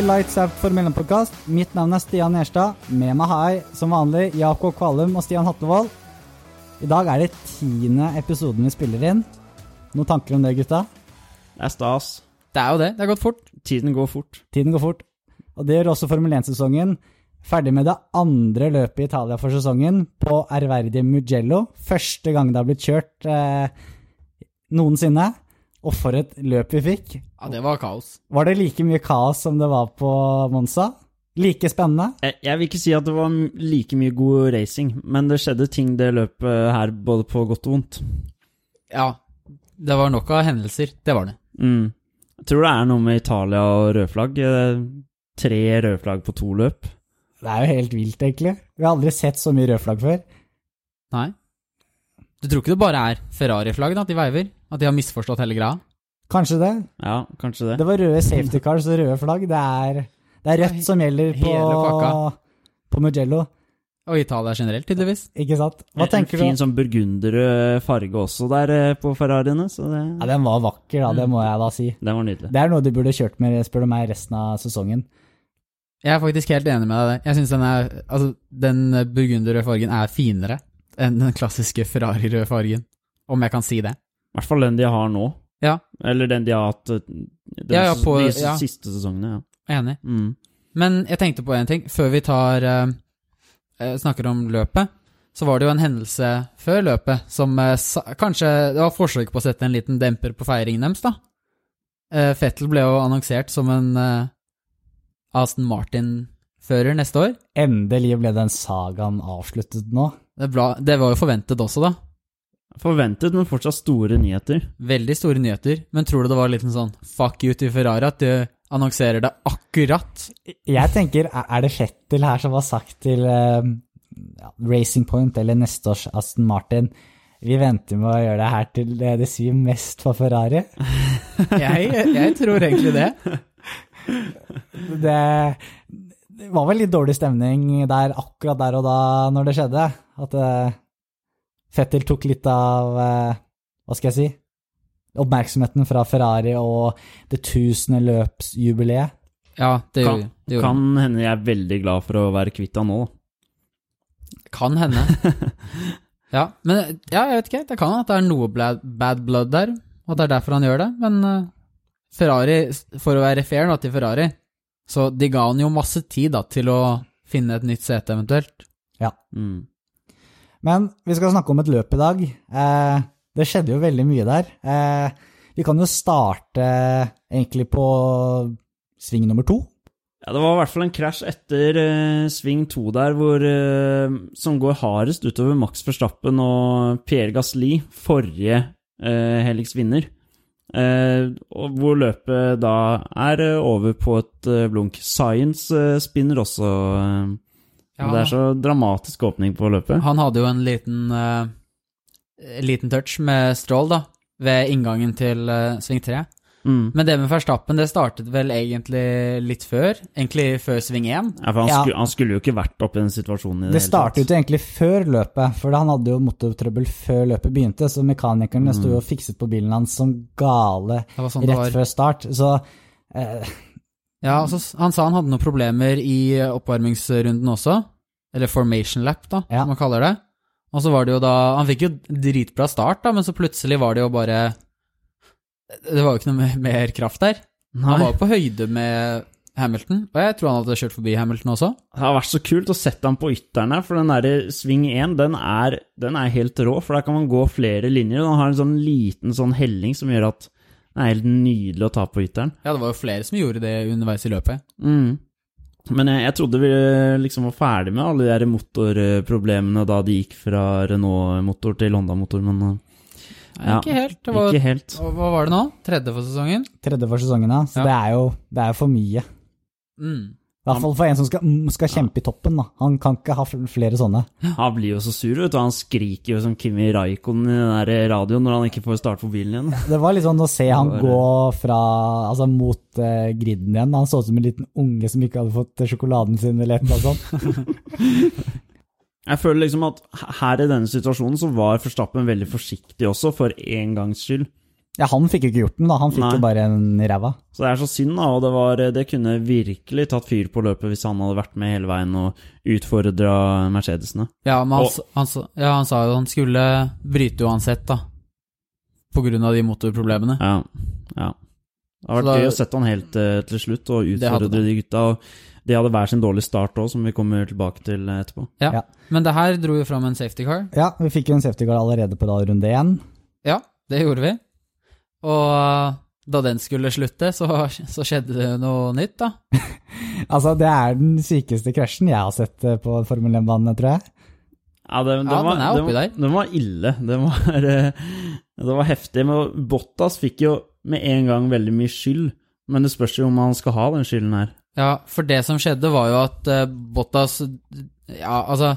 til 0.00 0.08
Lights 0.08 0.38
Out 0.40 0.52
for 0.56 0.72
1-podkast. 0.72 1.34
Mitt 1.52 1.74
navn 1.76 1.92
er 1.92 2.00
Stian 2.00 2.32
Gjerstad. 2.32 2.86
Med 2.88 3.12
meg 3.18 3.28
har 3.28 3.48
jeg 3.50 3.58
som 3.76 3.90
vanlig 3.92 4.30
Jakob 4.38 4.72
Kvalum 4.78 5.12
og 5.18 5.24
Stian 5.26 5.44
Hatlevold. 5.44 5.90
I 6.80 6.88
dag 6.88 7.10
er 7.12 7.24
det 7.24 7.42
tiende 7.44 8.06
episoden 8.16 8.64
vi 8.64 8.72
spiller 8.72 9.04
inn. 9.10 9.20
Noen 9.92 10.08
tanker 10.08 10.38
om 10.38 10.46
det, 10.46 10.54
gutta? 10.56 10.86
Det 11.52 11.66
er 11.66 11.74
stas. 11.74 12.08
Det 12.48 12.62
er 12.62 12.72
jo 12.72 12.80
det. 12.80 12.88
Det 12.96 13.04
har 13.04 13.10
gått 13.10 13.24
fort. 13.26 13.42
Tiden 13.60 13.92
går 13.98 14.08
fort. 14.08 14.40
Tiden 14.56 14.72
går 14.72 14.84
fort. 14.86 15.04
Og 15.60 15.68
det 15.68 15.76
gjør 15.76 15.92
også 15.92 16.08
Formel 16.08 16.38
1-sesongen. 16.38 16.96
Ferdig 17.52 17.76
med 17.76 17.90
det 17.90 17.98
andre 18.16 18.72
løpet 18.78 19.04
i 19.04 19.08
Italia 19.10 19.36
for 19.42 19.52
sesongen, 19.52 20.06
på 20.16 20.46
ærverdige 20.48 21.04
Mugello. 21.04 21.66
Første 21.76 22.32
gang 22.32 22.54
det 22.54 22.62
har 22.62 22.70
blitt 22.70 22.88
kjørt 22.88 23.28
eh, 23.28 23.68
noensinne. 24.80 25.28
Og 25.80 25.94
for 25.96 26.16
et 26.18 26.34
løp 26.44 26.74
vi 26.76 26.80
fikk. 26.84 27.14
Ja, 27.40 27.48
det 27.48 27.62
var 27.64 27.78
kaos. 27.80 28.18
Var 28.28 28.44
det 28.50 28.58
like 28.58 28.84
mye 28.84 29.00
kaos 29.00 29.40
som 29.46 29.56
det 29.60 29.68
var 29.70 29.86
på 29.96 30.10
Monza? 30.52 30.90
Like 31.40 31.70
spennende? 31.72 32.10
Jeg, 32.26 32.34
jeg 32.44 32.58
vil 32.58 32.68
ikke 32.68 32.80
si 32.82 32.92
at 32.92 33.06
det 33.06 33.14
var 33.16 33.30
like 33.56 33.96
mye 33.96 34.12
god 34.12 34.50
racing, 34.52 34.90
men 35.04 35.30
det 35.30 35.38
skjedde 35.40 35.70
ting 35.72 35.94
det 35.96 36.10
løpet 36.18 36.72
her, 36.74 36.92
både 36.92 37.24
på 37.30 37.46
godt 37.48 37.68
og 37.70 37.76
vondt. 37.78 38.00
Ja, 38.92 39.06
det 39.80 39.96
var 39.96 40.10
nok 40.12 40.28
av 40.36 40.44
hendelser. 40.50 40.92
Det 41.06 41.16
var 41.16 41.30
det. 41.30 41.36
Mm. 41.62 41.92
Jeg 42.40 42.48
tror 42.50 42.64
det 42.66 42.72
er 42.74 42.88
noe 42.90 43.04
med 43.04 43.20
Italia 43.22 43.62
og 43.78 43.94
rødflagg. 43.96 44.38
Eh, 44.44 44.82
Tre 45.40 45.60
rødflagg 45.80 46.20
på 46.26 46.34
to 46.36 46.50
løp. 46.58 46.84
Det 47.40 47.48
er 47.48 47.62
jo 47.64 47.68
helt 47.78 47.94
vilt, 47.96 48.20
egentlig. 48.26 48.50
Vi 48.76 48.84
har 48.84 48.92
aldri 48.92 49.12
sett 49.14 49.38
så 49.40 49.54
mye 49.56 49.70
rødflagg 49.70 50.02
før. 50.02 50.18
Nei. 51.16 51.28
Du 52.40 52.48
tror 52.48 52.62
ikke 52.62 52.72
det 52.72 52.80
bare 52.80 53.00
er 53.12 53.18
Ferrari-flagget 53.36 54.00
at 54.00 54.08
de 54.08 54.16
veiver? 54.16 54.50
At 54.72 54.80
de 54.80 54.86
har 54.88 54.94
misforstått 54.96 55.42
hele 55.42 55.56
greia? 55.58 55.74
Kanskje 56.30 56.58
det. 56.62 56.72
Ja, 57.02 57.24
kanskje 57.42 57.72
det. 57.72 57.78
Det 57.80 57.86
var 57.88 57.98
røde 58.00 58.20
safety 58.22 58.60
cars 58.62 58.86
og 58.88 59.00
røde 59.00 59.16
flagg. 59.20 59.48
Det 59.50 59.60
er, 59.60 60.04
det 60.46 60.52
er 60.54 60.62
rødt 60.64 60.84
som 60.86 61.00
gjelder 61.02 61.34
på, 61.40 61.50
Hele 61.50 61.80
pakka. 61.84 62.12
på 62.94 63.02
Mugello, 63.04 63.40
Og 64.10 64.16
Italia 64.18 64.54
generelt, 64.56 64.86
tydeligvis. 64.88 65.26
ikke 65.36 65.56
sant? 65.60 65.82
Hva 65.94 66.06
tenker 66.10 66.38
en 66.38 66.42
fin 66.46 66.56
du? 66.56 66.60
sånn 66.62 66.72
burgunderrød 66.74 67.82
farge 67.84 68.16
også 68.22 68.48
der 68.50 68.70
eh, 68.74 68.94
på 68.98 69.12
Ferrariene, 69.18 69.68
så 69.70 69.84
det, 69.90 70.00
Ja, 70.22 70.26
Den 70.32 70.42
var 70.46 70.62
vakker, 70.64 71.00
da. 71.04 71.12
Det 71.20 71.28
må 71.28 71.42
jeg 71.44 71.58
da 71.60 71.68
si. 71.70 71.88
den 72.00 72.16
var 72.16 72.24
nydelig. 72.24 72.50
Det 72.50 72.62
er 72.62 72.68
noe 72.72 72.80
du 72.80 72.90
burde 72.90 73.12
kjørt 73.12 73.36
med, 73.38 73.58
spør 73.66 73.84
du 73.84 73.90
meg, 73.92 74.08
resten 74.10 74.34
av 74.40 74.56
sesongen. 74.62 75.04
Jeg 76.02 76.14
er 76.14 76.22
faktisk 76.22 76.48
helt 76.54 76.66
enig 76.72 76.88
med 76.88 77.10
deg. 77.10 77.22
Jeg 77.28 77.34
synes 77.36 77.50
den 77.52 77.62
er 77.68 77.88
Altså, 78.08 78.34
den 78.50 78.80
burgunderrøde 79.14 79.64
fargen 79.66 79.90
er 79.92 80.06
finere 80.08 80.58
enn 80.98 81.18
den 81.20 81.32
klassiske 81.36 81.84
Ferrari-røde 81.86 82.46
fargen. 82.48 82.84
Om 83.30 83.42
jeg 83.46 83.50
kan 83.52 83.62
si 83.62 83.80
det. 83.84 83.92
I 83.94 84.38
hvert 84.38 84.48
fall 84.48 84.60
den 84.66 84.76
de 84.78 84.84
har 84.90 85.08
nå. 85.12 85.28
Ja. 85.62 85.76
Eller 86.04 86.26
den 86.30 86.44
de 86.46 86.52
har 86.56 86.70
hatt 86.72 86.84
de 86.86 87.00
Ja, 87.68 87.84
ja, 87.90 87.94
på- 87.94 88.18
de 88.20 88.30
ja. 88.40 88.56
siste 88.58 88.90
sesongene. 88.90 89.42
Ja. 89.68 89.78
Enig. 89.80 89.98
Mm. 90.02 90.36
Men 90.74 91.04
jeg 91.06 91.18
tenkte 91.18 91.42
på 91.44 91.54
en 91.54 91.66
ting. 91.66 91.84
Før 91.90 92.08
vi 92.10 92.20
tar 92.20 92.62
eh, 92.62 92.86
eh, 93.80 93.96
snakker 93.98 94.26
om 94.26 94.48
løpet, 94.50 94.88
så 95.34 95.46
var 95.46 95.58
det 95.58 95.66
jo 95.66 95.70
en 95.70 95.78
hendelse 95.82 96.30
før 96.58 96.82
løpet 96.82 97.28
som 97.30 97.58
eh, 97.58 97.76
sa, 97.76 98.02
Kanskje 98.18 98.48
det 98.74 98.80
var 98.82 98.90
forsøk 98.94 99.30
på 99.30 99.38
å 99.38 99.44
sette 99.44 99.62
en 99.66 99.72
liten 99.74 99.98
demper 99.98 100.32
på 100.32 100.46
feiringen 100.48 100.80
deres, 100.88 101.02
da. 101.02 101.14
Eh, 102.12 102.32
Fettel 102.34 102.66
ble 102.70 102.80
jo 102.82 102.96
annonsert 103.02 103.50
som 103.50 103.68
en 103.70 103.92
eh, 103.96 104.26
Aston 105.34 105.64
Martin-fører 105.70 106.96
neste 106.98 107.20
år. 107.22 107.36
Endelig 107.58 108.16
ble 108.18 108.32
den 108.34 108.50
sagaen 108.50 109.20
avsluttet 109.22 109.86
nå. 109.94 110.08
Det, 110.40 110.46
er 110.46 110.54
bra. 110.54 110.70
det 110.80 110.96
var 110.96 111.12
jo 111.12 111.18
forventet 111.20 111.60
også, 111.60 111.82
da. 111.84 111.90
Forventet, 112.80 113.34
men 113.36 113.48
fortsatt 113.50 113.76
store 113.76 114.16
nyheter. 114.20 114.62
Veldig 114.88 115.16
store 115.18 115.42
nyheter. 115.42 115.84
Men 115.92 116.06
tror 116.08 116.24
du 116.24 116.30
det 116.32 116.38
var 116.38 116.48
litt 116.48 116.64
en 116.64 116.72
sånn 116.72 116.94
fuck 117.04 117.44
you 117.44 117.52
til 117.58 117.72
Ferrari 117.74 118.08
at 118.08 118.22
du 118.22 118.30
annonserer 118.72 119.20
det 119.20 119.34
akkurat? 119.50 120.26
Jeg 120.64 120.94
tenker, 120.94 121.28
er 121.28 121.44
er 121.44 121.66
det 121.66 121.72
Fettel 121.74 122.24
her 122.24 122.40
som 122.40 122.56
har 122.56 122.64
sagt 122.64 122.96
til 123.04 123.26
eh, 123.28 123.70
ja, 124.40 124.52
Racing 124.70 125.04
Point 125.10 125.36
eller 125.42 125.58
neste 125.58 125.92
års 125.92 126.06
Aston 126.08 126.48
Martin 126.48 126.88
vi 127.40 127.56
venter 127.56 127.96
med 127.96 128.10
å 128.12 128.20
gjøre 128.20 128.40
det 128.40 128.48
her 128.52 128.66
til 128.76 128.90
det 129.00 129.12
det 129.22 129.28
svir 129.30 129.54
mest 129.56 130.02
for 130.04 130.16
Ferrari? 130.16 130.60
Jeg, 131.56 131.86
jeg 132.12 132.34
tror 132.36 132.60
egentlig 132.60 132.92
det. 132.92 133.06
Det, 135.00 135.20
det 136.40 136.48
var 136.54 136.66
vel 136.70 136.80
litt 136.82 136.92
dårlig 136.92 137.14
stemning 137.18 137.66
der 137.90 138.14
akkurat 138.16 138.58
der 138.60 138.78
og 138.78 138.84
da 138.86 138.98
når 139.34 139.48
det 139.50 139.56
skjedde. 139.58 139.86
At 140.24 140.36
uh, 140.40 140.72
Fettel 141.70 142.06
tok 142.08 142.24
litt 142.26 142.46
av 142.50 142.96
uh, 142.96 143.38
Hva 143.86 143.98
skal 143.98 144.10
jeg 144.10 144.16
si? 144.16 144.28
Oppmerksomheten 145.20 145.86
fra 145.88 146.04
Ferrari 146.06 146.54
og 146.58 146.98
det 147.30 147.40
tusende 147.46 148.00
løpsjubileet. 148.06 149.16
Ja, 149.58 149.72
det 149.92 150.04
Kan, 150.06 150.20
gjorde 150.22 150.28
det. 150.30 150.54
gjorde 150.54 150.68
kan 150.68 150.82
hende 151.02 151.24
jeg 151.24 151.30
er 151.32 151.46
veldig 151.50 151.78
glad 151.82 152.04
for 152.06 152.20
å 152.20 152.28
være 152.32 152.54
kvitt 152.54 152.78
han 152.78 152.88
nå. 152.88 153.00
Kan 154.54 154.78
hende. 154.80 155.02
ja, 156.36 156.46
men 156.64 157.00
ja, 157.10 157.24
jeg 157.26 157.40
vet 157.40 157.50
ikke. 157.50 157.64
Det 157.72 157.78
kan 157.80 157.98
at 157.98 158.08
det 158.08 158.20
er 158.20 158.28
noe 158.28 158.48
bad, 158.54 158.80
bad 159.02 159.24
blood 159.26 159.50
der, 159.52 159.74
og 160.06 160.14
at 160.14 160.22
det 160.22 160.28
er 160.28 160.34
derfor 160.36 160.56
han 160.56 160.68
gjør 160.68 160.84
det. 160.86 160.88
Men 161.02 161.18
uh, 161.26 161.48
Ferrari, 162.14 162.60
for 163.02 163.18
å 163.18 163.26
være 163.26 163.44
fair 163.46 163.68
nå 163.68 163.76
til 163.82 163.92
Ferrari, 163.94 164.30
så 164.90 165.08
de 165.14 165.28
ga 165.30 165.46
han 165.52 165.62
jo 165.62 165.70
masse 165.72 166.02
tid 166.10 166.34
da, 166.34 166.42
til 166.50 166.70
å 166.72 166.80
finne 167.30 167.56
et 167.56 167.66
nytt 167.68 167.86
sete 167.86 168.16
eventuelt. 168.16 168.66
Mm. 169.30 169.66
Men 170.66 170.90
vi 171.06 171.16
skal 171.16 171.32
snakke 171.32 171.54
om 171.54 171.62
et 171.62 171.70
løp 171.72 171.94
i 171.94 172.00
dag. 172.00 172.22
Eh, 172.26 173.02
det 173.38 173.46
skjedde 173.48 173.74
jo 173.74 173.82
veldig 173.82 174.06
mye 174.08 174.26
der. 174.28 174.48
Eh, 174.60 175.28
vi 175.56 175.66
kan 175.66 175.78
jo 175.80 175.88
starte 175.88 176.66
egentlig 177.30 177.68
på 177.72 177.84
sving 179.00 179.28
nummer 179.28 179.46
to. 179.46 179.62
Ja, 180.20 180.34
det 180.34 180.42
var 180.42 180.52
i 180.52 180.60
hvert 180.60 180.72
fall 180.74 180.84
en 180.84 180.92
krasj 180.92 181.22
etter 181.30 181.78
eh, 181.80 182.26
sving 182.32 182.66
to 182.68 182.90
der, 182.92 183.14
hvor, 183.16 183.40
eh, 183.40 184.18
som 184.36 184.58
går 184.60 184.76
hardest 184.82 185.24
utover 185.24 185.56
Max 185.56 185.80
Verstappen 185.86 186.42
og 186.44 187.00
Pierre 187.08 187.32
Gasli, 187.32 187.78
forrige 187.88 188.60
uh, 189.00 189.38
Helix 189.46 189.72
vinner. 189.72 190.10
Eh, 190.70 191.30
hvor 191.50 191.98
løpet 191.98 192.60
da 192.62 192.74
er 193.18 193.42
eh, 193.42 193.58
over 193.58 193.94
på 193.98 194.18
et 194.20 194.50
eh, 194.50 194.68
blunk. 194.70 195.00
Science 195.02 195.70
eh, 195.74 195.98
spinner 196.02 196.38
også. 196.42 196.66
og 197.98 198.12
Det 198.14 198.20
er 198.22 198.30
så 198.30 198.42
dramatisk 198.54 199.22
åpning 199.28 199.56
på 199.58 199.70
løpet. 199.72 200.00
Han 200.04 200.20
hadde 200.22 200.40
jo 200.40 200.48
en 200.48 200.64
liten, 200.64 201.10
eh, 201.10 202.60
liten 202.62 202.92
touch 202.92 203.18
med 203.20 203.56
Stroll 203.58 203.90
da, 203.90 204.04
ved 204.40 204.70
inngangen 204.72 205.16
til 205.18 205.48
eh, 205.48 205.80
sving 205.82 206.00
3. 206.04 206.24
Mm. 206.64 206.90
Men 206.94 207.06
det 207.08 207.14
med 207.18 207.28
Verstappen, 207.30 207.76
det 207.80 207.86
startet 207.88 208.26
vel 208.28 208.50
egentlig 208.52 209.00
litt 209.46 209.62
før, 209.64 209.96
egentlig 210.12 210.60
før 210.60 210.80
sving 210.84 211.06
1. 211.08 211.30
Ja, 211.40 211.52
for 211.54 211.60
han, 211.62 211.68
Ja. 211.70 211.78
Skulle, 211.82 211.96
han 211.96 212.10
skulle 212.12 212.34
jo 212.36 212.40
ikke 212.42 212.54
vært 212.58 212.84
oppe 212.84 212.98
i 213.00 213.04
den 213.06 213.14
situasjonen 213.14 213.62
i 213.64 213.66
det, 213.70 213.72
Det 213.78 213.82
startet 213.86 214.28
jo 214.28 214.36
egentlig 214.36 214.60
før 214.60 215.06
løpet, 215.16 215.56
for 215.56 215.72
han 215.72 215.88
hadde 215.88 216.12
jo 216.12 216.18
motortrøbbel 216.20 216.86
før 216.86 217.24
løpet 217.32 217.52
begynte, 217.56 217.88
så 217.88 218.04
mekanikerne 218.04 218.74
sto 218.76 218.88
jo 218.92 218.96
og 219.00 219.04
fikset 219.08 219.38
på 219.40 219.48
bilen 219.48 219.72
hans 219.72 219.96
som 219.96 220.12
gale 220.36 221.04
sånn 221.16 221.48
rett 221.48 221.56
var. 221.56 221.70
før 221.70 221.84
start. 221.88 222.28
Så 222.30 222.52
eh, 223.14 223.48
Ja, 224.22 224.42
altså, 224.44 224.60
han 224.76 224.92
sa 224.92 225.04
han 225.08 225.14
hadde 225.16 225.30
noen 225.32 225.40
problemer 225.40 225.96
i 225.96 226.36
oppvarmingsrunden 226.44 227.48
også, 227.48 227.78
eller 228.36 228.46
formation 228.52 229.02
lap, 229.02 229.24
da, 229.30 229.42
Ja. 229.48 229.62
som 229.64 229.68
man 229.72 229.76
kaller 229.80 230.00
det. 230.00 230.16
Og 230.72 230.82
så 230.84 230.90
var 230.92 231.04
det 231.04 231.14
jo 231.16 231.18
da 231.24 231.56
Han 231.56 231.66
fikk 231.66 231.80
jo 231.82 231.88
dritbra 232.06 232.68
start, 232.68 233.02
da, 233.02 233.10
men 233.12 233.24
så 233.24 233.32
plutselig 233.32 233.78
var 233.80 233.94
det 233.94 234.02
jo 234.04 234.10
bare 234.10 234.54
Det 235.86 236.02
var 236.02 236.14
jo 236.14 236.20
ikke 236.20 236.32
noe 236.32 236.48
mer, 236.62 236.94
kraft 236.96 237.22
der. 237.22 237.42
Han 237.84 238.02
var 238.02 238.16
på 238.18 238.26
høyde 238.30 238.66
med 238.70 239.28
Hamilton, 239.60 240.04
og 240.10 240.20
jeg 240.22 240.36
tror 240.38 240.48
han 240.48 240.58
hadde 240.62 240.76
kjørt 240.80 240.94
forbi 240.96 241.14
Hamilton 241.18 241.52
også. 241.54 241.70
Det 241.94 242.02
har 242.02 242.16
vært 242.16 242.30
så 242.30 242.40
kult 242.42 242.72
å 242.72 242.76
sette 242.76 243.06
ham 243.06 243.18
på 243.20 243.30
ytteren 243.34 243.74
her, 243.74 243.84
for 243.86 243.98
den 243.98 244.10
der 244.10 244.50
sving 244.54 244.86
1, 244.90 245.16
den 245.20 245.36
er, 245.38 245.78
den 246.00 246.18
er 246.18 246.32
helt 246.34 246.62
rå, 246.66 246.76
for 246.82 246.96
der 246.96 247.04
kan 247.06 247.18
man 247.18 247.28
gå 247.30 247.44
flere 247.50 247.90
linjer, 247.92 248.24
den 248.24 248.40
har 248.40 248.50
en 248.50 248.60
sånn 248.60 248.76
liten 248.82 249.36
sånn 249.36 249.54
helling 249.58 249.96
som 249.98 250.12
gjør 250.12 250.30
at 250.32 250.48
det 250.50 251.02
er 251.02 251.10
helt 251.12 251.26
nydelig 251.28 251.86
å 251.86 251.94
ta 251.94 252.06
på 252.10 252.22
ytteren. 252.24 252.54
Ja, 252.64 252.72
det 252.72 252.82
var 252.82 252.90
jo 252.90 252.98
flere 252.98 253.26
som 253.26 253.38
gjorde 253.38 253.62
det 253.62 253.74
underveis 253.92 254.26
i 254.26 254.32
løpet. 254.32 254.64
Mm. 254.82 255.18
Men 255.96 256.10
jeg, 256.12 256.24
jeg 256.26 256.36
trodde 256.38 256.60
vi 256.62 256.70
liksom 257.22 257.46
var 257.48 257.56
ferdig 257.56 257.94
med 257.94 258.04
alle 258.04 258.26
de 258.26 258.30
der 258.32 258.46
motorproblemene 258.50 259.86
da 259.88 260.00
de 260.06 260.18
gikk 260.18 260.34
fra 260.38 260.64
Renault-motor 260.90 261.78
til 261.80 261.96
Honda-motor, 261.96 262.42
men 262.44 262.58
Nei, 262.60 262.74
Ja, 263.58 263.80
ikke 263.80 263.94
helt. 263.96 264.18
Det 264.24 264.34
var, 264.34 264.52
ikke 264.52 264.62
helt. 264.62 264.96
Hva 265.00 265.10
hva 265.16 265.30
var 265.34 265.44
det 265.50 265.52
nå? 265.56 265.62
Tredje 265.84 266.12
for 266.16 266.22
sesongen? 266.22 266.66
tredje 266.82 267.08
for 267.08 267.18
sesongen, 267.18 267.50
ja. 267.50 267.62
Så 267.66 267.80
Ja. 267.80 267.84
det 267.84 267.96
er 267.96 268.12
jo 268.18 268.28
det 268.52 268.62
er 268.68 268.72
for 268.78 268.88
mye. 268.88 269.24
Mm. 270.00 270.36
I 270.60 270.68
hvert 270.70 270.82
fall 270.82 270.94
for 270.94 271.06
en 271.08 271.16
som 271.16 271.24
skal, 271.26 271.40
mm, 271.40 271.70
skal 271.72 271.88
kjempe 271.88 272.18
i 272.20 272.22
toppen. 272.22 272.56
da. 272.56 272.64
Han 272.80 272.98
kan 272.98 273.16
ikke 273.16 273.34
ha 273.34 273.44
flere 273.44 273.96
sånne. 273.96 274.26
Han 274.58 274.74
blir 274.76 274.90
jo 274.92 274.98
så 275.00 275.10
sur, 275.10 275.34
vet 275.40 275.50
du. 275.50 275.56
Han 275.58 275.72
skriker 275.72 276.34
jo 276.36 276.40
som 276.44 276.54
Kimi 276.54 276.92
Raikon 276.92 277.40
i 277.48 277.56
den 277.56 277.86
der 277.86 278.08
radioen 278.12 278.42
når 278.44 278.52
han 278.58 278.68
ikke 278.68 278.82
får 278.84 278.98
starte 279.00 279.20
på 279.24 279.30
bilen 279.32 279.70
igjen. 279.72 279.88
Det 279.88 279.98
var 279.98 280.12
litt 280.12 280.22
sånn 280.24 280.38
å 280.38 280.46
se 280.48 280.68
han 280.68 280.90
var- 280.90 281.00
gå 281.00 281.54
fra, 281.62 281.78
altså 282.30 282.46
mot 282.46 282.78
uh, 282.98 283.32
griden 283.32 283.72
igjen. 283.74 283.94
Han 283.94 284.06
så 284.06 284.20
ut 284.20 284.26
som 284.26 284.36
en 284.36 284.42
liten 284.44 284.66
unge 284.76 285.08
som 285.08 285.22
ikke 285.22 285.40
hadde 285.40 285.52
fått 285.56 285.88
sjokoladen 285.88 286.38
sin 286.38 286.60
eller 286.60 286.74
et 286.76 286.82
eller 286.82 286.94
annet 286.94 287.08
sånt. 287.08 288.60
Jeg 289.28 289.38
føler 289.42 289.60
liksom 289.66 289.82
at 289.86 289.98
her 290.40 290.62
i 290.64 290.66
denne 290.70 290.88
situasjonen 290.88 291.36
så 291.38 291.50
var 291.52 291.78
Forstappen 291.82 292.24
veldig 292.26 292.48
forsiktig 292.48 293.06
også, 293.10 293.34
for 293.36 293.52
en 293.56 293.94
gangs 293.98 294.22
skyld. 294.24 294.46
Ja, 294.98 295.06
han 295.06 295.28
fikk 295.30 295.44
jo 295.46 295.50
ikke 295.52 295.60
gjort 295.62 295.76
den, 295.78 295.86
da. 295.88 295.96
Han 296.02 296.10
fikk 296.12 296.24
Nei. 296.24 296.30
jo 296.34 296.40
bare 296.42 296.62
en 296.66 297.00
i 297.00 297.06
ræva. 297.08 297.30
Så 297.54 297.62
det 297.62 297.68
er 297.70 297.78
så 297.78 297.86
synd, 297.88 298.16
da, 298.18 298.24
og 298.34 298.40
det, 298.42 298.50
var, 298.52 298.80
det 298.96 299.04
kunne 299.08 299.36
virkelig 299.46 300.08
tatt 300.10 300.26
fyr 300.28 300.48
på 300.52 300.64
løpet 300.66 300.90
hvis 300.90 301.04
han 301.06 301.20
hadde 301.22 301.36
vært 301.38 301.54
med 301.60 301.72
hele 301.76 301.88
veien 301.88 302.16
og 302.18 302.40
utfordra 302.74 303.34
Mercedesene. 303.72 304.26
Ja, 304.48 304.58
men 304.64 304.80
han, 304.80 304.88
Og- 304.88 305.06
han, 305.14 305.30
ja, 305.62 305.74
han 305.76 305.86
sa 305.88 306.02
jo 306.08 306.16
han 306.18 306.26
skulle 306.28 306.64
bryte 307.04 307.46
uansett, 307.46 307.84
da. 307.88 308.00
På 309.14 309.22
grunn 309.24 309.44
av 309.46 309.54
de 309.56 309.62
motorproblemene. 309.66 310.36
Ja, 310.40 310.56
ja. 311.16 311.30
Det 312.00 312.08
har 312.08 312.22
vært 312.22 312.28
da- 312.32 312.36
gøy 312.40 312.48
å 312.50 312.56
sette 312.56 312.78
han 312.80 312.88
helt 312.88 313.16
eh, 313.20 313.40
til 313.44 313.58
slutt 313.60 313.90
og 313.94 314.10
utfordre 314.16 314.62
de 314.64 314.74
gutta. 314.80 315.00
Og 315.12 315.22
de 315.68 315.76
hadde 315.76 315.92
hver 315.92 316.10
sin 316.10 316.22
dårlige 316.22 316.46
start 316.48 316.78
òg, 316.80 316.90
som 316.92 317.04
vi 317.06 317.14
kommer 317.16 317.48
tilbake 317.48 317.84
til 317.86 318.06
eh, 318.08 318.20
etterpå. 318.24 318.46
Ja. 318.62 318.72
Ja. 318.80 318.84
Men 319.12 319.26
det 319.26 319.34
her 319.36 319.58
dro 319.60 319.76
jo 319.78 319.88
fram 319.88 320.06
en 320.08 320.18
safety 320.18 320.46
car. 320.48 320.68
Ja, 320.76 320.92
vi 321.00 321.12
fikk 321.12 321.32
jo 321.32 321.38
en 321.38 321.44
safety 321.44 321.68
car 321.68 321.80
allerede 321.80 322.18
på 322.18 322.28
da 322.30 322.38
runde 322.48 322.70
én. 322.70 322.94
Ja, 323.46 323.60
det 323.90 324.04
gjorde 324.04 324.24
vi. 324.24 324.32
Og 325.26 325.44
uh, 325.52 325.98
da 326.30 326.40
den 326.44 326.60
skulle 326.62 326.92
slutte, 326.94 327.32
så, 327.36 327.48
så 327.68 328.06
skjedde 328.06 328.36
det 328.36 328.48
noe 328.62 328.94
nytt, 328.96 329.18
da. 329.20 329.34
Altså, 330.30 330.52
det 330.58 330.68
er 330.68 330.98
den 330.98 331.14
sykeste 331.24 331.72
krasjen 331.74 332.10
jeg 332.10 332.18
har 332.18 332.32
sett 332.34 332.64
eh, 332.68 332.76
på 332.80 332.98
Formel 333.08 333.38
1-banene, 333.38 333.72
tror 333.78 333.94
jeg. 333.94 334.10
Ja, 334.84 335.00
det, 335.06 335.14
det 335.24 335.32
Ja, 335.32 335.38
var, 335.46 335.56
den 335.56 335.64
er 335.64 335.78
oppi 335.78 335.94
det 335.94 335.96
der. 335.96 336.12
Den 336.20 336.34
var 336.34 336.52
ille. 336.60 336.92
Det 337.08 337.18
var, 337.22 337.38
eh, 337.70 338.02
det 338.60 338.76
var 338.80 338.88
heftig. 338.88 339.24
Men 339.26 339.66
Bottas 339.70 340.18
fikk 340.20 340.44
jo 340.44 340.52
med 340.90 341.04
en 341.08 341.30
gang 341.30 341.48
veldig 341.52 341.74
mye 341.74 341.90
skyld. 341.90 342.28
Men 342.70 342.86
det 342.86 342.92
spørs 342.92 343.16
jo 343.18 343.30
om 343.30 343.40
han 343.42 343.56
skal 343.58 343.74
ha 343.78 343.88
den 343.96 344.06
skylden 344.06 344.36
her. 344.36 344.52
Ja, 344.78 345.00
for 345.10 345.26
det 345.26 345.40
som 345.44 345.58
skjedde, 345.58 345.90
var 345.90 346.08
jo 346.12 346.18
at 346.20 346.46
uh, 346.50 346.64
Bottas 346.70 347.40
Ja, 347.42 348.36
altså 348.46 348.76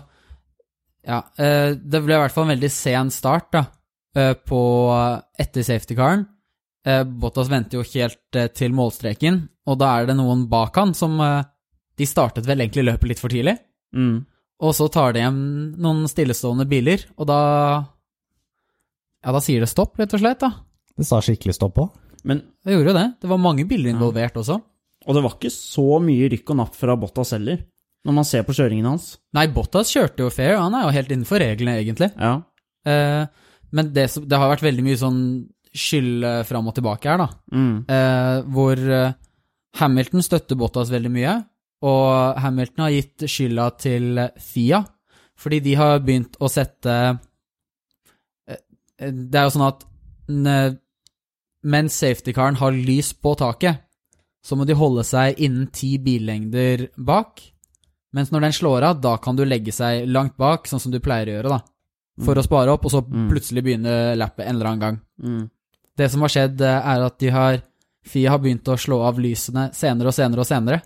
Ja, 1.06 1.20
uh, 1.38 1.76
det 1.78 2.02
ble 2.06 2.16
i 2.16 2.22
hvert 2.24 2.34
fall 2.34 2.48
en 2.48 2.54
veldig 2.56 2.72
sen 2.74 3.12
start, 3.14 3.52
da, 3.54 3.66
uh, 4.18 4.34
på 4.48 4.60
etter 5.40 5.66
safety-caren. 5.68 6.26
Eh, 6.84 7.04
Bottas 7.08 7.48
venter 7.48 7.78
jo 7.80 7.84
helt 7.94 8.38
til 8.58 8.74
målstreken, 8.76 9.38
og 9.72 9.78
da 9.80 9.94
er 10.02 10.10
det 10.10 10.18
noen 10.20 10.42
bak 10.52 10.76
han 10.76 10.92
som 10.94 11.14
De 11.96 12.06
startet 12.10 12.44
vel 12.44 12.60
egentlig 12.60 12.84
løpet 12.84 13.08
litt 13.08 13.22
for 13.22 13.32
tidlig, 13.32 13.54
Mm. 13.96 14.26
og 14.60 14.74
så 14.76 14.90
tar 14.92 15.14
de 15.14 15.22
hjem 15.22 15.38
noen 15.80 16.08
stillestående 16.12 16.66
biler, 16.68 17.06
og 17.16 17.28
da 17.30 17.38
Ja, 19.24 19.32
da 19.32 19.40
sier 19.40 19.62
det 19.64 19.70
stopp, 19.72 19.96
rett 19.98 20.12
og 20.14 20.20
slett, 20.20 20.40
da. 20.44 20.50
Det 20.98 21.06
sa 21.08 21.22
skikkelig 21.24 21.56
stopp 21.56 21.78
òg? 21.80 21.94
Men, 22.26 22.42
Det 22.66 22.74
gjorde 22.76 22.92
jo 22.92 22.98
det. 23.00 23.08
Det 23.22 23.30
var 23.30 23.38
mange 23.38 23.64
biler 23.68 23.94
involvert 23.94 24.36
også. 24.36 24.60
Og 25.06 25.18
det 25.18 25.24
var 25.26 25.38
ikke 25.38 25.54
så 25.54 26.00
mye 26.04 26.30
rykk 26.32 26.54
og 26.54 26.60
napp 26.62 26.76
fra 26.78 26.96
Bottas 27.00 27.34
heller, 27.36 27.64
når 28.04 28.18
man 28.18 28.28
ser 28.28 28.46
på 28.48 28.56
kjøringen 28.56 28.88
hans. 28.88 29.14
Nei, 29.36 29.48
Bottas 29.52 29.92
kjørte 29.94 30.26
jo 30.26 30.32
fair, 30.34 30.58
han 30.60 30.76
er 30.78 30.88
jo 30.88 30.96
helt 30.96 31.12
innenfor 31.14 31.44
reglene, 31.44 31.80
egentlig. 31.82 32.12
Ja. 32.18 32.36
Eh, 32.88 33.24
men 33.74 33.92
det, 33.96 34.08
det 34.30 34.40
har 34.40 34.52
vært 34.52 34.66
veldig 34.66 34.86
mye 34.86 35.00
sånn 35.00 35.22
skyld 35.74 36.26
eh, 36.28 36.42
fram 36.48 36.68
og 36.70 36.76
tilbake 36.78 37.10
her, 37.10 37.24
da. 37.24 37.30
Mm. 37.56 37.76
Eh, 37.90 38.36
hvor 38.54 38.82
eh, 39.00 39.16
Hamilton 39.80 40.26
støtter 40.26 40.60
Bottas 40.60 40.92
veldig 40.94 41.12
mye, 41.14 41.38
og 41.84 42.40
Hamilton 42.44 42.86
har 42.86 42.94
gitt 42.94 43.26
skylda 43.28 43.70
til 43.82 44.22
Fia, 44.40 44.84
fordi 45.40 45.60
de 45.66 45.74
har 45.80 46.04
begynt 46.06 46.38
å 46.40 46.48
sette 46.52 46.94
eh, 46.94 47.16
eh, 48.54 49.10
Det 49.10 49.40
er 49.40 49.50
jo 49.50 49.56
sånn 49.58 49.68
at 49.68 49.88
mens 51.64 51.98
safety-caren 52.00 52.60
har 52.62 52.76
lys 52.76 53.12
på 53.20 53.34
taket, 53.40 53.82
så 54.44 54.58
må 54.60 54.66
de 54.68 54.76
holde 54.76 55.04
seg 55.08 55.40
innen 55.40 55.68
ti 55.72 55.98
billengder 56.04 56.90
bak. 56.98 57.42
Mens 58.14 58.30
når 58.34 58.42
den 58.48 58.52
slår 58.60 58.84
av, 58.90 59.02
da 59.02 59.16
kan 59.18 59.36
du 59.40 59.46
legge 59.48 59.72
seg 59.74 60.06
langt 60.12 60.36
bak, 60.38 60.68
sånn 60.70 60.82
som 60.84 60.92
du 60.94 61.00
pleier 61.00 61.32
å 61.32 61.38
gjøre, 61.38 61.50
da. 61.50 61.62
For 62.24 62.38
å 62.38 62.44
spare 62.46 62.70
opp, 62.76 62.84
og 62.86 62.92
så 62.94 63.02
Mm. 63.02 63.30
plutselig 63.32 63.64
begynne 63.64 64.16
lappet 64.20 64.46
en 64.46 64.56
eller 64.56 64.66
annen 64.70 64.80
gang. 64.80 65.00
Mm. 65.24 65.50
Det 65.98 66.12
som 66.12 66.22
har 66.22 66.30
skjedd, 66.30 66.62
eh, 66.62 66.82
er 66.94 67.06
at 67.06 67.18
de 67.20 67.30
har 67.30 67.62
Fia 68.06 68.32
har 68.32 68.40
begynt 68.40 68.68
å 68.68 68.76
slå 68.76 68.98
av 69.08 69.16
lysene 69.18 69.70
senere 69.74 70.08
og 70.08 70.14
senere 70.14 70.40
og 70.40 70.46
senere. 70.46 70.82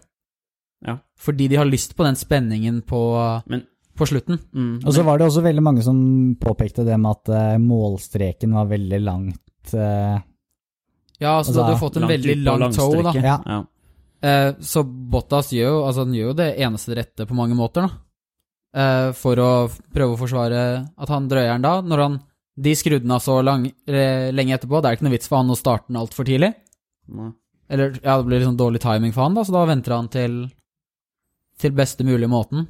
Ja. 0.86 1.00
Fordi 1.18 1.48
de 1.50 1.56
har 1.56 1.66
lyst 1.66 1.96
på 1.98 2.04
den 2.06 2.14
spenningen 2.16 2.84
på, 2.86 3.42
Men 3.48 3.64
på 3.98 4.06
slutten. 4.06 4.38
mm. 4.54 4.86
Og 4.86 4.94
så 4.94 5.04
var 5.04 5.18
det 5.18 5.26
også 5.28 5.42
veldig 5.42 5.64
mange 5.64 5.82
som 5.82 6.36
påpekte 6.40 6.86
det 6.86 7.00
med 7.00 7.10
at 7.12 7.30
eh, 7.30 7.58
målstreken 7.58 8.54
var 8.54 8.68
veldig 8.68 9.02
langt. 9.04 9.42
Ja, 11.22 11.38
så 11.42 11.50
Altså, 11.50 11.54
du 11.56 11.62
hadde 11.64 11.80
fått 11.82 11.98
en 11.98 12.10
veldig 12.10 12.36
lang 12.46 12.68
toe, 12.76 13.04
da. 13.06 13.14
Ja. 13.16 13.38
Ja. 13.46 13.60
Eh, 14.28 14.52
så 14.66 14.84
Bottas 14.84 15.52
gjør 15.54 15.72
jo, 15.72 15.80
altså, 15.86 16.06
gjør 16.10 16.32
jo 16.32 16.38
det 16.38 16.50
eneste 16.66 16.98
rette 16.98 17.28
på 17.30 17.38
mange 17.38 17.58
måter, 17.58 17.88
da. 17.88 18.04
Eh, 18.78 19.10
for 19.18 19.40
å 19.42 19.50
prøve 19.94 20.14
å 20.14 20.20
forsvare 20.20 20.62
at 20.86 21.14
han 21.14 21.30
drøyer 21.32 21.56
den 21.56 21.66
da. 21.66 21.80
Når 21.82 22.04
han 22.06 22.20
De 22.58 22.72
skrudde 22.74 23.06
den 23.06 23.14
av 23.14 23.22
så 23.22 23.36
lang, 23.46 23.68
lenge 23.86 24.56
etterpå, 24.56 24.80
det 24.82 24.90
er 24.90 24.96
ikke 24.98 25.06
noe 25.06 25.14
vits 25.14 25.30
for 25.30 25.38
han 25.38 25.54
å 25.54 25.58
starte 25.60 25.92
den 25.92 26.00
altfor 26.02 26.26
tidlig. 26.26 26.56
Nei. 27.14 27.28
Eller, 27.70 28.00
ja, 28.02 28.16
det 28.18 28.26
blir 28.26 28.42
sånn 28.42 28.58
dårlig 28.58 28.82
timing 28.82 29.14
for 29.14 29.28
han, 29.28 29.36
da, 29.38 29.44
så 29.46 29.54
da 29.54 29.62
venter 29.70 29.94
han 29.94 30.08
til 30.10 30.40
til 31.62 31.74
beste 31.78 32.06
mulige 32.06 32.30
måten. 32.32 32.68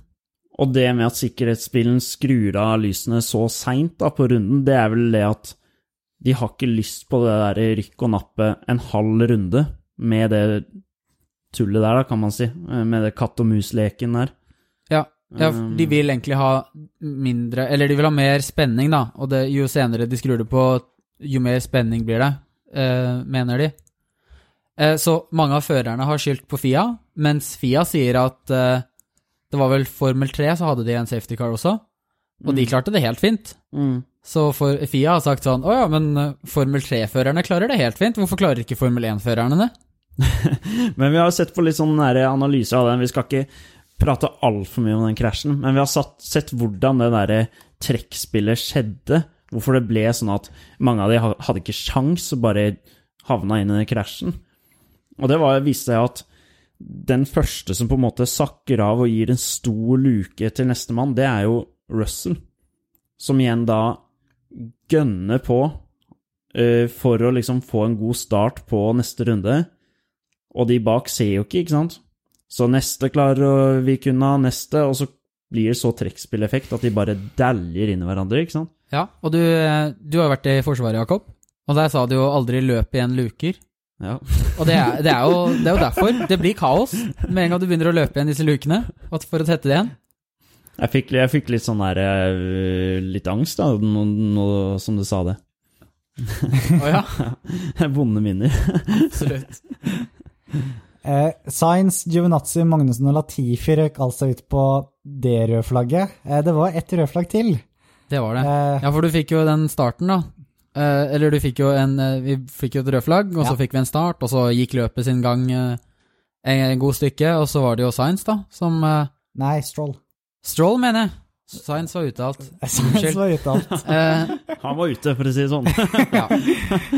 Og 0.57 0.73
det 0.73 0.88
med 0.95 1.09
at 1.09 1.19
sikkerhetsbilen 1.19 1.99
skrur 2.01 2.57
av 2.57 2.79
lysene 2.81 3.21
så 3.21 3.45
seint 3.51 3.99
på 3.99 4.29
runden, 4.31 4.63
det 4.65 4.77
er 4.79 4.94
vel 4.94 5.09
det 5.13 5.23
at 5.27 5.53
de 6.24 6.34
har 6.34 6.50
ikke 6.54 6.69
lyst 6.69 7.08
på 7.10 7.19
det 7.24 7.36
der 7.44 7.75
rykk 7.78 8.04
og 8.08 8.10
nappe 8.16 8.48
en 8.68 8.80
halv 8.92 9.28
runde 9.31 9.66
med 9.98 10.31
det 10.34 10.44
tullet 11.56 11.81
der, 11.81 12.00
da, 12.02 12.04
kan 12.10 12.19
man 12.19 12.34
si. 12.34 12.46
eh, 12.46 12.84
Med 12.84 13.04
det 13.06 13.16
katt 13.16 13.40
og 13.40 13.48
mus-leken 13.50 14.14
der. 14.18 14.34
Ja, 14.92 15.06
ja, 15.38 15.50
Um, 15.50 15.75
de 15.75 15.86
vil 15.92 16.08
egentlig 16.08 16.38
ha 16.40 16.64
mindre 17.02 17.66
Eller 17.68 17.90
de 17.90 17.96
vil 17.98 18.06
ha 18.08 18.12
mer 18.12 18.40
spenning, 18.40 18.90
da. 18.94 19.10
Og 19.19 19.30
det, 19.30 19.50
jo 19.52 19.66
senere 19.68 20.08
de 20.08 20.18
skrur 20.19 20.38
det 20.40 20.48
på, 20.48 20.62
jo 21.19 21.40
mer 21.44 21.60
spenning 21.60 22.06
blir 22.08 22.19
det, 22.24 22.30
eh, 22.74 23.24
mener 23.25 23.58
de. 23.58 23.72
Eh, 24.78 24.96
så 24.96 25.28
mange 25.36 25.58
av 25.58 25.66
førerne 25.66 26.06
har 26.06 26.18
skyldt 26.22 26.48
på 26.48 26.60
Fia, 26.62 26.86
mens 27.18 27.56
Fia 27.58 27.84
sier 27.84 28.19
at 28.22 28.54
eh, 28.54 28.86
det 29.52 29.60
var 29.60 29.72
vel 29.74 29.86
Formel 29.90 30.30
3, 30.30 30.56
så 30.60 30.69
hadde 30.69 30.86
de 30.86 30.96
en 30.96 31.08
safety 31.10 31.36
car 31.36 31.52
også, 31.56 31.74
og 32.46 32.56
de 32.56 32.66
klarte 32.69 32.92
det 32.94 33.02
helt 33.02 33.19
fint. 33.19 33.56
Mm. 33.74 34.04
Så 34.25 34.50
for 34.56 34.80
Fia 34.90 35.16
har 35.16 35.24
sagt 35.24 35.45
sånn 35.47 35.64
Å 35.64 35.71
ja, 35.71 35.83
men 35.92 36.07
eh, 36.19 36.33
Formel 36.50 36.83
3-førerne 36.83 37.44
klarer 37.47 37.71
det 37.71 37.80
helt 37.80 38.00
fint, 38.00 38.18
hvorfor 38.19 38.40
klarer 38.40 38.64
ikke 38.64 38.80
Formel 38.80 39.07
1-førerne 39.07 39.59
det? 39.62 39.69
Men 41.00 41.12
vi 41.14 41.19
har 41.21 41.30
sett 41.31 41.54
på 41.54 41.62
litt 41.62 41.78
sånn 41.78 42.00
analyse 42.02 42.74
av 42.74 42.88
den. 42.90 43.04
Vi 43.04 43.09
skal 43.12 43.28
ikke 43.28 43.44
prate 44.02 44.31
altfor 44.45 44.86
mye 44.86 44.95
om 44.97 45.06
den 45.06 45.18
krasjen, 45.18 45.59
men 45.62 45.76
vi 45.76 45.81
har 45.81 45.90
satt, 45.90 46.16
sett 46.21 46.54
hvordan 46.54 47.02
det 47.02 47.09
der 47.14 47.33
trekkspillet 47.86 48.62
skjedde. 48.62 49.24
Hvorfor 49.54 49.78
det 49.78 49.88
ble 49.88 50.04
sånn 50.14 50.33
at 50.33 50.50
mange 50.83 51.06
av 51.06 51.14
de 51.14 51.21
hadde 51.21 51.62
ikke 51.62 51.76
sjans 51.76 52.26
og 52.36 52.42
bare 52.44 52.66
havna 53.30 53.62
inn 53.62 53.71
i 53.71 53.78
den 53.80 53.90
krasjen. 53.90 54.33
Og 55.18 55.31
det 55.31 55.40
var, 55.42 55.62
viste 55.66 55.94
seg 55.94 56.04
at 56.04 56.24
den 56.78 57.24
første 57.26 57.74
som 57.74 57.90
på 57.90 57.97
en 57.97 58.04
måte 58.06 58.28
sakker 58.30 58.81
av 58.83 59.02
og 59.06 59.09
gir 59.09 59.31
en 59.33 59.42
stor 59.42 59.97
luke 60.02 60.52
til 60.54 60.69
nestemann, 60.69 61.16
det 61.18 61.26
er 61.26 61.47
jo 61.47 61.62
Russell. 61.90 62.38
Som 63.18 63.40
igjen 63.42 63.66
da 63.66 63.97
gønner 64.90 65.42
på 65.44 65.59
uh, 65.68 66.85
for 66.90 67.21
å 67.21 67.33
liksom 67.35 67.61
få 67.66 67.85
en 67.87 67.97
god 67.99 68.19
start 68.19 68.64
på 68.69 68.81
neste 68.97 69.28
runde. 69.30 69.61
Og 70.57 70.69
de 70.69 70.80
bak 70.83 71.11
ser 71.11 71.35
jo 71.35 71.45
ikke, 71.45 71.64
ikke 71.64 71.76
sant? 71.76 71.99
Så 72.47 72.69
neste 72.71 73.11
klarer 73.11 73.81
vi 73.85 73.97
kunne 74.02 74.18
unna, 74.18 74.49
neste, 74.49 74.81
og 74.87 74.95
så 74.97 75.09
blir 75.52 75.71
det 75.71 75.80
så 75.80 75.92
trekkspilleffekt 75.95 76.73
at 76.76 76.83
de 76.83 76.92
bare 76.95 77.16
dæljer 77.40 77.94
inn 77.94 78.04
i 78.04 78.07
hverandre, 78.07 78.42
ikke 78.44 78.56
sant? 78.56 78.71
Ja, 78.92 79.06
og 79.21 79.33
du, 79.35 79.40
eh, 79.40 79.94
du 79.99 80.19
har 80.21 80.31
vært 80.31 80.47
i 80.47 80.61
Forsvaret, 80.64 81.02
Jakob, 81.02 81.26
og 81.68 81.76
der 81.76 81.92
sa 81.92 82.06
du 82.07 82.16
jo 82.16 82.30
aldri 82.31 82.61
løp 82.64 82.95
igjen 82.95 83.16
luker. 83.19 83.59
Ja. 84.04 84.16
Og 84.57 84.68
det 84.69 84.76
er, 84.78 84.99
det, 85.04 85.11
er 85.11 85.23
jo, 85.26 85.40
det 85.57 85.68
er 85.68 85.73
jo 85.73 85.81
derfor. 85.81 86.11
Det 86.30 86.37
blir 86.40 86.57
kaos 86.57 86.94
med 87.28 87.44
en 87.44 87.54
gang 87.54 87.61
du 87.61 87.66
begynner 87.66 87.90
å 87.90 87.95
løpe 87.97 88.19
igjen 88.19 88.30
disse 88.30 88.45
lukene. 88.45 88.83
For 89.09 89.42
å 89.42 89.47
tette 89.47 89.66
det 89.66 89.73
igjen. 89.73 89.90
Jeg 90.78 90.90
fikk, 90.94 91.12
jeg 91.18 91.31
fikk 91.34 91.48
litt 91.50 91.64
sånn 91.66 91.80
der 91.81 91.98
eh, 92.04 93.00
Litt 93.02 93.28
angst, 93.31 93.57
da, 93.57 93.72
nå, 93.81 94.04
nå 94.38 94.48
som 94.84 94.98
du 95.00 95.04
sa 95.07 95.24
det. 95.26 95.38
Å 96.78 96.92
ja, 96.92 97.02
Vonde 97.96 98.22
minner. 98.26 98.54
absolutt. 99.07 99.62
Eh, 101.07 101.30
Sainz, 101.48 102.02
Giovinazzi, 102.12 102.66
Magnussen 102.68 103.07
og 103.07 103.14
Latifi 103.16 103.78
røk 103.80 103.96
altså 104.04 104.28
ut 104.28 104.42
på 104.52 104.64
det 105.07 105.38
røde 105.48 105.62
flagget. 105.64 106.18
Eh, 106.28 106.42
det 106.44 106.52
var 106.52 106.74
ett 106.76 106.92
rødt 107.00 107.12
flagg 107.14 107.30
til. 107.31 107.54
Det 108.12 108.19
var 108.19 108.36
det. 108.36 108.42
Eh, 108.44 108.81
Ja, 108.84 108.92
for 108.92 109.06
du 109.06 109.07
fikk 109.14 109.31
jo 109.31 109.46
den 109.48 109.69
starten, 109.72 110.12
da. 110.12 110.18
Eh, 110.76 111.14
eller 111.16 111.31
du 111.31 111.38
fikk 111.40 111.62
jo 111.64 111.69
en 111.72 111.94
eh, 112.04 112.18
Vi 112.26 112.36
fikk 112.52 112.76
jo 112.76 112.84
et 112.84 112.92
rødt 112.98 113.06
flagg, 113.07 113.31
og 113.40 113.48
så 113.48 113.56
fikk 113.56 113.78
vi 113.78 113.80
en 113.86 113.88
start, 113.88 114.19
og 114.28 114.34
så 114.34 114.50
gikk 114.52 114.76
løpet 114.81 115.07
sin 115.07 115.22
gang 115.24 115.46
eh, 115.48 115.78
en, 116.44 116.66
en 116.74 116.80
god 116.84 117.00
stykke, 117.00 117.31
og 117.40 117.48
så 117.48 117.64
var 117.64 117.80
det 117.80 117.88
jo 117.88 117.94
Science, 117.96 118.28
da, 118.28 118.42
som 118.52 118.84
eh, 118.84 119.07
nei, 119.40 119.56
Stroll. 119.64 119.96
Stroll, 120.47 120.77
mener 120.81 121.06
jeg. 121.07 121.16
Science 121.47 121.95
var 121.95 122.04
ute 122.09 122.23
alt. 122.25 122.42
Sainz 122.68 123.13
var 123.16 123.30
ute 123.31 123.51
alt. 123.54 123.69
Eh, 123.95 124.31
Han 124.66 124.75
var 124.75 124.89
ute, 124.92 125.13
for 125.16 125.30
å 125.30 125.31
si 125.31 125.45
det 125.45 125.51
sånn. 125.51 125.68
ja. 126.18 126.25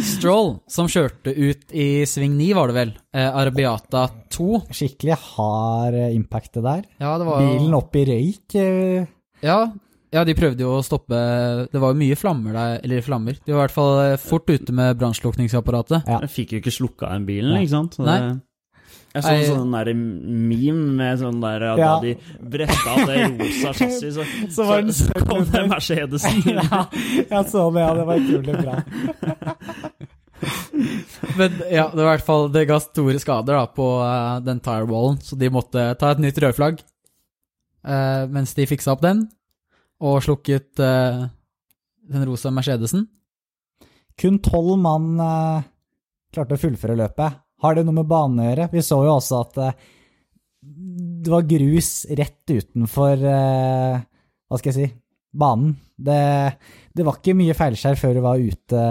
Stroll, 0.06 0.56
som 0.74 0.89
kjørte 0.89 1.34
ut 1.38 1.70
i 1.77 1.86
sving 2.10 2.34
9, 2.39 2.48
var 2.58 2.72
det 2.72 2.77
vel. 2.79 2.94
Eh, 3.13 3.27
Arabiata 3.44 4.08
2. 4.34 4.48
Skikkelig 4.74 5.20
hard 5.36 6.00
eh, 6.00 6.15
impact 6.18 6.58
det 6.58 6.65
der. 6.65 6.82
Ja, 6.98 7.13
det 7.22 7.27
var 7.29 7.46
Bilen 7.46 7.77
opp 7.77 7.94
i 8.01 8.06
røyk. 8.10 8.58
eh, 8.58 9.06
Ja, 9.46 9.60
Ja, 10.10 10.24
de 10.25 10.34
prøvde 10.34 10.63
jo 10.65 10.72
å 10.79 10.82
stoppe 10.82 11.13
Det 11.70 11.77
var 11.77 11.91
jo 11.94 12.00
mye 12.00 12.15
flammer 12.18 12.56
der, 12.58 12.79
eller 12.82 13.03
flammer. 13.06 13.36
De 13.46 13.53
var 13.53 13.60
i 13.60 13.63
hvert 13.68 13.75
fall 13.77 13.91
eh, 14.08 14.15
fort 14.18 14.50
ute 14.50 14.74
med 14.74 14.98
brannslukningsapparatet. 14.98 16.10
Ja. 16.10 16.24
Jeg 16.25 16.34
fikk 16.34 16.56
jo 16.56 16.62
ikke 16.63 16.74
slukka 16.74 17.12
den 17.13 17.27
bilen, 17.29 17.53
ikke 17.62 17.75
sant? 17.75 18.00
Så 18.00 18.08
Nei. 18.10 18.18
Jeg 19.20 19.48
så 19.48 19.54
en 19.54 19.60
sånn 19.64 19.76
der 19.76 19.90
meme 19.96 20.86
med 21.00 21.14
sånn 21.22 21.40
der 21.44 21.60
at 21.72 21.78
Ja. 21.80 21.90
Da 21.90 21.96
de 22.04 22.12
bretta 22.54 22.90
av 22.94 23.00
det 23.10 23.16
rosa 23.28 23.70
chassiset, 23.74 24.14
så, 24.16 24.22
Så 24.56 24.62
så, 24.68 24.74
så, 25.00 25.06
kom 25.26 25.42
det. 25.50 25.62
Mercedesen. 25.70 26.36
ja, 26.60 26.80
jeg 27.30 27.44
så 27.52 27.62
det, 27.76 27.82
ja. 27.84 27.92
Det 27.98 28.06
var 28.10 28.16
utrolig 28.24 28.56
bra. 28.60 28.76
Men 31.40 31.50
ja, 31.68 31.86
det 31.92 32.00
var 32.00 32.06
i 32.06 32.14
hvert 32.14 32.24
fall 32.24 32.46
Det 32.54 32.62
ga 32.70 32.78
store 32.80 33.20
skader 33.20 33.58
da 33.58 33.66
på 33.76 33.88
uh, 34.00 34.40
den 34.44 34.60
tirewallen, 34.64 35.18
så 35.24 35.36
de 35.36 35.50
måtte 35.52 35.82
ta 36.00 36.08
et 36.14 36.22
nytt 36.24 36.40
rødflagg 36.40 36.76
uh, 36.80 38.24
mens 38.32 38.56
de 38.56 38.70
fiksa 38.70 38.90
opp 38.96 39.04
den, 39.04 39.20
og 40.00 40.24
slukket 40.24 40.80
uh, 40.80 41.28
den 42.10 42.26
rosa 42.28 42.50
Mercedesen. 42.56 43.02
Kun 44.20 44.40
tolv 44.44 44.76
mann 44.80 45.20
klarte 46.34 46.58
å 46.58 46.60
fullføre 46.60 46.98
løpet. 47.00 47.30
Har 47.63 47.75
det 47.75 47.86
noe 47.88 47.98
med 47.98 48.08
banen 48.10 48.42
å 48.42 48.48
gjøre? 48.50 48.70
Vi 48.74 48.84
så 48.86 49.01
jo 49.04 49.16
også 49.18 49.42
at 49.44 49.60
eh, 49.63 49.88
det 51.24 51.32
var 51.32 51.48
grus 51.48 51.92
rett 52.20 52.51
utenfor 52.51 53.25
eh, 53.32 54.00
Hva 54.50 54.60
skal 54.60 54.72
jeg 54.72 54.78
si 54.78 54.88
banen. 55.39 55.75
Det, 55.96 56.22
det 56.96 57.06
var 57.06 57.20
ikke 57.20 57.38
mye 57.38 57.56
feilskjær 57.58 58.00
før 58.00 58.16
du 58.18 58.24
var 58.25 58.42
ute, 58.42 58.86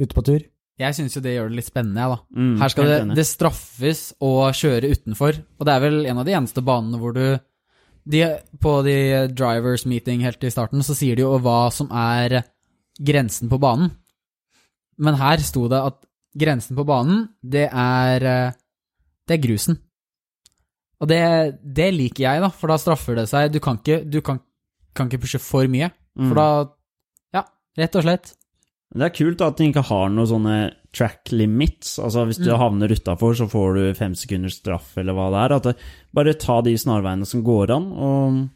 ute 0.00 0.16
på 0.16 0.24
tur. 0.26 0.42
Jeg 0.80 0.96
syns 0.96 1.14
jo 1.14 1.22
det 1.22 1.36
gjør 1.36 1.52
det 1.52 1.60
litt 1.60 1.70
spennende, 1.70 2.06
da. 2.10 2.18
Mm, 2.34 2.54
Her 2.58 2.72
skal 2.72 2.88
det, 2.90 2.98
det 3.14 3.26
straffes 3.28 4.00
å 4.24 4.32
kjøre 4.50 4.90
utenfor, 4.90 5.38
og 5.58 5.68
det 5.68 5.74
er 5.74 5.84
vel 5.84 6.00
en 6.10 6.20
av 6.20 6.26
de 6.26 6.34
eneste 6.34 6.64
banene 6.66 6.98
hvor 7.00 7.14
du 7.14 7.26
de, 8.04 8.20
På 8.60 8.82
de 8.84 8.96
drivers 9.32 9.86
meeting 9.88 10.20
helt 10.26 10.42
i 10.44 10.50
starten, 10.52 10.82
så 10.84 10.92
sier 10.92 11.16
de 11.16 11.24
jo 11.24 11.38
hva 11.40 11.70
som 11.72 11.88
er 11.88 12.42
grensen 13.00 13.48
på 13.48 13.56
banen. 13.62 13.94
Men 15.00 15.16
her 15.16 15.40
sto 15.40 15.64
det 15.72 15.80
at 15.80 16.02
grensen 16.38 16.76
på 16.76 16.84
banen, 16.88 17.28
det 17.42 17.68
er 17.70 18.24
eh, 18.30 18.52
Det 19.28 19.38
er 19.38 19.42
grusen. 19.46 19.78
Og 21.00 21.08
det, 21.10 21.20
det 21.64 21.90
liker 21.94 22.22
jeg, 22.26 22.40
da, 22.44 22.48
for 22.52 22.68
da 22.72 22.76
straffer 22.80 23.16
det 23.18 23.26
seg. 23.30 23.50
Du 23.52 23.58
kan 23.60 23.78
ikke, 23.80 24.02
du 24.08 24.20
kan, 24.24 24.38
kan 24.96 25.08
ikke 25.10 25.22
pushe 25.26 25.40
for 25.42 25.66
mye, 25.70 25.90
Mm. 26.14 26.28
for 26.30 26.34
da 26.38 26.48
Ja, 27.34 27.40
rett 27.76 27.96
og 27.98 28.04
slett. 28.04 28.28
Det 28.94 29.02
er 29.02 29.10
kult 29.10 29.40
at 29.42 29.56
de 29.58 29.64
ikke 29.66 29.82
har 29.88 30.08
noen 30.14 30.28
sånne 30.30 30.58
track 30.94 31.32
limits. 31.34 31.96
Altså 31.98 32.22
Hvis 32.28 32.38
du 32.38 32.52
Mm. 32.52 32.58
havner 32.60 32.88
utafor, 32.94 33.34
så 33.34 33.48
får 33.50 33.74
du 33.74 33.94
fem 33.98 34.14
sekunders 34.14 34.60
straff, 34.60 34.92
eller 34.96 35.12
hva 35.12 35.30
det 35.32 35.40
er. 35.42 35.56
At 35.56 35.62
det, 35.64 35.76
bare 36.14 36.34
ta 36.38 36.60
de 36.62 36.76
snarveiene 36.78 37.26
som 37.26 37.42
går 37.42 37.70
an, 37.74 37.90
og 37.92 38.48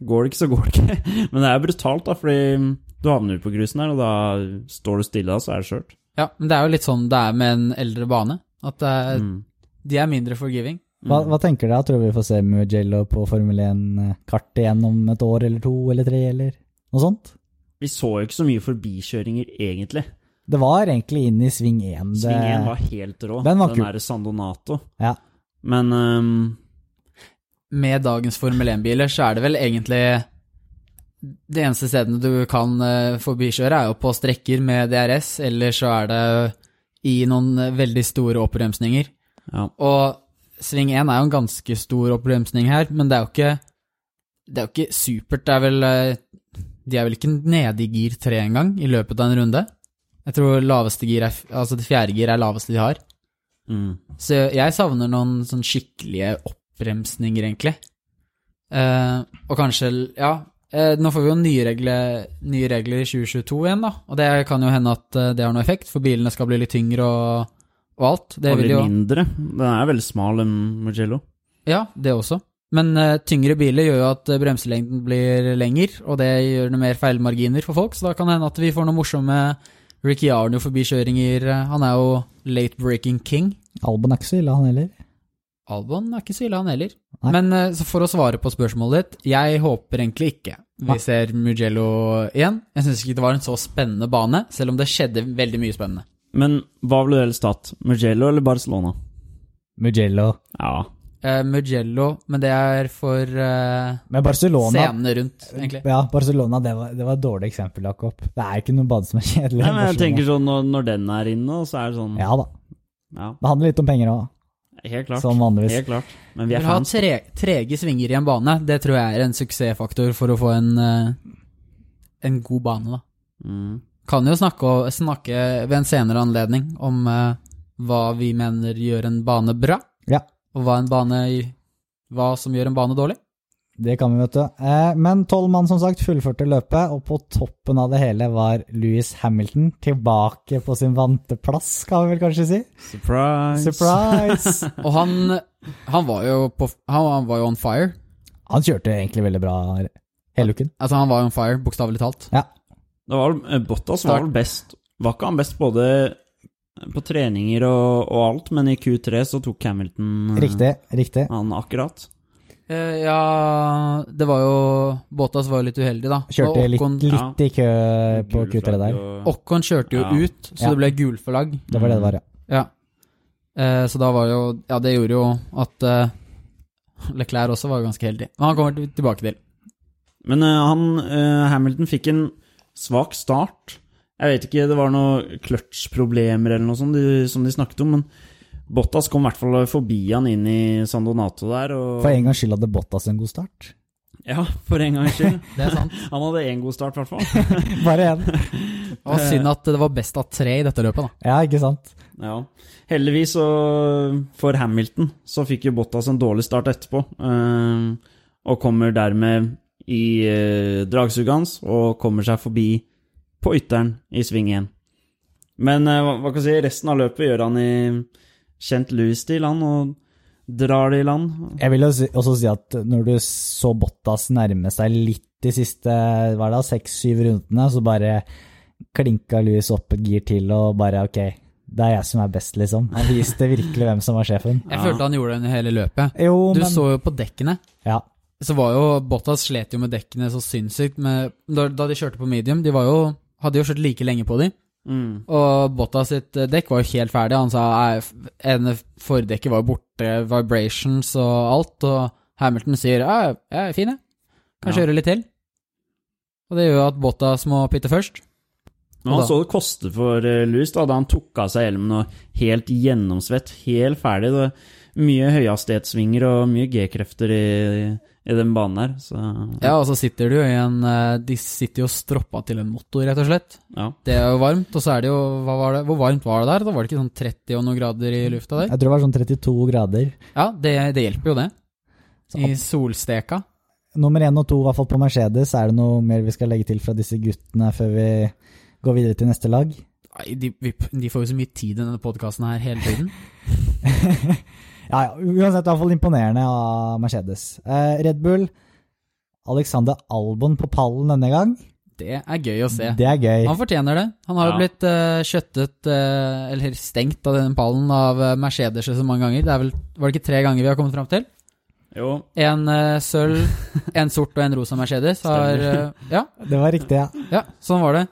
går 0.00 0.24
det 0.24 0.32
ikke, 0.32 0.40
så 0.46 0.48
går 0.48 0.64
det 0.64 0.72
ikke. 0.72 1.28
Men 1.32 1.42
det 1.42 1.50
er 1.52 1.60
brutalt, 1.66 2.04
da, 2.06 2.14
fordi 2.14 2.76
du 3.02 3.08
havner 3.10 3.38
på 3.44 3.52
grusen 3.52 3.80
her, 3.84 3.90
og 3.92 3.98
da 4.00 4.64
står 4.72 4.96
du 4.96 5.02
stille, 5.04 5.26
da, 5.28 5.36
så 5.36 5.52
er 5.52 5.60
det 5.60 5.68
skjørt. 5.68 5.92
Ja, 6.18 6.28
men 6.38 6.48
det 6.50 6.56
er 6.56 6.66
jo 6.66 6.72
litt 6.74 6.86
sånn 6.86 7.08
det 7.10 7.20
er 7.28 7.36
med 7.36 7.52
en 7.52 7.66
eldre 7.84 8.06
bane. 8.10 8.38
At 8.64 8.78
det 8.80 8.88
er, 8.88 9.18
Mm. 9.20 9.44
de 9.84 9.96
er 9.98 10.06
mindre 10.06 10.36
forgiving. 10.36 10.80
Hva, 11.04 11.20
hva 11.28 11.38
tenker 11.40 11.68
dere? 11.68 11.84
Tror 11.84 12.00
vi 12.00 12.12
får 12.16 12.24
se 12.24 12.40
Mugello 12.42 13.04
på 13.04 13.26
Formel 13.28 13.58
1-kart 13.60 14.54
igjen 14.56 14.84
om 14.88 15.08
et 15.12 15.24
år 15.26 15.44
eller 15.44 15.60
to 15.60 15.90
eller 15.92 16.06
tre, 16.06 16.22
eller 16.30 16.52
noe 16.94 17.02
sånt? 17.02 17.34
Vi 17.80 17.90
så 17.92 18.08
jo 18.20 18.24
ikke 18.24 18.38
så 18.38 18.46
mye 18.48 18.62
forbikjøringer, 18.64 19.50
egentlig. 19.60 20.04
Det 20.48 20.60
var 20.60 20.86
egentlig 20.86 21.26
inn 21.28 21.42
i 21.42 21.50
sving 21.52 21.82
1. 21.82 22.16
Sving 22.22 22.44
1 22.54 22.64
var 22.68 22.76
helt 22.76 23.26
rå. 23.28 23.42
Den 23.44 23.58
var 23.58 23.74
kul. 23.74 23.84
San 23.84 24.00
Sandonato. 24.00 24.80
Ja. 25.00 25.14
Men 25.62 25.92
um... 25.92 26.56
Med 27.74 28.04
dagens 28.06 28.36
Formel 28.38 28.68
1-biler 28.70 29.08
så 29.10 29.26
er 29.28 29.34
det 29.34 29.42
vel 29.42 29.56
egentlig 29.58 30.02
De 31.24 31.62
eneste 31.62 31.88
stedene 31.88 32.20
du 32.20 32.44
kan 32.50 32.74
eh, 32.84 33.16
forbikjøre, 33.22 33.78
er 33.78 33.90
jo 33.90 33.98
på 34.00 34.12
strekker 34.16 34.62
med 34.64 34.92
DRS, 34.92 35.38
eller 35.44 35.74
så 35.74 35.92
er 36.02 36.10
det 36.10 36.24
i 37.08 37.14
noen 37.30 37.54
eh, 37.60 37.74
veldig 37.76 38.04
store 38.06 38.42
oppbremsninger. 38.44 39.08
ja. 39.52 39.68
Og 39.78 40.20
sving 40.64 40.92
1 40.94 41.10
er 41.10 41.18
jo 41.18 41.28
en 41.28 41.32
ganske 41.32 41.76
stor 41.76 42.14
oppbremsning 42.16 42.68
her, 42.70 42.90
men 42.90 43.10
det 43.10 43.16
er 43.16 43.24
jo 43.24 43.32
ikke 43.32 43.54
Det 44.44 44.60
er 44.60 44.66
jo 44.66 44.72
ikke 44.72 44.92
supert. 44.92 45.44
Det 45.44 45.54
er 45.54 45.62
vel 45.64 45.86
eh, 45.88 46.16
De 46.84 46.98
er 46.98 47.06
vel 47.08 47.16
ikke 47.16 47.32
nede 47.32 47.82
i 47.82 47.88
gir 47.88 48.16
tre 48.20 48.42
engang 48.42 48.74
i 48.78 48.90
løpet 48.90 49.20
av 49.20 49.32
en 49.32 49.38
runde. 49.40 49.64
Jeg 50.24 50.36
tror 50.36 50.64
laveste 50.64 51.08
gir 51.08 51.24
er 51.24 51.34
Altså 51.50 51.76
det 51.76 51.86
fjerde 51.88 52.16
gir 52.16 52.28
er 52.28 52.40
laveste 52.40 52.72
de 52.72 52.80
har. 52.80 53.00
Mm. 53.68 53.96
Så 54.20 54.46
jeg 54.52 54.76
savner 54.76 55.08
noen 55.08 55.42
sånn 55.48 55.64
skikkelige 55.64 56.36
oppbremsninger, 56.44 57.46
egentlig. 57.48 57.74
Eh, 58.72 59.20
og 59.48 59.56
kanskje 59.56 59.90
Ja, 60.16 60.44
eh, 60.74 60.94
nå 61.00 61.10
får 61.14 61.24
vi 61.24 61.30
jo 61.30 61.36
nye 61.40 61.66
regler, 61.68 62.24
nye 62.50 62.70
regler 62.70 63.02
i 63.02 63.08
2022 63.08 63.60
igjen, 63.68 63.84
da. 63.86 63.92
Og 64.10 64.18
det 64.20 64.30
kan 64.48 64.64
jo 64.64 64.72
hende 64.72 64.94
at 64.96 65.20
eh, 65.20 65.34
det 65.38 65.46
har 65.46 65.54
noe 65.54 65.64
effekt, 65.64 65.90
for 65.90 66.04
bilene 66.04 66.32
skal 66.34 66.48
bli 66.50 66.58
litt 66.60 66.74
tyngre 66.74 67.06
og, 67.06 67.52
og 68.00 68.08
alt. 68.10 68.36
Det 68.38 68.52
og 68.52 68.58
vil 68.60 68.68
litt 68.68 68.74
jo 68.76 68.82
mindre. 68.82 69.26
Den 69.38 69.68
er 69.70 69.88
veldig 69.92 70.04
smal, 70.04 70.42
en 70.44 70.58
Mugello. 70.86 71.20
Ja, 71.70 71.86
det 71.94 72.12
også. 72.16 72.40
Men 72.74 72.92
eh, 72.98 73.20
tyngre 73.22 73.56
biler 73.58 73.88
gjør 73.88 74.00
jo 74.00 74.10
at 74.10 74.34
eh, 74.34 74.40
bremselengden 74.42 75.04
blir 75.06 75.52
lengre, 75.60 76.02
og 76.04 76.18
det 76.20 76.30
gjør 76.42 76.74
det 76.74 76.82
mer 76.82 77.00
feilmarginer 77.00 77.66
for 77.66 77.78
folk, 77.78 77.94
så 77.94 78.10
da 78.10 78.14
kan 78.18 78.28
det 78.28 78.38
hende 78.38 78.50
at 78.50 78.60
vi 78.62 78.72
får 78.74 78.88
noen 78.88 78.98
morsomme 78.98 79.38
Ricky 80.04 80.28
Arno 80.34 80.60
forbikjøringer. 80.60 81.46
Han 81.70 81.86
er 81.86 81.94
jo 81.96 82.08
late 82.44 82.76
breaking 82.80 83.22
king. 83.24 83.54
Albon 83.86 84.12
er 84.12 84.20
ikke 84.20 84.32
så 84.32 84.40
ille, 84.42 84.56
han 84.58 84.68
heller. 84.68 84.90
Albon 85.72 86.10
er 86.12 86.20
ikke 86.20 86.34
så 86.36 86.44
ille, 86.44 86.58
han 86.60 86.68
heller. 86.68 86.90
Nei. 87.24 87.30
Men 87.32 87.52
eh, 87.56 87.70
så 87.78 87.86
for 87.88 88.04
å 88.04 88.08
svare 88.10 88.36
på 88.42 88.50
spørsmålet 88.52 88.98
ditt, 89.14 89.22
jeg 89.32 89.60
håper 89.62 90.02
egentlig 90.04 90.32
ikke 90.34 90.58
vi 90.84 90.90
Nei. 90.90 90.98
ser 91.00 91.30
Mugello 91.32 91.86
igjen. 92.34 92.58
Jeg 92.76 92.84
syns 92.88 93.04
ikke 93.04 93.14
det 93.16 93.24
var 93.24 93.36
en 93.38 93.44
så 93.46 93.54
spennende 93.60 94.08
bane, 94.10 94.44
selv 94.52 94.74
om 94.74 94.80
det 94.80 94.88
skjedde 94.90 95.22
veldig 95.38 95.60
mye 95.62 95.76
spennende. 95.76 96.04
Men 96.34 96.58
hva 96.82 97.04
ville 97.06 97.20
du 97.20 97.26
helst 97.28 97.46
hatt? 97.46 97.72
Mugello 97.86 98.28
eller 98.32 98.42
Barcelona? 98.44 98.90
Mugello. 99.80 100.26
Ja. 100.58 100.84
Eh, 101.24 101.40
Mugello, 101.48 102.08
men 102.28 102.42
det 102.42 102.50
er 102.52 102.88
for 102.92 103.22
eh, 103.24 103.94
Men 104.12 104.22
Barcelona 104.26 104.74
scenene 104.74 105.14
rundt, 105.16 105.46
egentlig. 105.54 105.80
Ja, 105.88 106.02
Barcelona, 106.12 106.60
det 106.60 106.74
var, 106.76 106.90
det 106.98 107.06
var 107.08 107.16
et 107.16 107.22
dårlig 107.24 107.48
eksempel, 107.48 107.86
Jakob. 107.88 108.18
Det 108.26 108.44
er 108.44 108.60
ikke 108.60 108.74
noen 108.76 108.90
bane 108.90 109.08
som 109.08 109.22
er 109.22 109.30
kjedelig. 109.30 109.62
Nei, 109.62 109.70
men 109.70 109.80
jeg 109.80 109.94
Barcelona. 109.94 110.02
tenker 110.04 110.28
sånn 110.28 110.44
når, 110.50 110.68
når 110.74 110.86
den 110.90 111.08
er 111.16 111.30
inne, 111.32 111.62
så 111.70 111.80
er 111.80 111.94
det 111.94 112.00
sånn 112.02 112.18
Ja 112.20 112.34
da. 112.42 112.46
Ja, 113.14 113.30
Det 113.40 113.48
handler 113.54 113.70
litt 113.72 113.80
om 113.80 113.88
penger 113.88 114.10
òg, 114.12 114.22
helt 114.90 115.06
klart. 115.06 115.20
som 115.20 115.38
vanligvis. 115.38 115.72
Helt 115.72 115.86
klart. 115.86 116.12
Men 116.34 116.48
vi 116.48 116.54
er 116.58 116.64
fans. 116.64 116.92
ha 116.92 117.00
tre, 117.00 117.12
trege 117.36 117.78
svinger 117.78 118.10
i 118.10 118.18
en 118.18 118.26
bane. 118.26 118.58
Det 118.66 118.80
tror 118.82 118.98
jeg 118.98 119.16
er 119.16 119.24
en 119.24 119.36
suksessfaktor 119.36 120.12
for 120.16 120.34
å 120.34 120.38
få 120.38 120.52
en, 120.54 120.70
eh, 120.78 121.34
en 122.28 122.40
god 122.42 122.62
bane, 122.62 122.98
da. 122.98 123.00
Mm. 123.44 123.80
Kan 124.06 124.26
jo 124.28 124.36
snakke, 124.36 124.90
snakke 124.92 125.66
ved 125.66 125.78
en 125.78 125.88
senere 125.88 126.20
anledning 126.20 126.76
om 126.78 127.06
uh, 127.08 127.36
hva 127.80 128.02
vi 128.18 128.34
mener 128.36 128.76
gjør 128.76 129.08
en 129.08 129.22
bane 129.24 129.54
bra, 129.56 129.78
Ja, 130.06 130.20
og 130.54 130.66
hva, 130.66 130.76
en 130.78 130.90
bane, 130.90 131.20
hva 132.12 132.34
som 132.36 132.52
gjør 132.52 132.68
en 132.68 132.76
bane 132.76 132.96
dårlig. 132.98 133.16
Det 133.76 133.96
kan 133.98 134.12
vi, 134.14 134.20
vet 134.22 134.36
du. 134.36 134.42
Eh, 134.42 134.92
men 135.02 135.24
tolv 135.30 135.50
mann, 135.50 135.66
som 135.66 135.80
sagt, 135.82 136.02
fullførte 136.06 136.46
løpet, 136.46 136.92
og 136.94 137.02
på 137.08 137.18
toppen 137.32 137.80
av 137.82 137.90
det 137.90 137.98
hele 138.02 138.28
var 138.30 138.62
Louis 138.70 139.10
Hamilton 139.22 139.72
tilbake 139.82 140.60
på 140.62 140.76
sin 140.78 140.94
vante 140.94 141.36
plass, 141.36 141.82
kan 141.88 142.04
vi 142.04 142.14
vel 142.14 142.22
kanskje 142.22 142.46
si. 142.52 142.60
Surprise! 142.92 143.66
Surprise! 143.66 144.70
Og 144.86 144.94
han, 144.94 145.36
han, 145.90 146.06
var 146.06 146.22
jo 146.28 146.38
på, 146.54 146.70
han, 146.90 147.10
han 147.16 147.28
var 147.30 147.42
jo 147.42 147.50
on 147.50 147.58
fire. 147.58 147.92
Han 148.52 148.64
kjørte 148.64 148.94
egentlig 148.94 149.24
veldig 149.26 149.42
bra 149.42 149.56
hele 150.38 150.54
uken. 150.54 150.70
Altså, 150.78 151.00
han 151.00 151.10
var 151.10 151.26
on 151.26 151.34
fire, 151.34 151.58
bokstavelig 151.64 152.02
talt. 152.02 152.28
Ja. 152.34 152.46
Det 153.10 153.18
var, 153.18 153.34
eh, 153.50 153.64
Bottas 153.64 154.06
var 154.08 154.22
vel 154.22 154.30
best 154.32 154.78
Var 155.02 155.12
ikke 155.12 155.28
han 155.28 155.36
best 155.36 155.58
både 155.58 155.84
på 156.94 157.02
treninger 157.04 157.64
og, 157.68 158.08
og 158.08 158.22
alt, 158.24 158.50
men 158.56 158.70
i 158.72 158.78
Q3 158.80 159.20
så 159.28 159.40
tok 159.44 159.66
Hamilton 159.68 160.34
eh, 160.34 160.40
Riktig, 160.42 160.70
riktig. 160.94 161.26
han 161.30 161.52
akkurat. 161.54 162.06
Eh, 162.70 163.02
ja, 163.04 164.04
det 164.08 164.24
var 164.24 164.38
jo 164.40 164.52
Båtas 165.12 165.48
var 165.52 165.60
jo 165.60 165.66
litt 165.68 165.78
uheldig, 165.78 166.08
da. 166.08 166.22
Kjørte 166.32 166.62
Og 166.62 166.70
litt, 166.72 166.84
litt 167.04 167.12
ja. 167.12 167.26
i 167.44 167.50
kø 167.52 167.66
på 168.32 168.44
Gule 168.48 168.62
Q3 168.62 168.78
der. 168.80 168.96
Ocon 169.28 169.64
kjørte 169.66 169.98
jo 169.98 170.00
Ja. 170.00 170.12
ut, 170.24 170.50
så 170.54 170.62
Ja. 170.64 170.70
det 170.70 170.78
ble 170.80 170.90
gulflagg. 170.96 171.58
Det 171.68 171.80
var 171.80 171.88
det 171.88 171.96
det 171.98 172.02
var, 172.06 172.12
ja. 172.12 172.20
Ja. 172.48 172.64
Eh, 173.56 173.86
så 173.86 173.98
da 173.98 174.10
var 174.12 174.26
jo 174.28 174.40
Ja, 174.68 174.78
det 174.78 174.94
gjorde 174.96 175.10
jo 175.18 175.38
at 175.60 175.82
eh, 175.82 176.08
Leclerc 177.12 177.50
også 177.52 177.68
var 177.68 177.82
ganske 177.84 178.00
heldig. 178.06 178.28
Men 178.38 178.46
han 178.48 178.56
kommer 178.56 178.72
tilbake 178.94 179.20
til. 179.20 179.34
Men 180.26 180.42
eh, 180.42 180.66
han, 180.68 180.98
eh, 181.00 181.48
Hamilton 181.50 181.86
fikk 181.86 182.08
en 182.08 182.30
svak 182.74 183.12
start. 183.14 183.78
Jeg 184.18 184.30
vet 184.40 184.44
ikke, 184.48 184.68
det 184.68 184.76
var 184.78 184.88
noen 184.90 185.38
clutch-problemer 185.42 186.54
eller 186.54 186.64
noe 186.64 186.76
sånt 186.78 186.94
de, 186.94 187.26
som 187.28 187.44
de 187.44 187.50
snakket 187.50 187.80
om, 187.82 187.90
men 187.90 188.04
Bottas 188.64 189.10
kom 189.12 189.24
i 189.24 189.28
hvert 189.28 189.40
fall 189.40 189.56
forbi 189.68 190.00
han 190.08 190.28
inn 190.30 190.44
i 190.48 190.60
San 190.88 191.04
Donato 191.04 191.48
der. 191.50 191.74
Og, 191.76 192.02
For 192.04 192.12
en 192.12 192.28
gangs 192.28 192.40
skyld 192.40 192.56
hadde 192.56 192.70
Bottas 192.72 193.08
en 193.10 193.18
god 193.20 193.32
start. 193.32 193.74
Ja, 194.24 194.46
for 194.64 194.80
en 194.80 194.96
gangs 194.96 195.18
skyld. 195.18 195.36
Det 195.56 195.66
er 195.66 195.74
sant. 195.74 195.96
Han 196.12 196.24
hadde 196.28 196.44
én 196.48 196.62
god 196.64 196.76
start, 196.76 196.96
i 196.96 197.02
hvert 197.02 197.12
fall. 197.12 197.50
Bare 197.88 198.06
én. 198.14 198.24
Det 198.24 199.02
var 199.04 199.20
synd 199.28 199.50
at 199.50 199.68
det 199.68 199.80
var 199.82 199.92
best 199.92 200.16
av 200.16 200.30
tre 200.32 200.60
i 200.62 200.64
dette 200.64 200.84
løpet, 200.86 201.04
da. 201.04 201.28
Ja, 201.28 201.42
ikke 201.44 201.60
sant. 201.60 201.92
Ja. 202.22 202.38
Heldigvis 202.88 203.34
så 203.36 203.44
for 204.40 204.56
Hamilton 204.56 205.10
så 205.28 205.44
fikk 205.48 205.68
jo 205.68 205.74
Bottas 205.76 206.08
en 206.08 206.20
dårlig 206.20 206.46
start 206.46 206.70
etterpå, 206.72 207.02
eh, 207.20 208.16
og 208.48 208.60
kommer 208.62 208.94
dermed 208.96 209.52
i 209.90 210.24
eh, 210.24 210.84
dragsuget 210.88 211.32
hans 211.32 211.58
og 211.60 211.98
kommer 212.00 212.24
seg 212.24 212.40
forbi 212.40 212.68
på 213.44 213.52
ytteren 213.58 213.98
i 214.08 214.24
sving 214.24 214.48
1. 214.56 214.70
Men 215.64 215.88
eh, 215.90 216.00
hva, 216.00 216.16
hva 216.22 216.32
kan 216.32 216.40
jeg 216.40 216.46
si, 216.48 216.64
resten 216.64 216.92
av 216.94 217.02
løpet 217.02 217.28
gjør 217.28 217.44
han 217.44 217.60
i 217.60 217.72
kjent 218.64 218.92
Louis-stil, 218.96 219.44
han, 219.44 219.60
og 219.62 219.94
drar 220.48 220.90
det 220.92 221.02
i 221.02 221.06
land. 221.08 221.30
Jeg 221.60 221.72
vil 221.72 221.86
også 221.88 222.34
si 222.36 222.48
at 222.50 222.76
når 222.84 223.04
du 223.06 223.14
så 223.24 223.70
Bottas 223.76 224.26
nærme 224.34 224.72
seg 224.72 224.92
litt 224.92 225.24
de 225.44 225.52
siste 225.52 225.92
det, 226.40 226.60
seks-syv 226.68 227.22
rundene, 227.26 227.66
så 227.72 227.82
bare 227.84 228.18
klinka 228.96 229.40
Louis 229.44 229.68
opp 229.74 229.92
et 229.96 230.04
gir 230.04 230.24
til 230.26 230.50
og 230.54 230.76
bare 230.80 231.04
ok, 231.08 231.18
det 231.74 231.84
er 231.86 231.94
jeg 231.96 232.06
som 232.08 232.20
er 232.24 232.32
best, 232.32 232.56
liksom. 232.60 232.88
Han 232.94 233.06
viste 233.08 233.48
virkelig 233.50 233.86
hvem 233.88 234.00
som 234.04 234.16
var 234.18 234.28
sjefen. 234.28 234.60
Jeg 234.68 234.78
Ja. 234.78 234.82
følte 234.84 235.02
han 235.08 235.12
gjorde 235.16 235.40
det 235.42 235.50
hele 235.50 235.70
løpet. 235.72 236.12
Jo, 236.20 236.52
Du 236.54 236.60
men 236.60 236.70
så 236.70 236.90
jo 236.92 236.98
på 236.98 237.14
dekkene. 237.16 237.58
Ja. 237.86 238.00
Så 238.42 238.54
var 238.54 238.72
jo 238.74 239.00
Bottas 239.00 239.46
slet 239.48 239.72
jo 239.72 239.78
med 239.78 239.90
dekkene 239.90 240.28
så 240.30 240.40
sinnssykt 240.42 240.98
med, 240.98 241.32
da, 241.48 241.68
da 241.68 241.86
de 241.86 241.94
kjørte 241.94 242.18
på 242.18 242.28
medium. 242.28 242.62
De 242.62 242.70
var 242.70 242.84
jo, 242.84 243.16
hadde 243.40 243.56
jo 243.56 243.64
kjørt 243.64 243.80
like 243.82 244.04
lenge 244.04 244.24
på 244.24 244.38
de. 244.38 244.50
Mm. 244.84 245.24
Og 245.32 245.76
Botta 245.78 246.02
sitt 246.04 246.36
eh, 246.36 246.48
dekk 246.50 246.68
var 246.72 246.82
jo 246.82 246.90
helt 246.92 247.12
ferdig. 247.14 247.38
Han 247.40 247.52
sa 247.52 247.64
ene 248.44 248.74
fordekket 249.00 249.52
var 249.52 249.64
borte, 249.64 250.10
vibrations 250.28 251.14
og 251.16 251.32
alt. 251.54 251.86
Og 251.88 252.10
Hamilton 252.42 252.76
sier 252.80 253.04
ja, 253.06 253.16
jeg 253.52 253.70
er 253.70 253.76
fin, 253.76 253.94
jeg. 253.94 254.00
Kan 254.62 254.72
Ja. 254.74 254.78
kjøre 254.80 254.94
litt 254.96 255.08
til. 255.08 255.24
Og 256.50 256.58
det 256.58 256.68
gjør 256.68 256.78
jo 256.78 256.86
at 256.88 257.00
Bottas 257.00 257.46
må 257.50 257.62
pitte 257.72 257.88
først. 257.88 258.20
Men 259.04 259.18
han 259.18 259.26
så 259.28 259.36
det 259.42 259.50
koste 259.52 259.90
for 259.92 260.24
uh, 260.24 260.44
Louis 260.48 260.70
da, 260.72 260.86
da 260.88 260.96
han 260.96 261.04
tok 261.08 261.36
av 261.42 261.50
seg 261.52 261.66
hjelmen 261.66 261.90
og 261.98 262.12
helt 262.40 262.70
gjennomsvett, 262.72 263.50
helt 263.66 264.00
ferdig. 264.00 264.30
Det 264.32 264.46
mye 265.00 265.30
høyhastighetssvinger 265.34 266.24
og 266.28 266.42
mye 266.50 266.68
G-krefter 266.70 267.32
i, 267.34 267.44
i 268.24 268.36
den 268.38 268.52
banen 268.56 268.78
her. 268.80 268.92
så 269.02 269.18
Ja, 269.62 269.72
og 269.78 269.86
så 269.88 269.96
sitter 269.98 270.30
du 270.30 270.36
jo 270.38 270.44
i 270.46 270.54
en 270.54 270.76
eh, 270.86 271.16
De 271.26 271.36
sitter 271.40 271.82
jo 271.84 271.88
stroppa 271.90 272.44
til 272.46 272.60
en 272.62 272.70
motor, 272.70 273.02
rett 273.08 273.18
og 273.18 273.26
slett. 273.28 273.58
ja. 273.76 273.88
Det 274.06 274.14
er 274.14 274.28
jo 274.30 274.38
varmt, 274.42 274.70
og 274.74 274.84
så 274.84 274.94
er 274.94 275.04
det 275.04 275.10
jo 275.10 275.18
hva 275.46 275.56
var 275.60 275.78
det, 275.78 275.82
Hvor 275.88 275.98
varmt 276.00 276.28
var 276.28 276.44
det 276.44 276.52
der? 276.52 276.66
Da 276.68 276.74
var 276.76 276.82
det 276.82 276.92
ikke 276.92 277.02
sånn 277.02 277.16
30 277.24 277.58
og 277.58 277.64
noen 277.66 277.80
grader 277.80 278.18
i 278.20 278.22
lufta 278.32 278.60
der? 278.62 278.70
jeg 278.70 278.78
tror 278.78 278.86
det 278.88 278.94
var 278.94 279.04
sånn 279.06 279.16
32 279.18 279.66
grader. 279.72 280.12
Ja, 280.34 280.46
det, 280.52 280.76
det 280.94 281.08
hjelper 281.08 281.32
jo, 281.32 281.38
det. 281.42 281.48
Så 282.30 282.38
I 282.40 282.54
solsteka. 282.58 283.42
Nummer 284.00 284.24
én 284.26 284.38
og 284.40 284.46
to, 284.50 284.56
i 284.58 284.64
hvert 284.66 284.78
fall 284.78 284.88
på 284.90 284.98
Mercedes. 284.98 285.52
Er 285.54 285.68
det 285.70 285.76
noe 285.78 286.00
mer 286.02 286.22
vi 286.26 286.32
skal 286.34 286.48
legge 286.50 286.66
til 286.70 286.80
fra 286.82 286.94
disse 286.98 287.14
guttene 287.22 287.68
før 287.76 287.92
vi 287.94 288.06
går 288.82 288.96
videre 288.96 289.18
til 289.18 289.28
neste 289.30 289.50
lag? 289.52 289.70
Nei, 290.14 290.34
de, 290.38 290.50
vi, 290.62 290.72
de 290.74 291.10
får 291.10 291.24
jo 291.24 291.28
så 291.30 291.36
mye 291.38 291.50
tid 291.54 291.74
i 291.76 291.80
denne 291.82 292.00
podkasten 292.02 292.46
her 292.46 292.58
hele 292.62 292.82
tiden. 292.82 293.10
Ja, 294.90 295.00
ja, 295.06 295.12
uansett 295.16 295.64
i 295.64 295.68
hvert 295.70 295.80
fall 295.80 295.94
imponerende 295.94 296.42
av 296.44 296.98
Mercedes. 297.02 297.44
Eh, 297.64 298.02
Red 298.04 298.20
Bull, 298.24 298.48
Alexander 299.48 299.96
Albon 300.12 300.56
på 300.60 300.68
pallen 300.72 301.12
denne 301.14 301.30
gang. 301.32 301.54
Det 302.00 302.16
er 302.18 302.38
gøy 302.42 302.64
å 302.66 302.68
se. 302.72 302.88
Det 302.98 303.06
er 303.06 303.20
gøy. 303.22 303.44
Han 303.46 303.58
fortjener 303.60 303.94
det. 304.00 304.04
Han 304.26 304.38
har 304.40 304.48
jo 304.48 304.54
Ja. 304.54 304.58
blitt 304.58 304.82
uh, 304.88 305.20
kjøttet, 305.22 305.76
uh, 305.86 306.50
eller 306.50 306.74
stengt 306.74 307.26
av 307.30 307.36
denne 307.38 307.54
pallen 307.54 307.86
av 307.94 308.18
eh, 308.20 308.34
Mercedes 308.40 308.88
så 308.88 309.04
mange 309.06 309.22
ganger. 309.22 309.44
Det 309.46 309.52
er 309.54 309.60
vel, 309.62 309.70
var 309.96 310.10
det 310.10 310.16
ikke 310.18 310.26
tre 310.26 310.40
ganger 310.42 310.62
vi 310.64 310.68
har 310.72 310.74
kommet 310.80 310.96
fram 310.96 311.06
til? 311.06 311.24
Jo, 311.94 312.24
En 312.34 312.66
uh, 312.66 312.98
sølv, 312.98 313.44
en 313.94 314.10
sort 314.10 314.34
og 314.34 314.42
en 314.42 314.56
rosa 314.58 314.74
Mercedes 314.74 315.22
har 315.22 315.54
eh, 315.62 316.08
Ja, 316.10 316.24
Det 316.42 316.58
var 316.58 316.72
riktig, 316.74 316.98
ja. 316.98 317.06
ja, 317.30 317.44
sånn 317.62 317.84
var 317.84 317.94
det. 318.00 318.08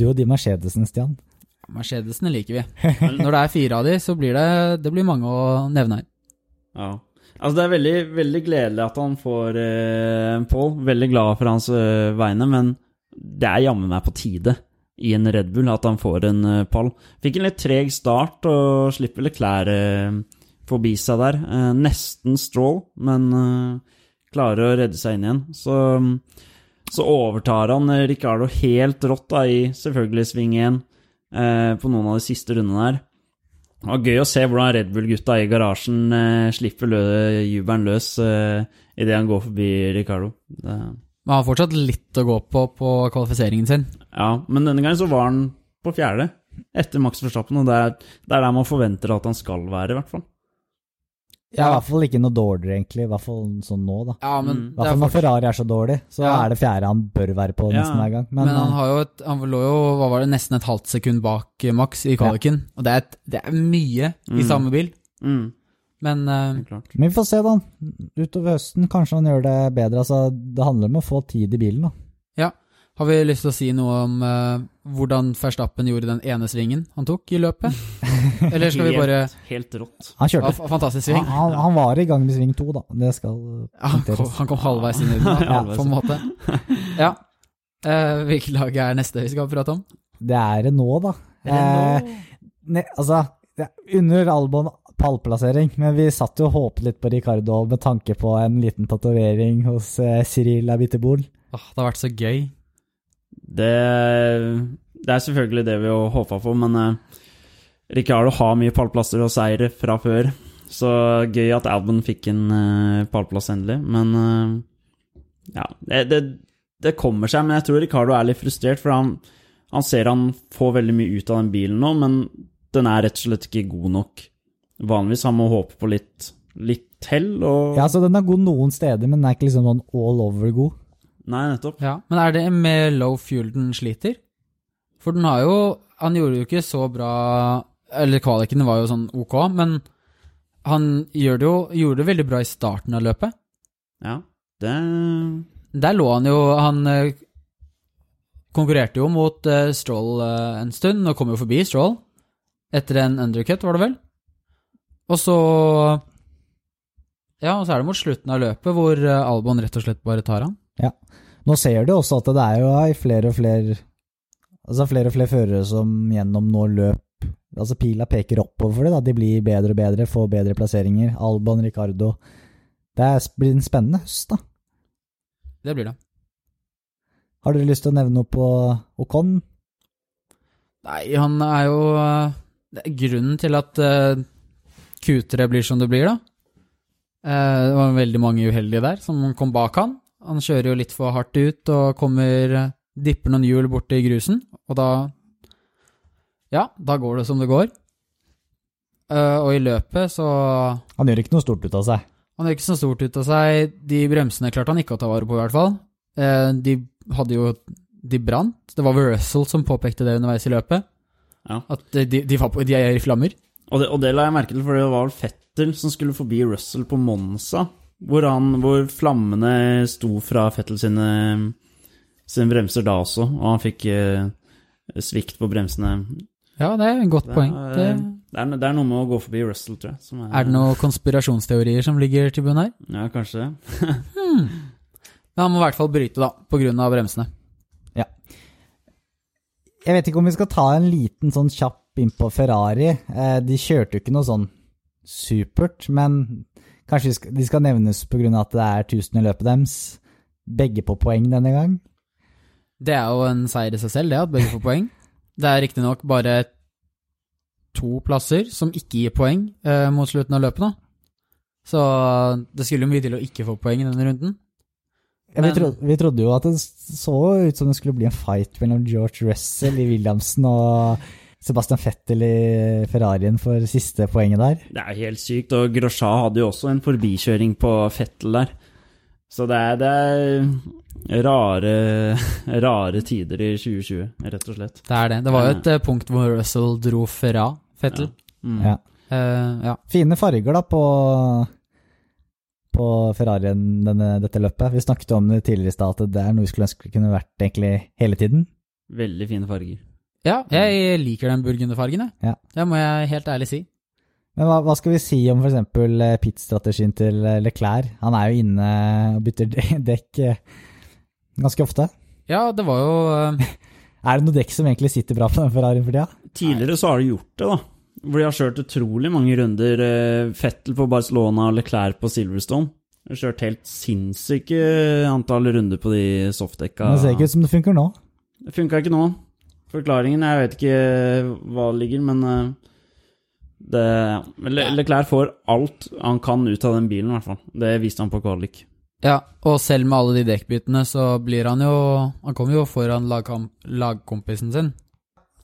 Du 0.00 0.06
og 0.08 0.16
de 0.16 0.24
Mercedesene, 0.24 0.88
Stian. 0.88 1.18
Mercedesene 1.74 2.32
liker 2.34 2.58
vi. 2.58 2.64
Når 3.20 3.30
det 3.30 3.42
er 3.42 3.54
fire 3.54 3.78
av 3.78 3.86
de, 3.88 3.94
så 4.02 4.16
blir 4.18 4.36
det, 4.36 4.48
det 4.84 4.92
blir 4.94 5.06
mange 5.06 5.30
å 5.30 5.68
nevne 5.72 6.02
her. 6.02 6.10
ja. 6.78 6.96
Altså, 7.40 7.56
det 7.56 7.62
er 7.62 7.70
veldig, 7.72 7.92
veldig 8.18 8.40
gledelig 8.44 8.82
at 8.84 8.98
han 9.00 9.12
får 9.16 9.56
eh, 9.56 10.42
pole. 10.50 10.84
Veldig 10.84 11.06
glad 11.08 11.38
for 11.38 11.48
hans 11.48 11.70
eh, 11.72 12.10
vegne, 12.12 12.48
men 12.50 12.74
det 13.16 13.48
er 13.48 13.64
jammen 13.64 13.88
meg 13.88 14.04
på 14.04 14.12
tide 14.12 14.58
i 15.00 15.14
en 15.16 15.30
Red 15.32 15.48
Bull 15.54 15.70
at 15.72 15.86
han 15.88 15.96
får 16.00 16.26
en 16.28 16.42
eh, 16.44 16.66
pall. 16.68 16.90
Fikk 17.24 17.38
en 17.40 17.46
litt 17.48 17.56
treg 17.62 17.92
start 17.94 18.44
og 18.50 18.92
slipper 18.92 19.24
Leclerc 19.24 19.72
eh, 19.72 20.20
forbi 20.68 20.92
seg 21.00 21.22
der. 21.22 21.40
Eh, 21.40 21.70
nesten 21.80 22.36
Stroll, 22.40 22.82
men 23.00 23.26
eh, 23.32 24.04
klarer 24.34 24.66
å 24.66 24.76
redde 24.82 25.00
seg 25.00 25.16
inn 25.16 25.26
igjen. 25.26 25.42
Så, 25.56 25.78
så 26.92 27.08
overtar 27.08 27.72
han 27.72 27.88
eh, 27.94 28.04
Ricardo 28.10 28.50
helt 28.60 29.08
rått 29.08 29.30
da, 29.32 29.46
i 29.48 29.70
selvfølgelig 29.76 30.28
sving 30.34 30.56
1 30.58 30.64
eh, 30.66 30.80
på 31.30 31.90
noen 31.90 32.08
av 32.10 32.16
de 32.18 32.24
siste 32.24 32.56
rundene 32.56 32.86
der. 32.88 32.96
Det 33.80 33.88
var 33.88 34.02
gøy 34.04 34.18
å 34.20 34.26
se 34.28 34.42
hvordan 34.44 34.74
Red 34.76 34.90
Bull-gutta 34.92 35.38
i 35.40 35.46
garasjen 35.48 36.00
eh, 36.12 36.48
slipper 36.52 36.90
lø 36.90 36.98
jubelen 37.48 37.86
løs 37.88 38.10
eh, 38.20 38.66
idet 39.00 39.14
han 39.16 39.30
går 39.30 39.40
forbi 39.46 39.68
Ricardo. 39.96 40.34
Det, 40.52 40.74
Men 40.74 41.32
han 41.32 41.38
har 41.38 41.46
fortsatt 41.46 41.76
litt 41.76 42.20
å 42.20 42.26
gå 42.28 42.36
på 42.52 42.66
på 42.76 42.90
kvalifiseringen 43.14 43.70
sin. 43.70 43.86
ja, 44.12 44.34
men 44.48 44.68
denne 44.68 44.84
gangen 44.84 45.00
så 45.00 45.08
var 45.08 45.30
han 45.30 45.46
på 45.80 45.94
fjerde, 45.96 46.28
etter 46.76 47.00
Max 47.00 47.24
Verstappen, 47.24 47.62
og 47.62 47.70
det 47.70 47.78
er, 47.78 47.94
det 48.28 48.36
er 48.36 48.44
der 48.44 48.52
man 48.52 48.68
forventer 48.68 49.14
at 49.16 49.30
han 49.30 49.38
skal 49.38 49.64
være, 49.72 49.94
i 49.94 50.00
hvert 50.00 50.12
fall. 50.12 50.26
Ja, 51.52 51.66
i 51.66 51.72
hvert 51.74 51.86
fall 51.88 52.04
ikke 52.06 52.20
noe 52.22 52.30
dårligere, 52.30 52.76
egentlig. 52.78 53.02
I 53.04 53.10
hvert 53.10 53.24
fall 53.24 53.40
sånn 53.66 53.80
nå, 53.84 53.96
da. 54.06 54.14
Ja, 54.22 54.40
men, 54.40 54.56
Mm. 54.56 54.66
I 54.70 54.74
hvert 54.76 54.86
er 54.86 54.90
fall 54.92 55.00
når 55.02 55.10
Ferrari 55.10 55.46
er 55.50 55.56
så 55.58 55.64
dårlig, 55.66 55.96
så 56.08 56.22
Ja. 56.22 56.34
er 56.44 56.48
det 56.50 56.58
fjerde 56.60 56.86
han 56.86 57.02
bør 57.12 57.34
være 57.34 57.52
på 57.58 57.72
Ja. 57.72 57.80
nesten 57.82 57.96
hver 57.98 58.10
gang. 58.12 58.26
Men, 58.30 58.44
men, 58.46 58.54
han 58.54 58.68
eh, 58.68 58.76
har 58.78 58.86
jo 58.86 59.00
et, 59.00 59.22
han 59.26 59.38
lå 59.40 59.60
jo 59.64 59.96
hva 59.98 60.10
var 60.10 60.20
det, 60.20 60.28
nesten 60.30 60.54
et 60.56 60.62
halvt 60.62 60.86
sekund 60.86 61.22
bak 61.22 61.64
eh, 61.64 61.72
Max 61.72 62.06
i 62.06 62.16
kvaliken. 62.16 62.62
Og 62.76 62.84
det 62.84 62.92
er, 62.92 62.96
et, 62.98 63.16
det 63.28 63.40
er 63.44 63.50
mye 63.50 64.14
i 64.30 64.42
Mm. 64.42 64.46
samme 64.46 64.70
bil. 64.70 64.92
Mm, 65.22 65.52
Men 66.02 66.28
uh, 66.28 66.54
men 66.54 67.10
vi 67.10 67.14
får 67.14 67.26
se, 67.26 67.42
da. 67.42 67.60
Utover 68.16 68.52
høsten 68.56 68.88
kanskje 68.88 69.16
han 69.18 69.24
gjør 69.26 69.42
det 69.42 69.74
bedre. 69.74 69.98
Altså, 69.98 70.30
det 70.54 70.64
handler 70.64 70.86
om 70.88 70.96
å 70.96 71.02
få 71.04 71.26
tid 71.26 71.52
i 71.52 71.58
bilen, 71.58 71.82
da. 71.82 71.90
Har 72.98 73.06
vi 73.08 73.16
lyst 73.24 73.44
til 73.46 73.50
å 73.50 73.54
si 73.54 73.68
noe 73.72 73.94
om 74.04 74.16
uh, 74.20 74.60
hvordan 74.96 75.30
Verstappen 75.38 75.88
gjorde 75.88 76.08
den 76.10 76.20
ene 76.26 76.48
svingen 76.50 76.82
han 76.98 77.06
tok 77.08 77.32
i 77.32 77.38
løpet? 77.40 77.72
Eller 78.52 78.72
skal 78.74 78.90
vi 78.90 78.96
bare 78.98 79.20
Helt, 79.22 79.36
helt 79.48 79.78
rått. 79.84 80.10
Han 80.20 80.28
kjørte 80.32 80.50
Ja, 80.52 80.68
Fantastisk 80.74 81.08
han, 81.08 81.22
sving. 81.22 81.30
han, 81.32 81.56
han 81.56 81.78
var 81.78 82.00
i 82.02 82.04
gang 82.10 82.26
med 82.26 82.34
sving 82.36 82.52
to, 82.58 82.66
da. 82.76 82.82
Det 83.04 83.14
skal 83.16 83.38
Ja, 83.38 83.88
han, 83.94 84.02
kom, 84.02 84.04
punkteres. 84.10 84.34
han 84.40 84.50
kom 84.50 84.62
halvveis 84.66 85.00
inn 85.00 85.14
i 85.14 85.16
den, 85.16 85.24
da, 85.24 85.48
Ja, 85.48 85.62
på 85.70 85.86
en 85.86 85.92
måte. 85.94 86.18
Ja. 87.00 87.10
Uh, 87.86 88.26
hvilket 88.28 88.52
lag 88.58 88.76
er 88.76 88.98
neste 88.98 89.22
vi 89.24 89.32
skal 89.32 89.48
prate 89.48 89.78
om? 89.78 89.84
Det 90.20 90.36
er 90.36 90.66
det 90.68 90.74
nå, 90.76 90.88
da. 91.00 91.14
Eh, 91.48 92.10
ne, 92.68 92.82
altså, 93.00 93.22
er 93.56 93.70
under 93.96 94.28
Albon 94.28 94.68
pallplassering, 95.00 95.70
men 95.80 95.94
vi 95.96 96.10
satt 96.12 96.36
jo 96.42 96.50
og 96.50 96.56
håpet 96.58 96.84
litt 96.84 96.98
på 97.00 97.08
Ricardo 97.14 97.62
med 97.70 97.80
tanke 97.80 98.12
på 98.20 98.34
en 98.36 98.58
liten 98.60 98.84
tatovering 98.90 99.62
hos 99.64 99.94
eh, 100.04 100.20
Cyril 100.28 100.68
Abitibol. 100.74 101.22
Åh, 101.56 101.64
det 101.72 101.80
har 101.80 101.88
vært 101.88 102.02
så 102.02 102.10
gøy. 102.12 102.42
Det, 103.50 103.72
det 104.94 105.14
er 105.14 105.24
selvfølgelig 105.24 105.66
det 105.66 105.80
vi 105.82 105.90
har 105.90 106.12
håpa 106.14 106.38
på, 106.42 106.54
men 106.62 106.78
uh, 106.78 107.20
Ricardo 107.96 108.30
har 108.36 108.58
mye 108.58 108.74
pallplasser 108.74 109.22
og 109.24 109.32
seire 109.34 109.70
fra 109.74 109.98
før. 110.02 110.30
Så 110.70 110.90
gøy 111.34 111.50
at 111.56 111.66
Albon 111.66 111.98
fikk 112.06 112.30
en 112.30 112.44
uh, 112.54 113.08
pallplass 113.10 113.50
endelig, 113.50 113.80
men 113.82 114.12
eh, 114.20 114.52
ja, 115.56 115.64
det, 115.82 116.04
det, 116.12 116.20
det 116.86 116.98
kommer 116.98 117.30
seg. 117.30 117.42
Men 117.46 117.58
jeg 117.58 117.66
tror 117.66 117.82
Ricardo 117.82 118.14
er 118.14 118.28
litt 118.28 118.38
frustrert, 118.38 118.78
for 118.78 118.94
han, 118.94 119.16
han 119.74 119.86
ser 119.86 120.06
han 120.06 120.28
får 120.54 120.76
veldig 120.78 120.94
mye 121.00 121.18
ut 121.18 121.32
av 121.32 121.40
den 121.42 121.50
bilen 121.56 121.82
nå, 121.82 121.90
men 121.98 122.20
den 122.70 122.86
er 122.86 123.02
rett 123.02 123.18
og 123.18 123.24
slett 123.24 123.48
ikke 123.50 123.66
god 123.72 123.96
nok. 123.96 124.24
Vanligvis 124.90 125.26
han 125.26 125.36
må 125.36 125.48
håpe 125.50 125.74
på 125.80 125.90
litt, 125.90 126.30
litt 126.54 127.10
hell 127.10 127.32
og 127.42 127.80
Ja, 127.80 127.88
så 127.90 128.00
Den 128.04 128.16
er 128.16 128.24
god 128.24 128.44
noen 128.44 128.70
steder, 128.72 129.08
men 129.08 129.18
den 129.18 129.26
er 129.28 129.34
ikke 129.34 129.48
liksom 129.48 129.66
sånn 129.66 129.82
all 129.90 130.22
over 130.28 130.54
god. 130.54 130.79
Nei, 131.30 131.44
nettopp. 131.52 131.78
Ja, 131.82 132.00
Men 132.10 132.18
er 132.22 132.34
det 132.34 132.44
med 132.52 132.98
low 132.98 133.16
fuel 133.20 133.52
den 133.54 133.70
sliter? 133.76 134.16
For 135.00 135.16
den 135.16 135.24
har 135.24 135.44
jo 135.46 135.56
Han 136.00 136.16
gjorde 136.16 136.40
jo 136.40 136.46
ikke 136.48 136.62
så 136.64 136.86
bra 136.92 137.10
Eller 137.92 138.22
kvalikene 138.24 138.66
var 138.68 138.82
jo 138.82 138.90
sånn 138.90 139.08
ok, 139.16 139.36
men 139.54 139.80
han 140.68 141.06
gjør 141.16 141.38
det 141.40 141.46
jo, 141.46 141.54
gjorde 141.72 142.02
det 142.02 142.06
veldig 142.10 142.24
bra 142.28 142.38
i 142.42 142.46
starten 142.48 142.92
av 142.92 143.00
løpet. 143.00 143.32
Ja, 144.04 144.18
det 144.60 144.74
Der 145.72 145.96
lå 145.96 146.08
han 146.12 146.28
jo 146.28 146.36
Han 146.60 146.82
eh, 146.86 147.14
konkurrerte 148.52 149.00
jo 149.00 149.08
mot 149.08 149.46
eh, 149.48 149.72
Stroll 149.72 150.20
eh, 150.20 150.60
en 150.60 150.72
stund, 150.76 151.08
og 151.08 151.16
kom 151.16 151.32
jo 151.32 151.40
forbi 151.40 151.62
Stroll. 151.64 151.96
Etter 152.76 153.00
en 153.06 153.18
undercut, 153.24 153.64
var 153.64 153.78
det 153.78 153.84
vel? 153.86 153.96
Og 155.10 155.18
så 155.18 155.36
Ja, 157.40 157.56
og 157.56 157.64
så 157.64 157.72
er 157.72 157.80
det 157.80 157.88
mot 157.88 157.96
slutten 157.98 158.30
av 158.36 158.44
løpet 158.44 158.76
hvor 158.76 159.00
Albon 159.16 159.64
rett 159.64 159.80
og 159.80 159.86
slett 159.88 160.04
bare 160.04 160.22
tar 160.22 160.44
han. 160.44 160.58
Nå 161.48 161.56
ser 161.56 161.86
du 161.86 161.94
også 161.96 162.20
at 162.20 162.32
det 162.36 162.46
er 162.46 162.64
jo 162.64 162.72
flere 163.00 163.30
og 163.30 163.36
flere 163.38 163.78
Altså 164.70 164.84
flere 164.86 165.08
og 165.08 165.14
flere 165.14 165.30
førere 165.30 165.60
som 165.66 165.88
gjennom 166.12 166.50
nå 166.52 166.66
løp 166.70 167.26
Altså 167.58 167.74
pila 167.74 168.06
peker 168.06 168.38
oppover 168.38 168.76
for 168.76 168.86
det, 168.86 168.92
da. 168.94 169.00
De 169.02 169.14
blir 169.16 169.40
bedre 169.42 169.74
og 169.74 169.78
bedre, 169.80 170.06
får 170.06 170.28
bedre 170.30 170.54
plasseringer. 170.54 171.16
Albon, 171.18 171.64
Ricardo 171.64 172.12
Det 172.96 173.08
blir 173.36 173.56
en 173.56 173.64
spennende 173.64 173.98
høst, 174.04 174.30
da. 174.30 174.38
Det 175.66 175.74
blir 175.74 175.90
det. 175.90 175.96
Har 177.44 177.56
dere 177.56 177.68
lyst 177.68 177.84
til 177.84 177.92
å 177.92 177.96
nevne 177.96 178.20
noe 178.20 178.28
på 178.28 178.46
Ocon? 179.00 179.38
Nei, 180.86 181.02
han 181.16 181.40
er 181.44 181.66
jo 181.68 181.80
Det 182.70 182.84
er 182.84 182.98
grunnen 183.02 183.40
til 183.40 183.58
at 183.58 183.80
eh, 183.82 184.22
Q3 185.00 185.48
blir 185.50 185.64
som 185.66 185.80
det 185.80 185.88
blir, 185.90 186.06
da. 186.06 186.18
Eh, 187.26 187.56
det 187.66 187.76
var 187.76 187.96
veldig 187.96 188.20
mange 188.22 188.46
uheldige 188.48 188.84
der 188.84 189.02
som 189.02 189.24
kom 189.36 189.52
bak 189.52 189.76
han. 189.80 189.96
Han 190.28 190.42
kjører 190.44 190.70
jo 190.70 190.78
litt 190.78 190.92
for 190.92 191.14
hardt 191.16 191.36
ut 191.38 191.72
og 191.72 191.96
kommer 191.98 192.72
Dipper 193.00 193.32
noen 193.32 193.46
hjul 193.46 193.68
borti 193.70 194.00
grusen, 194.04 194.42
og 194.68 194.76
da 194.76 194.88
Ja, 196.52 196.68
da 196.76 196.96
går 196.98 197.20
det 197.20 197.26
som 197.28 197.38
det 197.40 197.48
går. 197.48 197.70
Uh, 199.10 199.42
og 199.42 199.50
i 199.56 199.62
løpet 199.62 200.12
så 200.12 200.26
Han 200.98 201.08
gjør 201.10 201.22
ikke 201.22 201.34
noe 201.34 201.44
stort 201.44 201.64
ut 201.64 201.74
av 201.74 201.86
seg. 201.86 202.06
Han 202.38 202.46
gjør 202.46 202.56
ikke 202.56 202.66
så 202.68 202.78
stort 202.78 203.02
ut 203.02 203.18
av 203.20 203.26
seg. 203.26 203.74
De 203.90 204.04
bremsene 204.10 204.52
klarte 204.54 204.72
han 204.72 204.82
ikke 204.82 204.96
å 204.96 205.00
ta 205.00 205.10
vare 205.10 205.26
på, 205.26 205.36
i 205.36 205.40
hvert 205.42 205.54
fall. 205.54 205.74
Uh, 206.18 206.50
de 206.56 206.76
hadde 207.16 207.36
jo 207.36 207.52
De 208.00 208.20
brant. 208.22 208.56
Det 208.72 208.84
var 208.84 208.94
vel 208.96 209.10
Russell 209.12 209.44
som 209.48 209.66
påpekte 209.66 210.06
det 210.06 210.16
underveis 210.18 210.46
i 210.48 210.52
løpet. 210.54 210.86
Ja. 211.48 211.60
At 211.68 211.84
de, 211.92 212.22
de, 212.24 212.38
var 212.40 212.52
på, 212.52 212.64
de 212.64 212.76
er 212.76 212.94
i 212.96 213.02
flammer. 213.02 213.34
Og 213.70 213.82
det, 213.82 213.90
og 213.92 214.00
det 214.02 214.14
la 214.14 214.26
jeg 214.26 214.36
merke 214.36 214.54
til, 214.54 214.62
for 214.64 214.76
det 214.76 214.86
var 214.88 215.04
vel 215.04 215.14
Fettel 215.14 215.74
som 215.78 215.92
skulle 215.92 216.16
forbi 216.16 216.40
Russell 216.48 216.86
på 216.88 216.98
Monza, 217.00 217.66
hvor, 218.00 218.24
han, 218.26 218.52
hvor 218.62 218.86
flammene 218.90 219.86
sto 219.90 220.16
fra 220.24 220.46
Fettel 220.54 220.78
sine, 220.80 221.08
sine 222.28 222.48
bremser 222.50 222.84
da 222.86 222.98
også, 223.02 223.26
og 223.28 223.46
han 223.52 223.62
fikk 223.62 223.86
eh, 223.92 224.28
svikt 225.04 225.36
på 225.40 225.48
bremsene. 225.52 225.96
Ja, 226.60 226.74
det 226.76 226.86
er 226.88 227.02
et 227.04 227.12
godt 227.12 227.28
Det 227.30 227.36
poeng. 227.36 227.52
er, 227.56 227.74
Det, 227.76 227.88
det, 228.30 228.40
er, 228.42 228.56
det 228.60 228.68
er 228.70 228.74
noe 228.76 228.88
med 228.88 228.98
å 229.02 229.08
gå 229.14 229.20
forbi 229.24 229.44
Russell, 229.48 229.76
tror 229.80 229.94
jeg. 229.94 230.02
Som 230.04 230.24
er, 230.26 230.32
er 230.40 230.44
det 230.48 230.52
noen 230.54 230.76
konspirasjonsteorier 230.80 231.84
som 231.86 231.98
ligger 232.00 232.30
til 232.34 232.44
bunn 232.46 232.60
her? 232.60 232.72
Ja, 232.88 233.06
kanskje 233.12 233.46
det. 233.46 233.76
Men 235.30 235.44
han 235.46 235.52
må 235.54 235.60
i 235.60 235.64
hvert 235.64 235.78
fall 235.78 235.88
bryte, 235.92 236.20
da, 236.20 236.32
på 236.50 236.58
grunn 236.60 236.80
av 236.82 236.92
bremsene. 236.92 237.28
Ja. 237.96 238.04
Jeg 239.86 239.96
vet 239.96 240.10
ikke 240.10 240.20
om 240.20 240.28
vi 240.28 240.34
skal 240.36 240.50
ta 240.52 240.66
en 240.76 240.88
liten 240.92 241.32
sånn 241.32 241.48
kjapp 241.52 242.00
inn 242.02 242.10
på 242.16 242.28
Ferrari. 242.32 242.90
Eh, 242.92 243.38
de 243.44 243.56
kjørte 243.60 243.96
jo 243.96 244.02
ikke 244.02 244.12
noe 244.14 244.26
sånn 244.28 244.44
supert, 245.06 245.88
men 245.88 246.20
kanskje 246.90 247.14
skal, 247.16 247.34
de 247.36 247.46
skal 247.46 247.62
nevnes 247.64 248.04
av 248.04 248.40
at 248.42 248.52
det 248.52 248.66
er 248.66 248.86
1000 248.88 249.20
i 249.20 249.24
løpet 249.24 249.46
deres. 249.46 249.74
Begge 250.46 250.82
på 250.82 250.98
poeng 250.98 251.30
denne 251.30 251.52
gang. 251.54 251.78
Det 252.80 252.94
er 252.96 253.08
jo 253.12 253.26
en 253.28 253.46
seier 253.48 253.74
i 253.76 253.80
seg 253.80 253.92
selv, 253.92 254.10
det, 254.10 254.18
at 254.18 254.32
begge 254.32 254.50
får 254.54 254.64
poeng. 254.64 254.90
Det 255.40 255.48
er 255.48 255.62
riktignok 255.62 256.02
bare 256.08 256.44
to 257.76 258.00
plasser 258.04 258.48
som 258.50 258.72
ikke 258.74 259.04
gir 259.04 259.14
poeng 259.14 259.50
eh, 259.62 259.88
mot 259.94 260.08
slutten 260.08 260.34
av 260.34 260.42
løpet, 260.42 260.64
da. 260.64 260.72
Så 261.70 261.80
det 262.56 262.66
skulle 262.66 262.88
jo 262.88 262.90
mye 262.90 263.04
til 263.04 263.14
å 263.14 263.22
ikke 263.22 263.46
få 263.46 263.58
poeng 263.60 263.82
i 263.82 263.86
denne 263.86 264.06
runden. 264.08 264.34
Ja, 265.30 265.44
vi, 265.44 265.52
trodde, 265.54 265.86
vi 265.86 265.96
trodde 266.00 266.24
jo 266.24 266.32
at 266.34 266.46
det 266.48 266.56
så 266.58 267.14
ut 267.46 267.58
som 267.58 267.68
det 267.70 267.76
skulle 267.78 267.94
bli 267.94 268.08
en 268.08 268.14
fight 268.14 268.58
mellom 268.58 268.82
George 268.88 269.28
Russell 269.28 269.78
i 269.78 269.86
Williamsen 269.92 270.48
og 270.48 271.04
Sebastian 271.40 271.80
Fettel 271.80 272.20
i 272.22 272.34
Ferrarien 272.90 273.38
for 273.40 273.64
siste 273.68 274.04
poenget 274.12 274.42
der. 274.42 274.58
Det 274.76 274.82
er 274.82 274.98
helt 275.06 275.20
sykt, 275.22 275.54
og 275.56 275.72
Grosjean 275.72 276.26
hadde 276.26 276.42
jo 276.42 276.50
også 276.50 276.68
en 276.68 276.82
forbikjøring 276.84 277.54
på 277.60 277.72
Fettel 277.94 278.36
der. 278.36 278.52
Så 279.30 279.46
det 279.48 279.56
er, 279.56 279.78
det 279.80 279.94
er 281.16 281.24
rare, 281.24 281.72
rare 282.66 283.02
tider 283.06 283.40
i 283.46 283.54
2020, 283.56 284.04
rett 284.34 284.46
og 284.52 284.58
slett. 284.58 284.84
Det 284.84 284.98
er 284.98 285.14
det. 285.14 285.22
Det 285.24 285.34
var 285.34 285.46
jo 285.46 285.56
et 285.56 285.72
ja. 285.72 285.80
punkt 285.86 286.12
hvor 286.12 286.28
Russell 286.34 286.76
dro 286.82 287.06
fra 287.08 287.48
Fettel. 287.80 288.10
Mm. 288.44 288.62
Ja. 288.66 288.76
Uh, 289.10 289.64
ja. 289.70 289.76
Fine 289.90 290.20
farger 290.20 290.54
da 290.54 290.62
på, 290.66 290.82
på 292.76 292.88
Ferrarien 293.16 293.62
denne, 293.86 294.16
dette 294.20 294.42
løpet. 294.44 294.74
Vi 294.76 294.84
snakket 294.84 295.16
om 295.16 295.32
det 295.32 295.44
tidligere 295.48 295.72
i 295.72 295.78
stad, 295.78 296.04
at 296.04 296.12
det 296.12 296.26
er 296.26 296.34
noe 296.36 296.44
vi 296.44 296.52
skulle 296.52 296.68
ønske 296.68 296.92
kunne 296.92 297.14
vært 297.16 297.48
egentlig 297.48 297.76
hele 298.02 298.20
tiden. 298.20 298.44
Veldig 298.92 299.30
fine 299.30 299.48
farger. 299.48 299.80
Ja, 300.26 300.42
jeg 300.52 301.00
liker 301.00 301.30
den 301.32 301.42
burgunderfargen, 301.46 302.06
jeg. 302.06 302.12
Ja. 302.30 302.34
Det 302.54 302.66
må 302.68 302.76
jeg 302.80 303.08
helt 303.14 303.28
ærlig 303.32 303.48
si. 303.50 303.60
Men 304.38 304.46
hva, 304.46 304.60
hva 304.64 304.74
skal 304.78 304.92
vi 304.94 305.00
si 305.02 305.18
om 305.32 305.40
f.eks. 305.42 305.56
pit-strategien 306.22 306.92
til 306.96 307.24
eh, 307.26 307.40
Leclerc? 307.44 307.88
Han 308.00 308.14
er 308.16 308.30
jo 308.30 308.42
inne 308.44 308.68
og 309.16 309.24
bytter 309.26 309.50
dekk 309.90 310.20
eh, 310.24 310.38
ganske 311.40 311.64
ofte. 311.64 311.88
Ja, 312.30 312.46
det 312.54 312.64
var 312.68 312.78
jo 312.84 312.94
eh, 313.16 313.50
Er 314.06 314.16
det 314.20 314.24
noe 314.28 314.36
dekk 314.36 314.52
som 314.54 314.68
egentlig 314.70 314.92
sitter 314.94 315.18
bra 315.18 315.26
på 315.28 315.42
den 315.42 315.50
Ferrarien 315.52 315.84
for 315.84 315.92
tida? 315.92 316.06
Tidligere 316.38 316.76
så 316.80 316.92
har 316.92 317.02
de 317.02 317.10
gjort 317.10 317.26
det, 317.42 317.48
da. 317.50 317.58
Hvor 318.00 318.16
de 318.22 318.24
har 318.24 318.36
kjørt 318.38 318.60
utrolig 318.62 319.10
mange 319.12 319.34
runder. 319.40 319.82
eh, 319.84 320.30
Fettel 320.38 320.76
på 320.78 320.86
Barcelona 320.88 321.48
og 321.50 321.58
Leclerc 321.58 321.98
på 322.00 322.08
Silverstone. 322.12 322.70
De 323.04 323.12
har 323.16 323.20
kjørt 323.24 323.42
helt 323.44 323.60
sinnssyke 323.68 324.60
antall 325.10 325.50
runder 325.52 325.80
på 325.80 325.92
de 325.92 326.04
softdekka. 326.36 326.86
Men 326.86 326.96
det 326.96 327.02
ser 327.02 327.16
ikke 327.16 327.28
ut 327.28 327.34
som 327.34 327.44
det 327.44 327.50
funker 327.52 327.76
nå. 327.76 327.84
Det 328.46 328.54
funka 328.56 328.80
ikke 328.80 328.92
nå. 328.94 329.02
Forklaringen 329.70 330.24
Jeg 330.26 330.40
vet 330.40 330.56
ikke 330.56 330.78
hva 331.54 331.68
det 331.70 331.80
ligger, 331.84 332.02
men 332.08 332.24
eh, 332.26 332.48
det 333.70 333.86
Le 334.50 334.64
Leclerc 334.74 335.08
får 335.10 335.30
alt 335.52 335.90
han 336.00 336.18
kan 336.24 336.46
ut 336.48 336.64
av 336.64 336.74
den 336.78 336.88
bilen, 336.90 337.12
i 337.12 337.18
hvert 337.18 337.28
fall. 337.28 337.40
Det 337.52 337.76
viste 337.82 338.02
han 338.02 338.12
på 338.12 338.22
kvalik. 338.24 338.64
Ja, 339.04 339.20
og 339.48 339.60
selv 339.62 339.86
med 339.88 339.96
alle 339.96 340.18
de 340.18 340.26
dekkbyttene, 340.28 340.82
så 340.84 341.14
blir 341.24 341.48
han 341.48 341.62
jo 341.64 341.74
Han 342.20 342.36
kommer 342.36 342.58
jo 342.58 342.66
foran 342.68 343.08
lagkom, 343.08 343.48
lagkompisen 343.64 344.52
sin. 344.52 344.72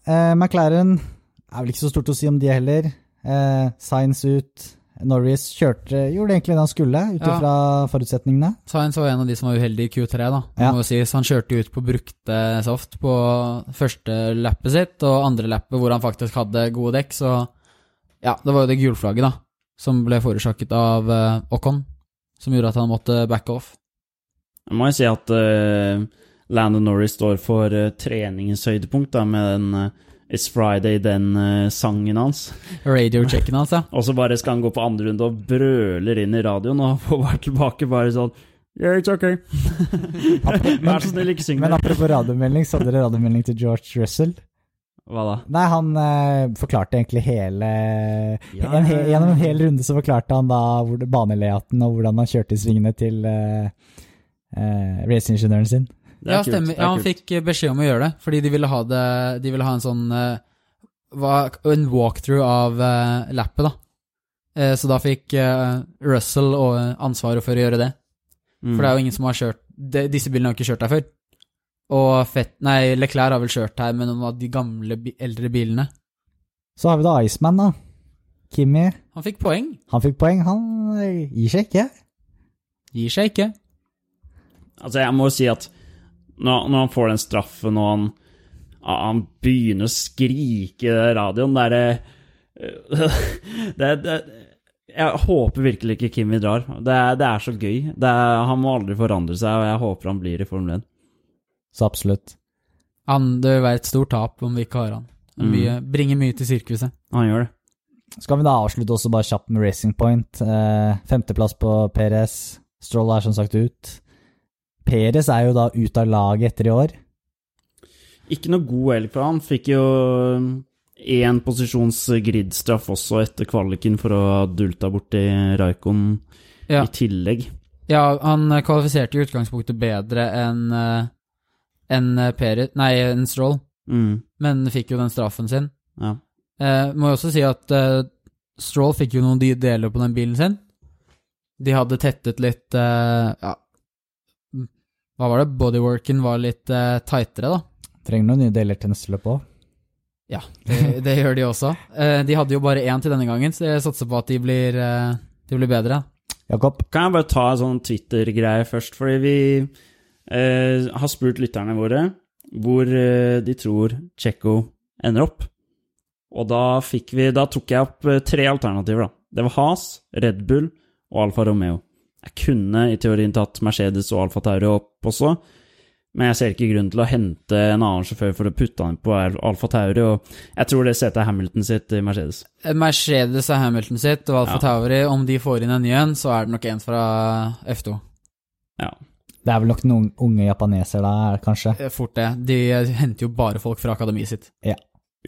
Eh, 0.07 0.35
McLaren 0.35 0.97
er 0.99 1.63
vel 1.63 1.73
ikke 1.73 1.87
så 1.87 1.93
stort 1.93 2.11
å 2.13 2.17
si 2.17 2.29
om 2.29 2.39
de 2.43 2.51
heller. 2.53 2.91
Eh, 3.25 3.71
Signs 3.79 4.25
ut. 4.25 4.67
Norris 5.05 5.49
kjørte, 5.53 6.07
gjorde 6.15 6.33
egentlig 6.37 6.55
det 6.55 6.63
han 6.63 6.71
skulle, 6.71 7.01
ut 7.17 7.27
Ja. 7.27 7.87
forutsetningene. 7.91 8.57
Science 8.67 9.01
var 9.01 9.09
en 9.11 9.21
av 9.21 9.27
de 9.27 9.37
som 9.37 9.49
var 9.49 9.59
uheldige 9.59 9.91
i 9.91 9.95
Q3, 9.95 10.31
da. 10.31 10.43
Ja. 10.57 10.73
må 10.73 10.85
sies. 10.85 11.13
Han 11.13 11.23
kjørte 11.25 11.59
ut 11.59 11.71
på 11.73 11.83
brukte 11.85 12.39
soft 12.65 12.99
på 13.01 13.13
første 13.73 14.35
lappet 14.35 14.73
sitt, 14.73 15.03
og 15.03 15.27
andre 15.27 15.49
lappet 15.49 15.79
hvor 15.79 15.91
han 15.93 16.01
faktisk 16.01 16.35
hadde 16.35 16.71
gode 16.73 16.97
dekk, 16.99 17.13
så 17.13 17.49
Ja, 18.23 18.35
det 18.43 18.53
var 18.53 18.65
jo 18.65 18.67
det 18.67 18.79
gulflagget, 18.81 19.23
da, 19.23 19.33
som 19.79 20.05
ble 20.05 20.19
forårsaket 20.21 20.73
av 20.73 21.09
uh, 21.09 21.41
Ocon, 21.53 21.85
som 22.41 22.53
gjorde 22.53 22.69
at 22.69 22.75
han 22.81 22.89
måtte 22.89 23.29
backe 23.29 23.53
off. 23.53 23.77
Jeg 24.67 24.77
må 24.79 24.89
jo 24.89 24.97
si 24.97 25.05
at 25.05 25.31
uh, 25.31 26.07
Landon 26.49 26.85
Norris 26.89 27.13
står 27.15 27.37
for 27.39 27.71
uh, 27.71 27.91
treningens 27.91 28.65
høydepunkt, 28.67 29.13
da, 29.13 29.25
med 29.25 29.53
den 29.53 29.75
uh, 29.75 29.91
It's 30.29 30.49
Friday, 30.51 30.99
den 30.99 31.37
uh, 31.37 31.69
sangen 31.71 32.17
hans. 32.17 32.49
Radio-checken 32.85 33.55
hans, 33.55 33.73
ja. 33.73 33.85
Og 33.95 34.05
så 34.05 34.15
bare 34.17 34.37
skal 34.37 34.57
han 34.57 34.65
gå 34.65 34.73
på 34.75 34.83
andre 34.83 35.07
runde 35.11 35.29
og 35.29 35.39
brøler 35.47 36.19
inn 36.25 36.35
i 36.35 36.43
radioen, 36.43 36.83
og 36.83 36.99
får 37.07 37.23
bare 37.23 37.43
tilbake 37.47 37.91
bare 37.91 38.13
sånn 38.15 38.35
Yeah, 38.77 38.99
it's 39.01 39.09
okay. 39.09 39.39
Vær 40.85 41.01
så 41.01 41.09
snill, 41.09 41.31
ikke 41.33 41.47
syng 41.47 41.63
Men 41.63 41.79
apropos 41.79 42.11
radiomelding, 42.13 42.67
så 42.67 42.77
hadde 42.77 42.91
dere 42.91 43.07
radiomelding 43.07 43.47
til 43.47 43.57
George 43.63 44.03
Russell. 44.03 44.35
Hva 45.07 45.23
da? 45.23 45.37
Nei, 45.55 45.65
han 45.71 45.91
uh, 45.95 46.55
forklarte 46.59 46.99
egentlig 46.99 47.23
hele 47.23 47.69
Ja, 48.59 48.73
en 48.75 48.89
he. 48.89 48.99
Gjennom 49.13 49.31
en 49.31 49.39
hel 49.41 49.63
runde 49.63 49.87
så 49.87 49.95
forklarte 49.95 50.35
han 50.35 50.51
da 50.51 50.59
hvor, 50.83 50.99
banelayouten 50.99 51.85
og 51.87 51.95
hvordan 51.95 52.19
han 52.21 52.31
kjørte 52.33 52.57
i 52.57 52.63
svingene 52.65 52.93
til 52.99 53.23
uh, 53.23 53.71
uh, 54.59 55.07
raceingeniøren 55.07 55.71
sin. 55.71 55.87
Det 56.27 56.33
er 56.33 56.37
ja, 56.37 56.43
kult, 56.43 56.53
stemmer. 56.53 56.75
det 56.75 56.77
er 56.77 56.83
Ja, 56.83 56.91
han 56.91 57.01
kult. 57.01 57.09
fikk 57.09 57.33
eh, 57.37 57.45
beskjed 57.47 57.73
om 57.73 57.81
å 57.83 57.87
gjøre 57.87 58.03
det, 58.05 58.13
fordi 58.27 58.43
de 58.43 58.51
ville 58.57 58.71
ha 58.73 58.83
det 58.91 59.03
De 59.45 59.53
ville 59.55 59.67
ha 59.67 59.75
en 59.77 59.85
sånn 59.85 60.05
eh, 60.11 60.39
En 61.73 61.85
walkthrough 61.93 62.43
av 62.45 62.81
uh, 62.83 63.33
lappet, 63.33 63.69
da. 63.69 63.73
Eh, 64.57 64.73
så 64.77 64.89
da 64.89 64.97
fikk 65.01 65.35
eh, 65.37 65.83
Russell 66.05 66.55
eh, 66.57 66.95
ansvaret 67.05 67.45
for 67.45 67.53
å 67.57 67.61
gjøre 67.61 67.79
det. 67.81 67.91
Mm. 68.65 68.73
For 68.73 68.81
det 68.83 68.89
er 68.89 68.97
jo 68.97 69.03
ingen 69.05 69.15
som 69.15 69.29
har 69.29 69.37
kjørt 69.37 69.61
de, 69.77 70.07
Disse 70.09 70.33
bilene 70.33 70.49
har 70.51 70.57
ikke 70.57 70.69
kjørt 70.71 70.85
her 70.87 70.93
før. 70.95 71.05
Og 71.97 72.13
Fett, 72.31 72.55
nei, 72.65 72.95
Leclerc 72.97 73.37
har 73.37 73.43
vel 73.43 73.53
kjørt 73.53 73.83
her 73.85 73.93
med 73.95 74.09
noen 74.09 74.25
av 74.31 74.39
de 74.41 74.49
gamle, 74.51 74.97
eldre 75.23 75.51
bilene. 75.53 75.85
Så 76.77 76.89
har 76.91 76.99
vi 76.99 77.07
da 77.07 77.19
Iceman, 77.25 77.61
da. 77.61 77.69
Kimmy. 78.57 78.89
Han 79.17 79.25
fikk 79.27 79.39
poeng. 79.45 79.69
Han 79.93 80.03
fikk 80.03 80.17
poeng. 80.21 80.43
Han 80.49 80.65
eh, 81.05 81.29
gir 81.37 81.53
seg 81.53 81.69
ikke. 81.69 81.87
Gir 82.97 83.13
seg 83.13 83.31
ikke. 83.31 83.51
Altså, 84.81 85.03
jeg 85.05 85.15
må 85.17 85.29
jo 85.29 85.37
si 85.37 85.47
at 85.53 85.69
når, 86.37 86.69
når 86.69 86.85
han 86.85 86.93
får 86.93 87.13
den 87.13 87.23
straffen, 87.23 87.79
og 87.81 87.89
han, 87.91 88.07
han 88.87 89.23
begynner 89.45 89.89
å 89.89 89.93
skrike 89.93 90.91
i 90.91 91.15
radioen 91.17 91.57
Det 91.57 91.65
er 91.65 91.77
eh, 91.81 92.03
det, 93.81 93.91
det, 94.05 94.17
Jeg 94.93 95.23
håper 95.27 95.67
virkelig 95.71 95.97
ikke 95.97 96.13
Kimi 96.19 96.41
drar. 96.43 96.67
Det 96.81 97.01
det 97.21 97.29
er 97.29 97.43
så 97.45 97.57
gøy. 97.57 97.93
Det 97.97 98.11
er, 98.13 98.45
han 98.51 98.63
må 98.63 98.77
aldri 98.77 98.97
forandre 98.99 99.37
seg, 99.37 99.63
og 99.63 99.69
jeg 99.71 99.83
håper 99.85 100.13
han 100.13 100.23
blir 100.23 100.45
i 100.45 100.49
Formel 100.49 100.79
1. 100.79 100.87
Så 101.77 101.89
absolutt. 101.89 102.37
Han, 103.11 103.37
det 103.45 103.59
vil 103.59 103.67
være 103.67 103.83
et 103.83 103.89
stort 103.89 104.11
tap 104.15 104.43
om 104.43 104.57
vi 104.57 104.65
ikke 104.67 104.87
har 104.87 104.97
han. 104.97 105.05
Mm. 105.37 105.51
Mye, 105.53 105.77
bringer 105.93 106.19
mye 106.19 106.35
til 106.37 106.49
sirkuset. 106.49 106.95
Han 107.15 107.29
gjør 107.29 107.45
det. 107.45 107.51
Skal 108.23 108.41
vi 108.41 108.47
da 108.47 108.55
avslutte 108.63 108.95
også 108.95 109.11
bare 109.13 109.27
kjapt 109.27 109.51
med 109.53 109.63
Racing 109.67 109.93
Point. 109.99 110.41
Eh, 110.41 110.97
femteplass 111.11 111.57
på 111.61 111.75
PRS. 111.95 112.37
Stroll 112.83 113.11
er 113.13 113.25
som 113.25 113.35
sagt 113.37 113.55
ut. 113.55 113.93
Perez 114.87 115.29
er 115.33 115.49
jo 115.49 115.53
da 115.57 115.67
ut 115.75 115.99
av 116.01 116.07
laget 116.09 116.53
etter 116.55 116.69
i 116.71 116.75
år. 116.75 116.95
Ikke 118.33 118.51
noe 118.51 118.65
god 118.67 118.89
helg 118.95 119.13
for 119.15 119.23
han. 119.27 119.41
Fikk 119.45 119.69
jo 119.75 119.83
én 120.97 121.41
posisjons 121.45 121.99
gridstraff 122.25 122.89
også 122.95 123.21
etter 123.23 123.47
kvaliken 123.51 123.99
for 124.01 124.15
å 124.17 124.21
ha 124.31 124.41
dulta 124.49 124.89
borti 124.91 125.23
Raikon 125.61 126.21
Ja. 126.69 126.83
i 126.83 126.91
tillegg. 126.91 127.45
Ja, 127.89 128.17
han 128.19 128.49
kvalifiserte 128.67 129.15
i 129.21 129.23
utgangspunktet 129.27 129.79
bedre 129.79 130.25
enn 130.35 130.73
en 130.73 132.19
eh, 132.19 132.71
Nei, 132.75 132.93
en 133.13 133.27
Stroll, 133.27 133.61
Mm, 133.89 134.21
men 134.43 134.65
fikk 134.75 134.91
jo 134.91 134.97
den 134.99 135.11
straffen 135.15 135.47
sin. 135.49 135.71
ja. 136.01 136.17
Eh, 136.59 136.93
må 136.95 137.11
jo 137.13 137.15
også 137.15 137.31
si 137.31 137.43
at 137.47 137.71
eh, 137.71 138.03
Stroll 138.59 138.95
fikk 138.95 139.13
jo 139.15 139.21
noen 139.23 139.39
de- 139.39 139.55
deler 139.55 139.91
på 139.91 140.01
den 140.01 140.15
bilen 140.17 140.35
sin. 140.35 140.59
De 141.63 141.71
hadde 141.71 141.97
tettet 141.99 142.41
litt 142.41 142.75
eh, 142.75 143.35
ja, 143.43 143.55
Hva 145.17 145.31
var 145.33 145.41
det? 145.41 145.53
Bodyworken 145.57 146.19
var 146.25 146.41
litt 146.43 146.69
uh, 146.73 146.99
tightere, 147.09 147.55
da. 147.55 147.93
Trenger 148.07 148.29
noen 148.29 148.45
nye 148.45 148.55
deler 148.55 148.77
til 148.79 148.93
neste 148.93 149.13
løp 149.15 149.29
òg. 149.33 149.39
Ja, 150.33 150.43
det, 150.67 150.81
det 151.07 151.15
gjør 151.21 151.39
de 151.39 151.47
også. 151.47 151.73
Uh, 151.97 152.21
de 152.27 152.37
hadde 152.37 152.57
jo 152.57 152.61
bare 152.65 152.85
én 152.85 153.03
til 153.03 153.15
denne 153.15 153.29
gangen, 153.29 153.55
så 153.57 153.65
jeg 153.65 153.85
satser 153.87 154.11
på 154.11 154.19
at 154.21 154.29
de 154.29 154.39
blir, 154.43 154.77
uh, 154.77 155.17
de 155.49 155.59
blir 155.61 155.71
bedre. 155.71 156.03
Jakob, 156.53 156.85
Kan 156.93 157.09
jeg 157.09 157.17
bare 157.17 157.31
ta 157.33 157.47
en 157.51 157.61
sånn 157.63 157.83
Twitter-greie 157.89 158.69
først, 158.69 158.95
fordi 158.95 159.17
vi 159.19 159.39
eh, 160.31 160.85
har 160.95 161.11
spurt 161.11 161.41
lytterne 161.43 161.75
våre 161.75 162.05
hvor 162.63 162.87
de 162.87 163.55
tror 163.59 163.97
Tsjekko 164.15 164.53
ender 165.03 165.25
opp. 165.25 165.43
Og 166.39 166.47
da 166.47 166.79
fikk 166.87 167.11
vi 167.19 167.33
Da 167.35 167.49
tok 167.51 167.75
jeg 167.75 167.83
opp 167.83 168.07
tre 168.31 168.47
alternativer, 168.47 169.09
da. 169.09 169.11
Det 169.35 169.47
var 169.49 169.57
Has, 169.57 169.89
Red 170.15 170.45
Bull 170.47 170.69
og 171.11 171.25
Alfa 171.25 171.49
Romeo. 171.51 171.81
Jeg 172.27 172.35
kunne 172.43 172.89
i 172.91 172.99
teorien 172.99 173.33
tatt 173.35 173.61
Mercedes 173.63 174.11
og 174.15 174.25
Alfa 174.27 174.43
Tauri 174.43 174.67
opp 174.67 175.07
også, 175.07 175.37
men 176.17 176.31
jeg 176.31 176.37
ser 176.39 176.55
ikke 176.55 176.69
grunn 176.73 176.89
til 176.91 177.03
å 177.05 177.07
hente 177.07 177.59
en 177.75 177.83
annen 177.85 178.07
sjåfør 178.09 178.33
for 178.35 178.49
å 178.49 178.53
putte 178.57 178.87
han 178.87 178.97
på 179.05 179.13
Alfa 179.15 179.69
Tauri, 179.71 180.03
og 180.03 180.31
jeg 180.57 180.71
tror 180.73 180.89
det 180.89 180.95
setet 180.97 181.21
er 181.23 181.29
Hamilton 181.29 181.67
sitt 181.69 181.93
i 181.93 182.01
Mercedes. 182.03 182.41
Mercedes 182.75 183.51
er 183.53 183.61
Hamilton 183.63 184.01
sitt, 184.03 184.25
og 184.33 184.41
Alfa 184.43 184.57
Ja. 184.57 184.63
Tauri, 184.65 185.03
om 185.07 185.27
de 185.29 185.37
får 185.39 185.63
inn 185.67 185.75
en 185.77 185.85
ny 185.85 185.93
en, 185.95 186.17
så 186.19 186.33
er 186.35 186.47
det 186.49 186.57
nok 186.57 186.67
en 186.73 186.83
fra 186.83 187.03
F2. 187.77 187.99
Ja. 188.83 188.91
det 189.47 189.55
er 189.55 189.61
vel 189.63 189.69
nok 189.71 189.85
noen 189.87 190.09
unge 190.19 190.49
japaneser 190.49 191.05
da, 191.05 191.13
er 191.31 191.39
kanskje? 191.45 191.77
Fort 191.95 192.17
det. 192.19 192.27
De 192.49 192.57
henter 192.99 193.29
jo 193.29 193.31
bare 193.33 193.61
folk 193.63 193.79
fra 193.79 193.95
akademiet 193.95 194.33
sitt. 194.33 194.51
Ja. 194.67 194.75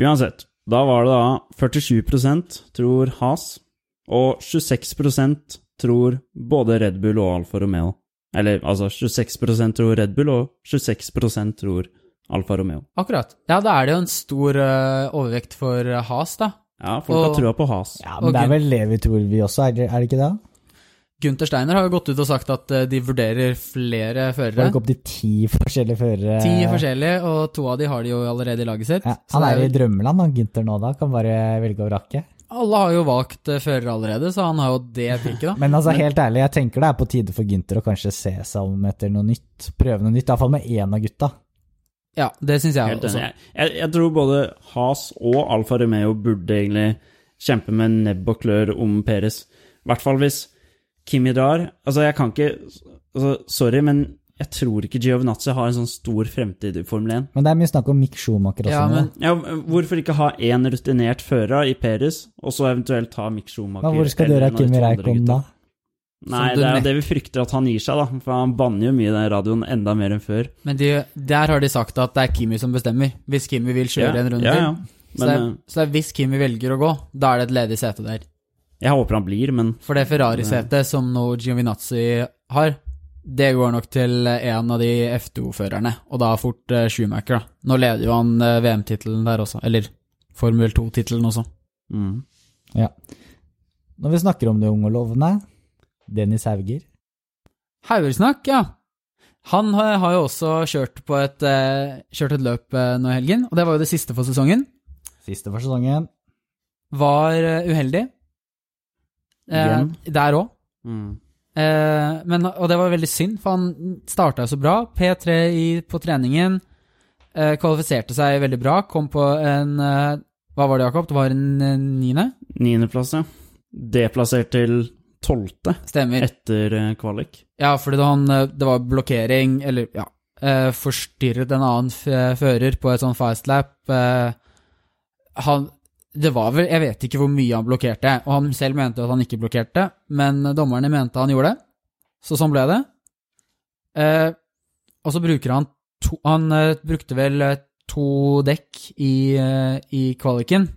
Uansett, 0.00 0.48
da 0.68 0.82
var 0.84 1.06
det 1.06 1.14
da 1.14 1.68
47 1.70 2.72
tror 2.74 3.12
Has, 3.20 3.60
og 4.08 4.40
26 4.42 5.60
tror 5.80 6.18
både 6.34 6.78
Red 6.82 7.00
Bull 7.02 7.18
og 7.22 7.34
Alfa 7.40 7.60
Romeo. 7.62 7.94
Eller 8.36 8.60
altså 8.60 8.90
26% 8.92 9.78
tror 9.78 9.96
Red 9.96 10.14
Bull, 10.16 10.28
og 10.28 10.50
26% 10.68 11.54
tror 11.62 11.86
Alfa 12.28 12.58
Romeo. 12.60 12.82
Akkurat. 13.00 13.30
Ja, 13.48 13.60
da 13.64 13.78
er 13.80 13.86
det 13.88 13.94
jo 13.94 14.00
en 14.02 14.10
stor 14.12 14.58
uh, 14.60 15.14
overvekt 15.16 15.54
for 15.56 15.80
eh, 15.88 16.02
Has, 16.10 16.34
da. 16.40 16.50
Ja, 16.78 16.98
folk 17.02 17.24
har 17.24 17.32
trua 17.38 17.54
på 17.56 17.66
Has. 17.70 17.96
Ja, 18.04 18.18
men 18.20 18.34
det 18.36 18.42
er 18.44 18.52
vel 18.52 18.68
det 18.70 18.82
vi 18.92 18.98
tror 19.02 19.24
vi 19.32 19.40
også, 19.42 19.64
er 19.70 19.78
det, 19.78 19.88
er 19.88 19.96
det 20.04 20.10
ikke 20.10 20.20
det? 20.20 20.34
Gunther 21.18 21.48
Steiner 21.50 21.74
har 21.74 21.86
jo 21.88 21.90
gått 21.96 22.12
ut 22.12 22.20
og 22.22 22.28
sagt 22.28 22.50
at 22.54 22.70
eh, 22.76 22.84
de 22.86 23.00
vurderer 23.02 23.56
flere 23.58 24.28
førere. 24.36 24.68
ikke 24.68 24.78
opp 24.82 24.86
til 24.92 25.00
ti 25.08 25.32
forskjellige 25.50 25.98
førere. 25.98 26.36
Ti 26.44 26.52
forskjellige, 26.70 27.16
og 27.26 27.40
to 27.56 27.64
av 27.72 27.80
de 27.80 27.88
har 27.90 28.04
de 28.06 28.12
jo 28.12 28.20
allerede 28.30 28.62
i 28.62 28.68
laget 28.68 28.86
sitt. 28.92 29.08
Ja, 29.08 29.16
han 29.34 29.46
er 29.48 29.58
i 29.64 29.66
jo- 29.66 29.72
drømmeland, 29.80 30.20
han 30.22 30.36
Gunther 30.36 30.68
nå 30.68 30.76
da, 30.84 30.92
kan 31.00 31.10
bare 31.16 31.34
velge 31.64 31.82
og 31.82 31.90
vrake. 31.90 32.22
Alle 32.48 32.80
har 32.80 32.94
jo 32.94 33.02
valgt 33.04 33.50
fører 33.60 33.90
allerede, 33.92 34.30
så 34.32 34.46
han 34.46 34.60
har 34.62 34.70
jo 34.72 34.78
det 34.96 35.10
piket, 35.20 35.44
da. 35.50 35.56
Men 35.62 35.76
altså, 35.76 35.92
helt 35.96 36.18
ærlig, 36.18 36.40
jeg 36.46 36.54
tenker 36.54 36.84
det 36.84 36.88
er 36.88 36.96
på 36.96 37.08
tide 37.12 37.34
for 37.36 37.48
Gunther 37.48 37.82
å 37.82 37.84
kanskje 37.84 38.14
se 38.14 38.32
seg 38.48 38.70
om 38.70 38.86
etter 38.88 39.12
noe 39.12 39.26
nytt. 39.26 39.68
Prøve 39.76 40.00
noe 40.04 40.14
nytt, 40.14 40.30
iallfall 40.30 40.54
med 40.54 40.64
én 40.64 40.96
av 40.96 41.04
gutta. 41.04 41.30
Ja, 42.18 42.30
det 42.40 42.58
syns 42.62 42.78
jeg 42.78 42.94
Helt 42.96 43.04
også. 43.06 43.20
Jeg, 43.20 43.74
jeg 43.78 43.90
tror 43.94 44.14
både 44.14 44.38
Has 44.72 45.10
og 45.20 45.38
Alfa 45.44 45.78
Romeo 45.78 46.16
burde 46.18 46.56
egentlig 46.56 46.88
kjempe 47.38 47.74
med 47.74 48.00
nebb 48.08 48.30
og 48.32 48.40
klør 48.42 48.72
om 48.74 49.02
Peres. 49.06 49.44
I 49.84 49.92
hvert 49.92 50.02
fall 50.02 50.18
hvis 50.22 50.46
Kimi 51.08 51.32
drar. 51.36 51.68
Altså, 51.86 52.02
jeg 52.08 52.16
kan 52.18 52.32
ikke 52.32 52.50
altså, 53.14 53.36
Sorry, 53.48 53.84
men 53.84 54.02
jeg 54.38 54.50
tror 54.54 54.86
ikke 54.86 55.00
Giovinazzi 55.02 55.50
har 55.56 55.66
en 55.66 55.76
sånn 55.80 55.90
stor 55.90 56.28
fremtid 56.30 56.78
i 56.78 56.84
Formel 56.86 57.16
1. 57.16 57.28
Men 57.34 57.46
det 57.46 57.50
er 57.50 57.58
mye 57.58 57.70
snakk 57.70 57.90
om 57.90 57.98
Mick 57.98 58.18
Schumacher 58.20 58.68
også 58.68 58.74
Ja, 58.76 58.86
men 58.92 59.10
Ja, 59.22 59.34
hvorfor 59.66 59.98
ikke 59.98 60.14
ha 60.18 60.30
én 60.38 60.68
rutinert 60.70 61.24
fører 61.24 61.66
i 61.66 61.74
Peres, 61.78 62.26
og 62.42 62.54
så 62.54 62.70
eventuelt 62.70 63.14
ha 63.18 63.28
Mick 63.34 63.50
Schumacher? 63.50 63.88
Men 63.88 63.98
hvor 63.98 64.12
skal 64.12 64.30
du 64.30 64.38
de 64.38 64.50
Kimi 64.60 64.82
Reikon 64.84 65.24
da? 65.28 65.40
Nei, 66.28 66.48
det 66.58 66.64
er 66.66 66.78
jo 66.80 66.82
det 66.82 66.94
vi 66.96 67.02
frykter 67.06 67.44
at 67.44 67.52
han 67.54 67.66
gir 67.70 67.82
seg, 67.82 68.00
da. 68.00 68.20
For 68.24 68.34
han 68.34 68.54
banner 68.58 68.88
jo 68.88 68.94
mye 68.96 69.10
i 69.10 69.14
den 69.14 69.28
radioen 69.30 69.60
enda 69.70 69.94
mer 69.94 70.16
enn 70.16 70.22
før. 70.22 70.48
Men 70.66 70.78
de, 70.80 70.88
der 71.14 71.52
har 71.54 71.62
de 71.62 71.70
sagt 71.70 72.00
at 72.02 72.16
det 72.16 72.24
er 72.24 72.32
Kimi 72.34 72.58
som 72.58 72.74
bestemmer, 72.74 73.12
hvis 73.30 73.46
Kimi 73.50 73.76
vil 73.76 73.90
kjøre 73.92 74.24
en 74.24 74.32
runde 74.34 74.48
ja, 74.48 74.56
til. 74.56 74.64
ja. 74.66 74.72
Så, 75.08 75.20
Men 75.20 75.28
det 75.28 75.34
er, 75.34 75.44
eh, 75.44 75.52
så 75.66 75.78
det 75.78 75.84
er 75.86 75.94
hvis 75.94 76.10
Kimi 76.16 76.40
velger 76.42 76.74
å 76.74 76.80
gå, 76.80 76.90
da 77.14 77.30
er 77.32 77.40
det 77.40 77.46
et 77.48 77.54
ledig 77.60 77.78
sete 77.80 78.04
der. 78.04 78.26
jeg 78.82 78.94
håper 78.94 79.18
han 79.18 79.24
blir, 79.26 79.52
men 79.54 79.72
For 79.82 79.98
det 79.98 80.08
Ferrari-setet 80.10 80.86
som 80.86 81.06
nå 81.14 81.24
Giovinazzi 81.40 82.02
har, 82.54 82.76
det 83.28 83.50
går 83.58 83.72
nok 83.74 83.86
til 83.92 84.26
en 84.26 84.70
av 84.72 84.80
de 84.80 84.88
F2-førerne, 85.18 85.92
og 86.08 86.20
da 86.22 86.30
fort 86.40 86.72
uh, 86.72 86.86
Schumacher. 86.88 87.42
da. 87.42 87.68
Nå 87.68 87.76
leder 87.76 88.06
jo 88.06 88.14
han 88.14 88.30
uh, 88.40 88.58
VM-tittelen 88.64 89.26
der 89.26 89.42
også, 89.44 89.60
eller 89.68 89.88
Formel 90.38 90.72
2-tittelen 90.72 91.28
også. 91.28 91.44
mm. 91.92 92.16
Ja. 92.78 92.88
Når 93.98 94.12
vi 94.12 94.18
snakker 94.22 94.48
om 94.50 94.60
det 94.60 94.68
unge 94.70 94.86
og 94.86 94.92
lovende, 94.94 95.30
Dennis 96.06 96.44
Hauger. 96.46 96.82
Haugersnakk, 97.88 98.46
ja. 98.46 98.60
Han 99.52 99.72
har, 99.74 99.96
har 100.02 100.12
jo 100.14 100.24
også 100.26 100.52
kjørt 100.68 101.00
på 101.08 101.16
et, 101.18 101.42
eh, 101.42 101.96
kjørt 102.12 102.36
et 102.36 102.44
løp 102.44 102.76
eh, 102.76 102.98
nå 103.00 103.10
i 103.10 103.16
helgen, 103.16 103.46
og 103.48 103.56
det 103.56 103.64
var 103.66 103.76
jo 103.78 103.82
det 103.82 103.88
siste 103.90 104.14
for 104.16 104.28
sesongen. 104.28 104.66
Siste 105.26 105.50
for 105.50 105.64
sesongen. 105.64 106.06
Var 107.00 107.38
eh, 107.40 107.70
uheldig. 107.72 108.04
Eh, 109.48 109.88
der 110.12 110.36
òg. 110.36 110.50
Mm. 110.84 111.16
Eh, 111.58 112.18
men, 112.30 112.46
og 112.52 112.68
det 112.70 112.76
var 112.78 112.92
veldig 112.92 113.10
synd, 113.10 113.38
for 113.42 113.56
han 113.56 113.96
starta 114.08 114.46
så 114.46 114.58
bra. 114.60 114.76
P3 114.94 115.38
i, 115.50 115.66
på 115.82 116.00
treningen. 116.02 116.60
Eh, 117.34 117.56
kvalifiserte 117.60 118.14
seg 118.16 118.40
veldig 118.44 118.60
bra. 118.62 118.80
Kom 118.90 119.10
på 119.12 119.24
en 119.36 119.74
eh, 119.82 120.20
Hva 120.58 120.66
var 120.66 120.78
det, 120.80 120.88
Jakob? 120.88 121.08
Det 121.10 121.16
var 121.18 121.34
en 121.34 121.48
eh, 121.62 121.74
niende? 121.78 122.28
Niendeplass, 122.58 123.16
ja. 123.18 123.24
Deplassert 123.68 124.52
til 124.54 124.78
tolvte 125.24 125.74
Stemmer. 125.88 126.24
etter 126.28 126.74
eh, 126.78 126.92
kvalik. 126.98 127.42
Ja, 127.60 127.74
fordi 127.80 127.98
han, 128.02 128.24
eh, 128.30 128.46
det 128.54 128.68
var 128.68 128.84
blokkering, 128.86 129.58
eller 129.66 129.90
ja 129.98 130.06
eh, 130.40 130.70
Forstyrret 130.74 131.50
en 131.54 131.64
annen 131.66 131.90
fører 132.38 132.78
på 132.80 132.92
et 132.92 133.02
sånn 133.02 133.18
fastlap. 133.18 133.74
Eh, 133.90 134.30
han 135.48 135.68
Det 136.18 136.32
var 136.34 136.50
vel 136.54 136.66
Jeg 136.66 136.82
vet 136.82 137.04
ikke 137.06 137.20
hvor 137.20 137.30
mye 137.30 137.54
han 137.54 137.66
blokkerte, 137.66 138.14
og 138.26 138.32
han 138.34 138.52
selv 138.56 138.78
mente 138.78 139.04
at 139.04 139.10
han 139.12 139.22
ikke 139.22 139.38
blokkerte, 139.40 139.84
men 140.18 140.42
dommerne 140.56 140.90
mente 140.90 141.20
han 141.20 141.30
gjorde 141.30 141.52
det. 141.54 141.64
Så 142.24 142.38
sånn 142.38 142.50
ble 142.50 142.64
det. 142.66 142.78
Eh, 144.02 144.30
og 145.06 145.14
så 145.14 145.22
bruker 145.22 145.54
han 145.54 145.68
to 146.04 146.18
Han 146.26 146.52
eh, 146.54 146.78
brukte 146.86 147.16
vel 147.18 147.42
eh, 147.42 147.60
to 147.88 148.42
dekk 148.46 148.82
i, 149.00 149.14
eh, 149.40 149.78
i 149.96 150.02
kvaliken. 150.20 150.68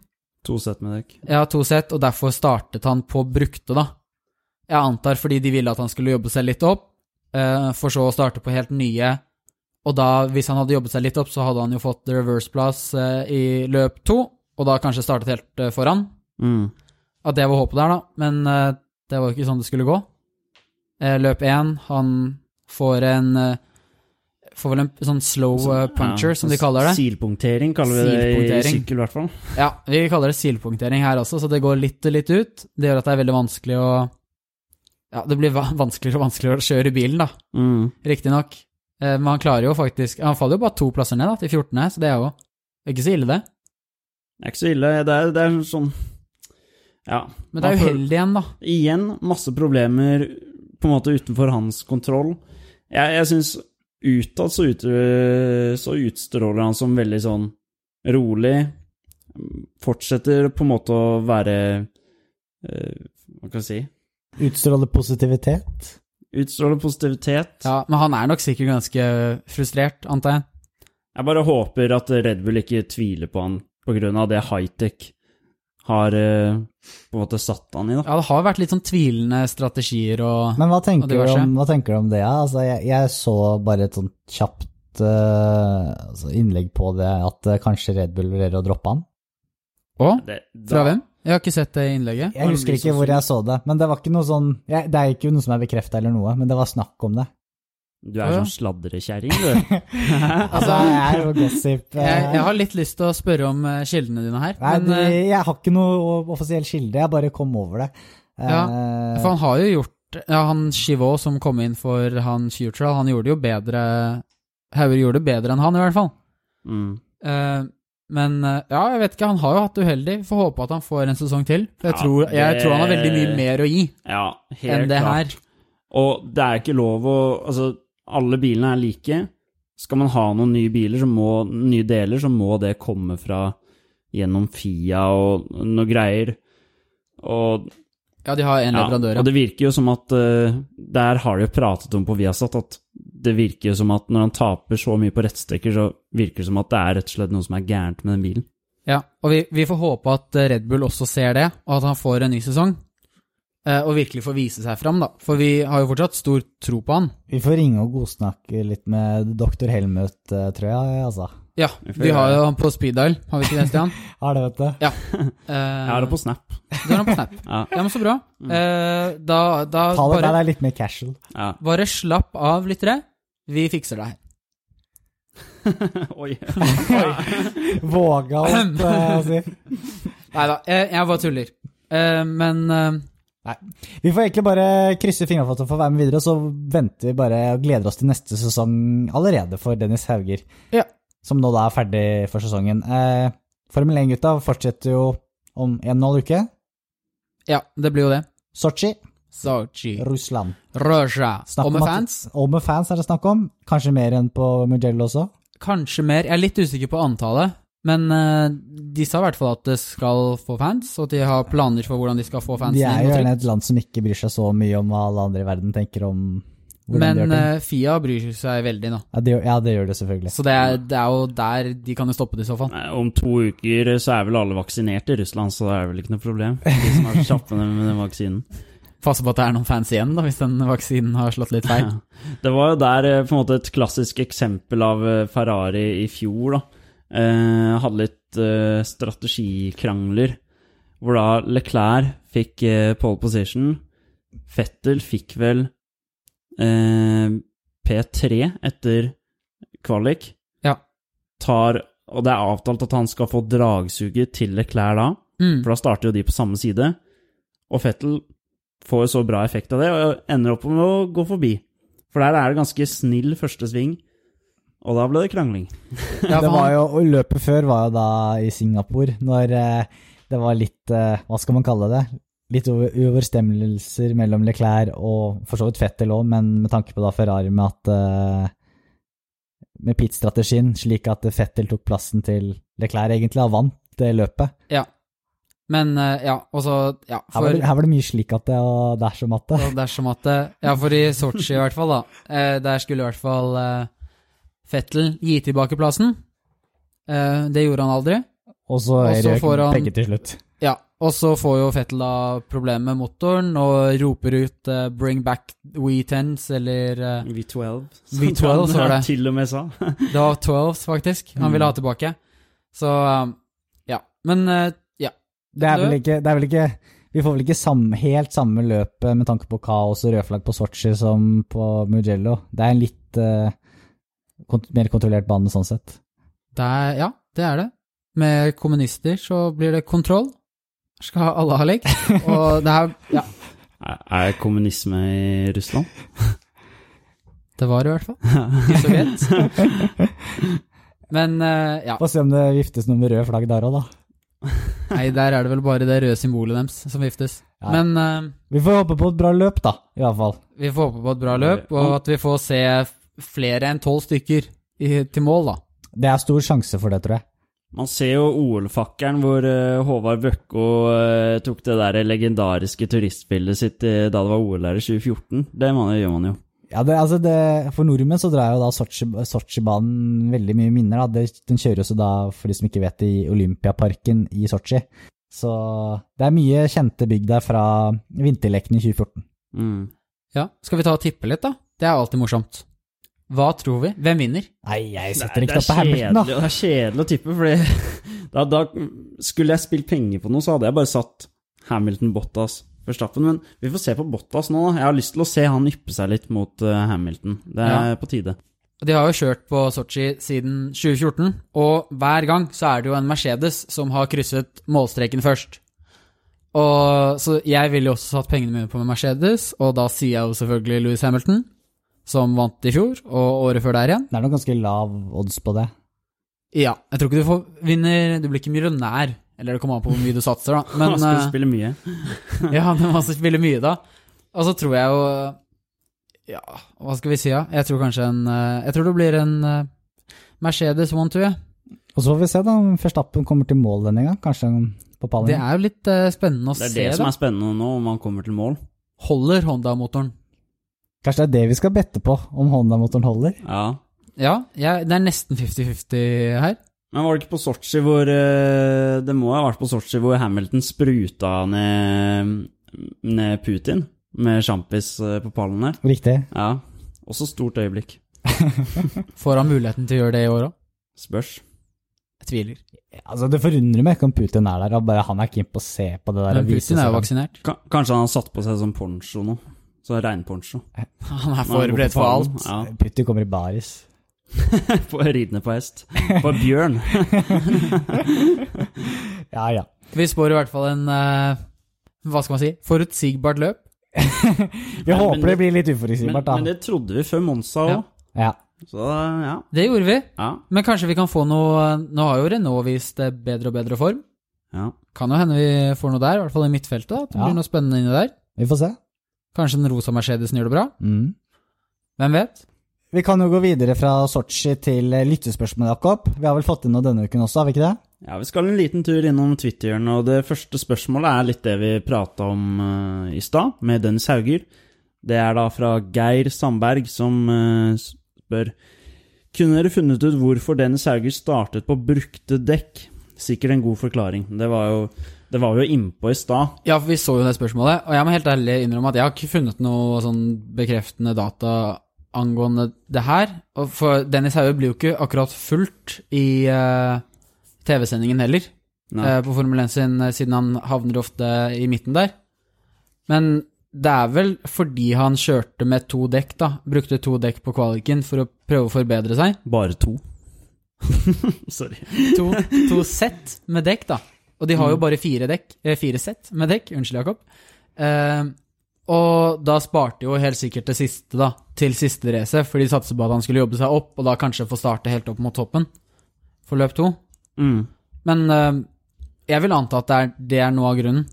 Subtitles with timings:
[0.47, 1.17] To sett med dekk.
[1.29, 3.85] Ja, to sett, og derfor startet han på brukte, da.
[4.71, 6.87] Jeg antar fordi de ville at han skulle jobbe seg litt opp,
[7.35, 9.11] eh, for så å starte på helt nye.
[9.85, 12.81] Og da, hvis han hadde jobbet seg litt opp, så hadde han jo fått reverse-plass
[12.93, 14.23] eh, i løp to,
[14.59, 16.05] og da kanskje startet helt eh, foran.
[16.41, 16.69] Mm.
[17.27, 18.69] At det var håpet der, da, men eh,
[19.11, 19.97] det var jo ikke sånn det skulle gå.
[21.01, 22.15] Eh, løp én, han
[22.71, 23.35] får en
[24.61, 26.91] Får vel en sånn slow eh, puncher, Ja, som de kaller det.
[26.97, 29.29] Silpunktering kaller vi det i sykkel, i hvert fall.
[29.55, 32.65] Ja, vi kaller det silpunktering her også, så det går litt og litt ut.
[32.75, 33.87] Det gjør at det er veldig vanskelig å
[35.15, 37.29] Ja, det blir vanskeligere og vanskeligere å kjøre bilen, da.
[37.57, 37.87] Mm.
[38.11, 38.59] Riktignok.
[39.01, 41.81] Men han klarer jo faktisk Han faller jo bare to plasser ned, da, til 14.,
[41.95, 42.29] så det er jo
[42.91, 43.39] ikke så ille, det.
[44.41, 44.91] Det er ikke så ille.
[45.05, 45.91] Det er, det er sånn
[47.05, 47.19] Ja.
[47.51, 48.41] Men det er uheldig igjen, da.
[48.73, 50.25] Igjen masse problemer
[50.81, 52.33] på en måte utenfor hans kontroll.
[52.89, 53.51] Jeg, jeg syns
[54.01, 54.85] utad så, ut,
[55.77, 57.47] så utstråler han som veldig sånn
[58.09, 58.55] rolig.
[59.85, 62.97] Fortsetter på en måte å være eh,
[63.39, 63.77] Hva kan jeg si
[64.47, 65.91] Utstråler positivitet.
[66.33, 67.61] Utstråler positivitet.
[67.63, 69.05] Ja, Men han er nok sikkert ganske
[69.51, 70.47] frustrert, antar jeg.
[71.19, 75.11] Jeg bare håper at Red Bull ikke tviler på han på grunn av det high-tech
[75.89, 76.57] har eh,
[77.11, 78.03] på en måte satt han i, da.
[78.05, 81.67] Ja, det har vært litt sånn tvilende strategier og Men hva tenker, du om, hva
[81.69, 82.21] tenker du om det?
[82.25, 84.67] Altså, jeg, jeg så bare et sånt kjapt
[85.01, 89.05] uh, altså innlegg på det, at eh, kanskje Red Bull vurderer å droppe han.
[90.01, 90.11] Å?
[90.69, 91.01] Fra hvem?
[91.21, 92.33] Jeg har ikke sett det innlegget.
[92.33, 94.97] Jeg husker ikke hvor jeg så det, men det var ikke noe sånn jeg, Det
[94.97, 97.27] er ikke noe som er bekrefta eller noe, men det var snakk om det.
[98.03, 98.39] Du er Ja.
[98.41, 99.75] sånn sladrekjerring, du.
[100.55, 101.83] Altså, jeg er jo gossip.
[101.95, 104.55] eh, Jeg, jeg har litt lyst til å spørre om eh, kildene dine her.
[104.59, 107.89] Nei, men, det, eh, jeg har ikke noe offisiell kilde, jeg bare kom over det.
[108.41, 112.49] Ja, Eh, For han har jo gjort Ja, han Chivot som kom inn for han
[112.49, 113.83] Futural, han gjorde det jo bedre
[114.75, 116.09] Hauger gjorde det bedre enn han, i hvert fall.
[116.67, 116.89] Mm.
[117.27, 117.63] Uh,
[118.11, 120.15] men eh, ja, jeg vet ikke, han har jo hatt det uheldig.
[120.27, 121.67] Får håpe at han får en sesong til.
[121.79, 124.25] For jeg, Ja, tror, jeg det- tror han har veldig mye mer å gi Ja,
[124.63, 125.13] helt enn det klart.
[125.35, 125.47] her.
[126.01, 127.15] Og det er ikke lov å
[127.47, 127.65] Altså,
[128.09, 129.19] alle bilene er like.
[129.81, 133.47] Skal man ha noen nye biler, så må, nye deler, så må det komme fra
[134.13, 136.35] gjennom Fia og noe greier.
[137.21, 137.69] Og
[138.25, 141.37] Ja, de har en Ja, leverandør, og det virker jo som at uh, Der har
[141.37, 144.77] de jo pratet om på Viasat at det virker jo som at når han taper
[144.77, 147.45] så mye på rettstekker, så virker det som at det er rett og slett noe
[147.45, 148.45] som er gærent med den bilen.
[148.89, 151.97] Ja, og vi, vi får håpe at Red Bull også ser det, og at han
[151.97, 152.73] får en ny sesong.
[153.61, 155.11] Eh, og virkelig få vise seg fram, da.
[155.21, 157.11] For vi har jo fortsatt stor tro på han.
[157.29, 161.27] Vi får ringe og godsnakke litt med doktor Helmut, eh, tror jeg, altså.
[161.59, 163.91] Ja, Vi har jo han på speed dial, har vi ikke det, Stian?
[164.23, 164.63] Har det, vet du.
[164.81, 164.91] Ja.
[165.51, 166.41] Jeg har det på Snap.
[166.71, 167.33] Du har han på Snap.
[167.51, 167.59] Ja.
[167.75, 168.15] Ja, men så bra.
[168.41, 171.13] Eh, da da Ta det der bare, er litt mer casual.
[171.35, 171.51] ja.
[171.61, 173.01] bare slapp av, lyttere.
[173.51, 174.17] Vi fikser det her.
[176.17, 176.33] Oi.
[177.83, 179.41] Våga alt å si.
[180.31, 181.51] Nei da, jeg, jeg bare tuller.
[181.91, 182.63] Eh, men
[183.47, 183.55] eh,
[184.03, 186.35] Vi får egentlig bare krysse fingrene for at han får være med videre, og så
[186.77, 190.43] venter vi bare og gleder oss til neste sesong allerede for Dennis Hauger.
[190.75, 190.83] Ja.
[191.23, 192.83] Som nå da er ferdig for sesongen.
[192.83, 193.29] Eh,
[193.71, 195.03] Formel 1-gutta fortsetter jo
[195.55, 196.41] om en og en halv uke.
[197.47, 198.23] ja, det blir jo det.
[198.53, 198.93] Sotsji,
[199.31, 199.93] Sochi.
[200.03, 200.53] Russland.
[200.75, 201.41] Russia.
[201.47, 202.15] Snakk Og med at- fans?
[202.35, 203.45] Og med fans er det snakk om.
[203.65, 205.29] Kanskje mer enn på Mugello også.
[205.61, 206.23] Kanskje mer.
[206.23, 207.53] Jeg er litt usikker på antallet.
[207.87, 208.47] Men eh,
[208.93, 211.87] de sa i hvert fall at det skal få fans, og at de har planer
[211.87, 212.77] for hvordan de skal få fans.
[212.77, 215.27] De er jo gjerne et land som ikke bryr seg så mye om hva alle
[215.31, 216.25] andre i verden tenker om
[216.91, 218.99] Men eh, Fia bryr seg veldig nå.
[219.15, 220.33] Ja, det, ja, det gjør det selvfølgelig.
[220.35, 222.69] Så det er, det er jo der de kan jo stoppe det i så fall.
[222.73, 226.03] Nei, Om to uker så er vel alle vaksinert i Russland, så det er vel
[226.03, 226.59] ikke noe problem.
[226.67, 228.43] De som er kjappe med den vaksinen.
[229.01, 231.65] Passe på at det er noen fans igjen, da, hvis den vaksinen har slått litt
[231.65, 231.87] feil.
[231.87, 232.21] Ja.
[232.43, 236.05] Det var jo der eh, på en måte et klassisk eksempel av eh, Ferrari i
[236.11, 236.80] fjor, da.
[237.11, 240.37] Eh, hadde litt eh, strategikrangler,
[241.01, 243.73] hvor da Leclerc fikk eh, pole position.
[244.47, 245.65] Fettel fikk vel
[246.59, 247.33] eh,
[247.87, 249.09] P3 etter
[249.83, 250.29] kvalik.
[250.63, 250.77] Ja.
[251.41, 255.09] Tar, og det er avtalt at han skal få dragsuget til Leclerc da,
[255.41, 255.63] Mm.
[255.63, 256.91] for da starter jo de på samme side.
[257.73, 258.19] Og Fettel
[258.85, 261.55] får så bra effekt av det, og ender opp med å gå forbi.
[262.13, 263.95] For der er det ganske snill første sving,
[264.81, 265.67] og da ble det krangling.
[266.31, 268.07] Ja, det var jo, og løpet før var jo da
[268.41, 269.83] i Singapore, når eh,
[270.31, 272.03] det var litt eh, Hva skal man kalle det?
[272.51, 277.11] Litt uoverstemmelser mellom Leclerc og for så vidt Fettel òg, men med tanke på da
[277.15, 278.49] Ferrari med at eh,
[279.87, 284.55] Med pit-strategien, slik at Fettel tok plassen til Leclerc egentlig, og vant det løpet.
[284.71, 284.85] ja.
[285.71, 286.73] Men ja, og så
[287.07, 289.59] Ja, Her var, det, her var det mye slik at det og dersom at det.
[289.69, 290.33] og dersom at det,
[290.67, 291.99] Ja, for i Sotsji i hvert fall, da.
[292.27, 293.55] eh, Der skulle i hvert fall
[294.71, 296.13] Fettel gi tilbake plassen.
[297.09, 298.21] Eh, det gjorde han aldri.
[298.71, 300.37] Og så er det røk får han- begge til slutt.
[300.61, 305.23] Ja, og så får jo Fettel da problemer med motoren og roper ut eh, 'bring
[305.23, 307.83] back We10s', eller eh, V12.
[308.13, 309.03] V12, som så han det.
[309.05, 309.63] til og med sa.
[310.13, 311.33] Det var 12s, faktisk.
[311.37, 312.13] Han ville ha tilbake.
[312.73, 312.87] Så
[313.23, 313.35] um,
[313.87, 313.99] ja.
[314.23, 315.09] Men eh, ja.
[315.53, 316.71] Det er vel ikke, det er vel ikke
[317.13, 320.53] Vi får vel ikke samme, helt samme løpet med tanke på kaos og rødflagg på
[320.55, 322.37] Sotsji som på Mugello.
[322.55, 323.49] Det er en litt eh,
[324.49, 325.97] kont mer kontrollert bane sånn sett.
[326.57, 327.67] Det er, ja, det er det.
[328.21, 330.29] Med kommunister så blir det kontroll.
[331.01, 331.85] Skal alle ha legg.
[332.25, 333.23] Og det er Ja,
[333.81, 335.87] Er kommunisme i Russland?
[337.59, 338.19] det var det i hvert fall.
[338.69, 339.25] I Sovjet.
[341.15, 341.97] Men eh, ja.
[341.99, 344.51] Få se om det viftes noe med røde flagg der òg, da.
[344.91, 347.41] Nei, der er det vel bare det røde symbolet deres som viftes.
[347.61, 347.73] Ja.
[347.75, 350.37] Men uh, Vi får håpe på et bra løp, da, i hvert fall.
[350.57, 352.61] vi får håpe på et bra løp, og at vi får se
[353.25, 354.47] flere enn tolv stykker
[354.81, 355.55] i, til mål, da.
[355.91, 357.25] Det er stor sjanse for det, tror jeg.
[357.71, 363.85] Man ser jo OL-fakkelen hvor eh, Håvard Bøkko eh, tok det der legendariske turistbildet sitt
[363.87, 365.45] eh, da det var OL her i 2014.
[365.55, 366.33] Det man, gjør man jo.
[366.71, 367.35] Ja, det, altså det,
[367.75, 371.05] For nordmenn så drar jo da Sotsji- Sotsji-banen veldig mye minner.
[371.11, 371.23] Da.
[371.47, 374.79] Den kjøres jo da, for de som ikke vet det, i Olympiaparken i Sotsji.
[375.31, 375.51] Så
[376.19, 377.63] det er mye kjente bygg der fra
[378.19, 379.23] vinterlekene i 2014.
[379.55, 379.81] Mm.
[380.35, 381.53] Ja, Skal vi ta og tippe litt, da?
[381.79, 382.63] Det er alltid morsomt.
[383.31, 383.93] Hva tror vi?
[383.95, 384.47] Hvem vinner?
[384.67, 386.23] Nei, jeg setter en knapp på Hamilton, da.
[386.27, 387.77] det er kjedelig å tippe, for
[388.35, 388.61] da, da
[389.23, 391.27] skulle jeg spilt penger på noe, så hadde jeg bare satt
[391.71, 393.27] Hamilton Bottas Verstappen.
[393.27, 394.67] Men vi får se på Bottas nå.
[394.67, 394.81] da.
[394.81, 397.39] Jeg har lyst til å se han yppe seg litt mot eh, Hamilton.
[397.45, 398.35] Det er på tide.
[398.81, 402.95] De har jo kjørt på Sotsji siden 2014, og hver gang så er det jo
[402.97, 405.59] en Mercedes som har krysset målstreken først.
[406.57, 410.17] Og Så jeg ville jo også satt pengene mine på med Mercedes, og da sier
[410.17, 411.43] jeg jo selvfølgelig Louis Hamilton,
[412.07, 414.07] som vant i fjor, og året før der igjen.
[414.09, 415.67] Det er nok ganske lav odds på det.
[416.51, 419.85] Ja, jeg tror ikke du får vinner Du blir ikke millionær, eller det kommer an
[419.85, 420.75] på hvor mye du satser, da.
[420.75, 421.69] Men han skal eh, spille mye.
[422.57, 423.77] Ja, men man spille mye da.
[424.31, 425.05] Og så tror jeg jo
[426.31, 426.41] Ja,
[426.79, 427.45] hva skal vi si, da?
[427.55, 429.71] Jeg tror kanskje en eh, Jeg tror det blir en eh,
[430.43, 431.35] Mercedes 1-2, jeg.
[431.95, 434.17] Og så får vi se da om Verstappen kommer til mål denne gang.
[434.23, 434.49] Kanskje
[435.01, 436.69] på Det er jo litt uh, spennende å se.
[436.69, 437.11] Det er se, det som da.
[437.11, 438.55] er spennende nå, om han kommer til mål.
[439.07, 440.11] Holder Honda-motoren?
[441.01, 443.39] Kanskje det er det vi skal bette på, om Honda-motoren holder.
[443.41, 443.63] Ja.
[444.21, 446.59] Ja, ja det er nesten 50-50 her.
[446.91, 450.17] Men var det ikke på Sotsji hvor eh, Det må ha vært på Sotsji hvor
[450.19, 452.33] Hamilton spruta ned,
[453.07, 453.85] ned Putin
[454.19, 455.79] med sjampis eh, på pallen der?
[455.87, 456.17] Riktig.
[456.35, 456.49] Ja.
[457.07, 457.95] Også stort øyeblikk.
[459.23, 460.57] Får han muligheten til å gjøre det i år òg?
[460.99, 461.37] Spørs.
[462.21, 462.59] Jeg tviler.
[463.05, 465.65] Altså, Det forundrer meg ikke om Putin er der, bare han er keen på å
[465.65, 466.41] se på det der.
[466.41, 467.41] Men Putin er jo vaksinert.
[467.47, 469.39] Kanskje han har satt på seg sånn poncho nå.
[469.83, 470.61] Så regnponcho.
[471.09, 472.43] Han er forberedt for alt.
[472.45, 472.59] Ja.
[472.79, 473.71] Putin kommer i baris.
[474.91, 475.85] På, ridende på hest.
[476.23, 476.77] På bjørn.
[479.31, 479.63] Ja, ja.
[479.95, 481.39] Vi spår i hvert fall en uh,
[482.07, 482.49] Hva skal man si?
[482.67, 483.59] Forutsigbart løp.
[484.85, 486.51] Vi men håper det- det blir litt Men, uforutsigbart, men da.
[486.51, 487.71] det trodde vi før Monsa òg.
[487.71, 487.81] Ja.
[488.27, 488.31] Ja.
[488.67, 489.35] Så ja.
[489.51, 489.97] Det gjorde vi.
[490.19, 490.29] ja.
[490.49, 493.77] Men kanskje vi kan få noe Nå har jo Renault vist eh, bedre og bedre
[493.79, 494.03] form.
[494.53, 494.69] ja.
[494.95, 496.91] Kan jo hende vi får noe der, i hvert fall i midtfeltet.
[497.07, 497.25] At det Ja.
[497.29, 498.09] blir noe spennende inni der.
[498.37, 498.69] Vi får se.
[499.37, 500.65] Kanskje den rosa Mercedesen gjør det bra?
[500.83, 501.11] Mm.
[502.01, 502.43] Hvem vet?
[502.91, 506.09] Vi kan jo gå videre fra Sotsji til eh, lyttespørsmål, Jakob.
[506.17, 507.75] Vi har vel fått inn noe denne uken også, har vi ikke det?
[508.03, 511.53] Ja, Vi skal en liten tur innom Twitteren, og det første spørsmålet er litt det
[511.61, 514.43] vi prata om uh, i stad, med Dennis Hauger.
[515.01, 518.51] Det er da fra Geir Sandberg, som uh, spør
[519.31, 522.89] Kunne dere funnet ut hvorfor Dennis Hauger startet på brukte dekk?
[523.15, 524.27] Sikkert en god forklaring.
[524.35, 524.85] Det var jo,
[525.31, 526.57] det var vi jo innpå i stad.
[526.67, 529.05] Ja, for vi så jo det spørsmålet, og jeg må helt ærlig innrømme at jeg
[529.05, 530.25] har ikke funnet noe sånn
[530.57, 531.53] bekreftende data
[532.17, 533.37] angående det her.
[533.59, 536.99] Og for Dennis Haue blir jo ikke akkurat fulgt i uh,
[537.67, 538.43] TV-sendingen heller,
[538.97, 541.25] eh, på Formel 1 sin, eh, siden han havner ofte
[541.55, 542.15] i midten der.
[543.07, 546.49] Men det er vel fordi han kjørte med to dekk, da.
[546.67, 549.37] Brukte to dekk på kvaliken for å prøve å forbedre seg.
[549.45, 549.95] Bare to.
[551.59, 551.77] Sorry.
[552.17, 552.31] To,
[552.71, 554.01] to sett med dekk, da.
[554.41, 556.71] Og de har jo bare fire dekk, eh, fire sett med dekk.
[556.77, 557.19] Unnskyld, Jakob.
[557.77, 558.23] Eh,
[558.91, 562.97] og da sparte jo helt sikkert det siste, da, til siste race, for de satset
[562.97, 565.35] på at han skulle jobbe seg opp, og da kanskje få starte helt opp mot
[565.37, 565.67] toppen
[566.49, 566.89] for løp to.
[567.39, 567.67] Mm.
[568.09, 568.61] Men eh,
[569.31, 571.05] jeg vil anta at det er, det er noe av grunnen.